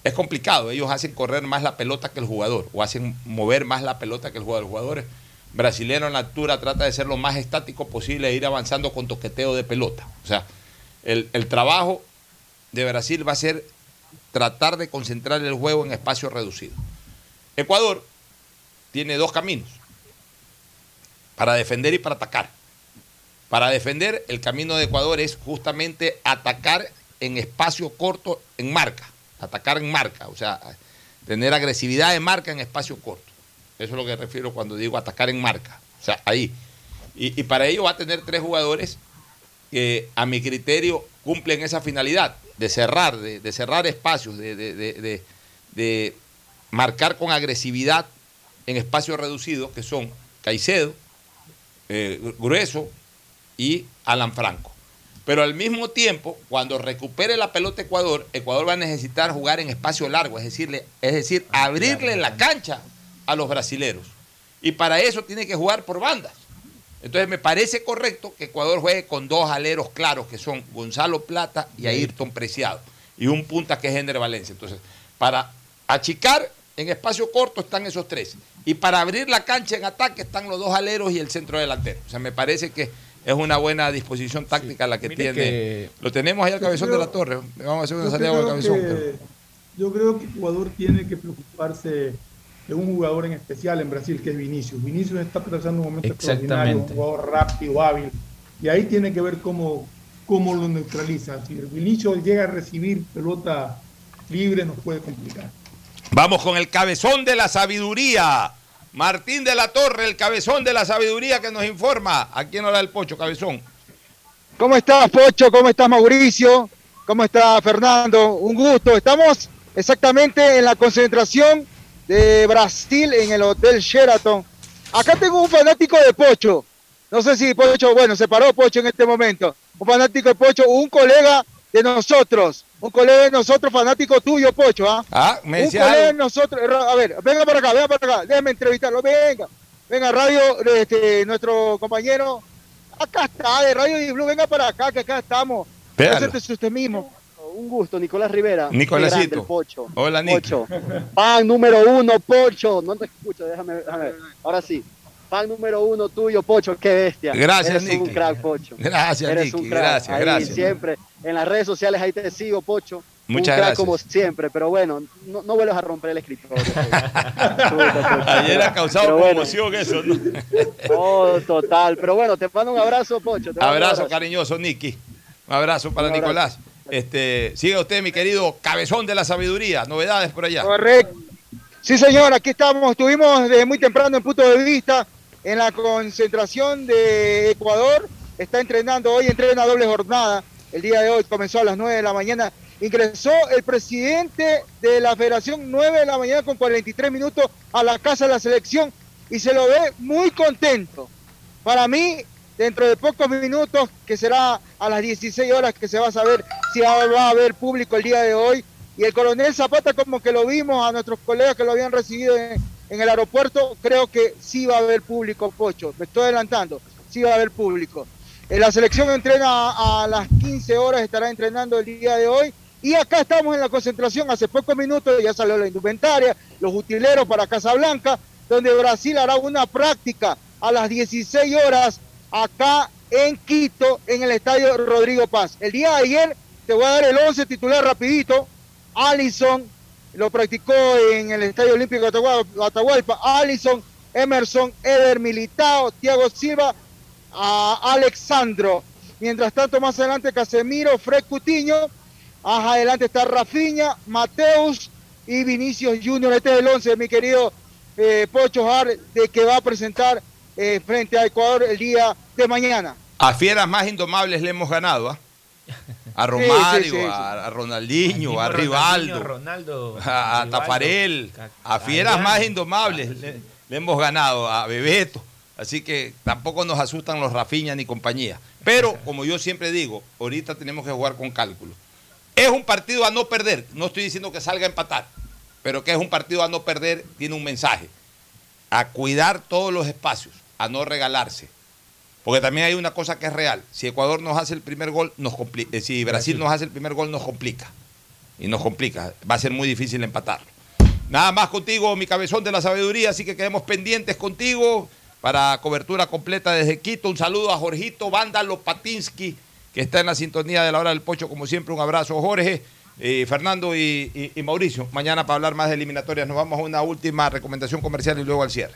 [0.04, 0.72] es complicado.
[0.72, 4.34] Ellos hacen correr más la pelota que el jugador o hacen mover más la pelota
[4.34, 4.66] que el jugador.
[4.66, 5.06] El jugador
[5.54, 9.08] brasileño en la altura trata de ser lo más estático posible e ir avanzando con
[9.08, 10.06] toqueteo de pelota.
[10.26, 10.46] O sea,
[11.08, 12.04] el, trabajo
[12.74, 13.64] de Brasil va a ser
[14.34, 16.74] tratar de concentrar el juego en espacio reducido.
[17.56, 18.06] Ecuador
[18.92, 19.70] tiene dos caminos,
[21.36, 22.50] para defender y para atacar.
[23.48, 29.10] Para defender, el camino de Ecuador es justamente atacar en espacio corto, en marca,
[29.40, 30.60] atacar en marca, o sea,
[31.26, 33.32] tener agresividad de marca en espacio corto.
[33.80, 36.52] Eso es lo que refiero cuando digo atacar en marca, o sea, ahí.
[37.16, 39.00] Y para ello va a tener tres jugadores
[39.72, 45.24] que a mi criterio cumplen esa finalidad de cerrar, de, de cerrar espacios, de,
[46.72, 48.06] marcar con agresividad
[48.66, 50.10] en espacios reducidos, que son
[50.42, 50.94] Caicedo,
[51.90, 52.90] eh, Grueso
[53.58, 54.72] y Alan Franco.
[55.26, 59.70] Pero al mismo tiempo, cuando recupere la pelota Ecuador, Ecuador va a necesitar jugar en
[59.70, 62.82] espacio largo, es decir, es decir abrirle la cancha
[63.26, 64.08] a los brasileros.
[64.62, 66.34] Y para eso tiene que jugar por bandas.
[67.04, 71.68] Entonces me parece correcto que Ecuador juegue con dos aleros claros, que son Gonzalo Plata
[71.78, 72.80] y Ayrton Preciado,
[73.18, 74.54] y un punta que es Ender Valencia.
[74.54, 74.80] Entonces,
[75.18, 75.52] para
[75.88, 78.36] achicar en espacio corto están esos tres.
[78.66, 82.00] Y para abrir la cancha en ataque están los dos aleros y el centro delantero.
[82.06, 82.90] O sea, me parece que
[83.26, 85.34] es una buena disposición táctica la que tiene.
[85.34, 87.40] que- Lo tenemos ahí al cabezón de la torre.
[87.58, 88.76] Vamos a hacer una salida con el creo, cabezón.
[88.82, 89.18] que, pero-
[89.78, 92.14] yo creo que Ecuador tiene que preocuparse
[92.68, 94.84] de un jugador en especial en Brasil, que es Vinicius.
[94.84, 98.12] Vinicius está atravesando un momento extraordinario, un jugador rápido, hábil,
[98.62, 99.88] y ahí tiene que ver cómo,
[100.26, 101.46] cómo lo neutraliza.
[101.46, 103.80] Si el Vinicius llega a recibir pelota
[104.30, 105.50] libre, nos puede complicar.
[106.12, 108.52] Vamos con el cabezón de la sabiduría.
[108.94, 112.30] Martín de la Torre, el cabezón de la sabiduría que nos informa.
[112.34, 113.62] Aquí en Hora del Pocho, cabezón.
[114.58, 115.52] ¿Cómo estás, Pocho?
[115.52, 116.70] ¿Cómo estás, Mauricio?
[117.06, 118.34] ¿Cómo está Fernando?
[118.34, 118.98] Un gusto.
[118.98, 121.68] Estamos exactamente en la concentración
[122.08, 124.44] de Brasil en el Hotel Sheraton.
[124.94, 126.64] Acá tengo un fanático de Pocho.
[127.12, 129.56] No sé si Pocho, bueno, se paró Pocho en este momento.
[129.78, 132.66] Un fanático de Pocho, un colega de nosotros.
[132.80, 134.90] Un colega de nosotros, fanático tuyo, Pocho.
[134.90, 135.04] ¿ah?
[135.12, 136.62] Ah, me un decía colega de nosotros.
[136.88, 138.26] A ver, venga para acá, venga para acá.
[138.26, 139.02] Déjame entrevistarlo.
[139.02, 139.48] Venga.
[139.90, 142.44] Venga, radio, este, nuestro compañero.
[143.00, 144.26] Acá está, de Radio Di Blue.
[144.26, 145.68] Venga para acá, que acá estamos.
[145.96, 146.18] Véalo.
[146.18, 147.17] Preséntese usted mismo.
[147.58, 148.70] Un gusto, Nicolás Rivera.
[148.72, 149.44] Nicolásito.
[149.44, 149.88] Pocho.
[149.96, 150.36] Hola, Nick.
[150.36, 150.68] Pocho.
[151.16, 152.82] Fan número uno, Pocho.
[152.84, 154.16] No te escucho, déjame, déjame ver.
[154.44, 154.84] Ahora sí.
[155.28, 156.78] Fan número uno tuyo, Pocho.
[156.78, 157.34] Qué bestia.
[157.34, 158.14] Gracias, Eres un Nicky.
[158.14, 158.76] crack, Pocho.
[158.78, 159.82] Gracias, Eres Nicky, un crack.
[159.82, 160.56] gracias, Ahí gracias.
[160.56, 160.98] siempre.
[161.24, 163.04] En las redes sociales ahí te sigo, Pocho.
[163.28, 163.78] Muchas un crack gracias.
[163.80, 166.64] como siempre, pero bueno, no, no vuelvas a romper el escritorio.
[168.28, 169.28] Ayer ha causado bueno.
[169.30, 170.16] conmoción eso, ¿no?
[170.96, 171.98] Oh, total.
[171.98, 173.52] Pero bueno, te mando un abrazo, Pocho.
[173.54, 174.98] te un Abrazo cariñoso, Nicky.
[175.48, 176.28] Un abrazo para Un abrazo.
[176.28, 176.60] Nicolás.
[176.90, 179.86] Este, siga usted, mi querido cabezón de la sabiduría.
[179.86, 180.64] Novedades por allá.
[180.64, 181.16] Correcto.
[181.82, 182.92] Sí, señor, aquí estamos.
[182.92, 185.08] Estuvimos desde muy temprano en punto de vista
[185.44, 188.08] en la concentración de Ecuador.
[188.38, 190.44] Está entrenando hoy, entrena doble jornada.
[190.72, 192.52] El día de hoy comenzó a las 9 de la mañana.
[192.82, 197.98] Ingresó el presidente de la federación 9 de la mañana con 43 minutos a la
[197.98, 198.92] casa de la selección
[199.30, 201.10] y se lo ve muy contento.
[201.64, 202.18] Para mí,
[202.58, 206.44] dentro de pocos minutos, que será a las 16 horas que se va a saber
[206.74, 208.64] si va a haber público el día de hoy.
[208.98, 212.36] Y el coronel Zapata, como que lo vimos a nuestros colegas que lo habían recibido
[212.36, 215.94] en, el aeropuerto, creo que sí va a haber público, Pocho.
[216.00, 218.08] Me estoy adelantando, sí va a haber público.
[218.50, 222.54] Eh, La selección entrena a, a las 15 horas, estará entrenando el día de hoy.
[222.82, 227.28] Y acá estamos en la concentración, hace pocos minutos ya salió la indumentaria, los utileros
[227.28, 228.18] para Casablanca,
[228.48, 232.00] donde Brasil hará una práctica a las 16 horas
[232.32, 235.58] acá en Quito, en el estadio Rodrigo Paz.
[235.60, 238.48] El día de ayer te voy a dar el 11 titular rapidito.
[238.94, 239.64] Allison
[240.14, 240.74] lo practicó
[241.12, 243.20] en el Estadio Olímpico de Atahualpa.
[243.24, 243.84] Allison,
[244.14, 246.74] Emerson, Eder Militao, Thiago Silva,
[247.32, 248.84] a Alexandro.
[249.20, 251.76] Mientras tanto, más adelante Casemiro, Fred Cutiño.
[252.44, 254.90] Más adelante está Rafinha, Mateus
[255.26, 256.34] y Vinicius Junior.
[256.34, 257.52] Este es el 11, mi querido
[257.98, 260.22] eh, Pocho Jar, de que va a presentar
[260.58, 262.96] eh, frente a Ecuador el día de mañana.
[263.20, 265.18] A fieras más indomables le hemos ganado, ¿ah?
[266.16, 267.06] A Romario, sí, sí, sí.
[267.10, 271.32] A, a Ronaldinho, a Rivaldo, Ronaldo, a, a Rivaldo, Tafarel,
[271.64, 272.24] a- a fieras Adrián.
[272.24, 273.40] más indomables le,
[273.70, 275.24] le hemos ganado, a Bebeto.
[275.58, 278.40] Así que tampoco nos asustan los Rafiña ni compañía.
[278.64, 281.74] Pero, como yo siempre digo, ahorita tenemos que jugar con cálculo.
[282.36, 283.66] Es un partido a no perder.
[283.74, 285.08] No estoy diciendo que salga a empatar,
[285.64, 287.90] pero que es un partido a no perder, tiene un mensaje.
[288.70, 291.48] A cuidar todos los espacios, a no regalarse.
[292.24, 293.64] Porque también hay una cosa que es real.
[293.72, 295.80] Si Ecuador nos hace el primer gol, nos complica.
[295.80, 297.72] Si Brasil, nos hace el primer gol, nos complica.
[298.40, 299.14] y nos complica.
[299.30, 300.46] Va a ser muy difícil empatarlo.
[301.10, 304.90] Nada más contigo, mi cabezón de la sabiduría, así que quedemos pendientes contigo
[305.22, 307.10] para cobertura completa desde Quito.
[307.10, 309.36] Un saludo a Jorgito Vándalo Patinsky,
[309.74, 311.74] que está en la sintonía de la hora del pocho, como siempre.
[311.74, 312.62] Un abrazo, Jorge,
[313.00, 314.88] eh, Fernando y, y- y Mauricio.
[314.92, 318.44] Mañana para hablar más de eliminatorias nos vamos a una última recomendación comercial y luego
[318.44, 318.76] al cierre.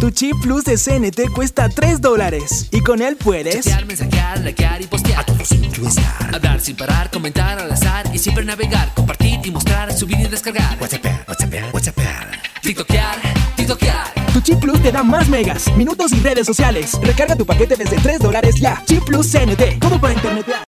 [0.00, 4.80] Tu chip plus de CNT cuesta 3 dólares y con él puedes Chatear, mensajear, likear
[4.80, 5.20] y postear.
[5.20, 6.34] A todos sin estar.
[6.34, 10.78] Hablar sin parar, comentar al azar y siempre navegar, compartir y mostrar, subir y descargar.
[10.80, 11.98] WhatsApp, WhatsApp, WhatsApp.
[12.62, 13.18] TikTokear,
[13.56, 14.32] TikTokear.
[14.32, 16.92] Tu chip plus te da más megas, minutos y redes sociales.
[17.02, 18.82] Recarga tu paquete desde 3 dólares ya.
[18.86, 20.58] Chip plus CNT, como para internetear.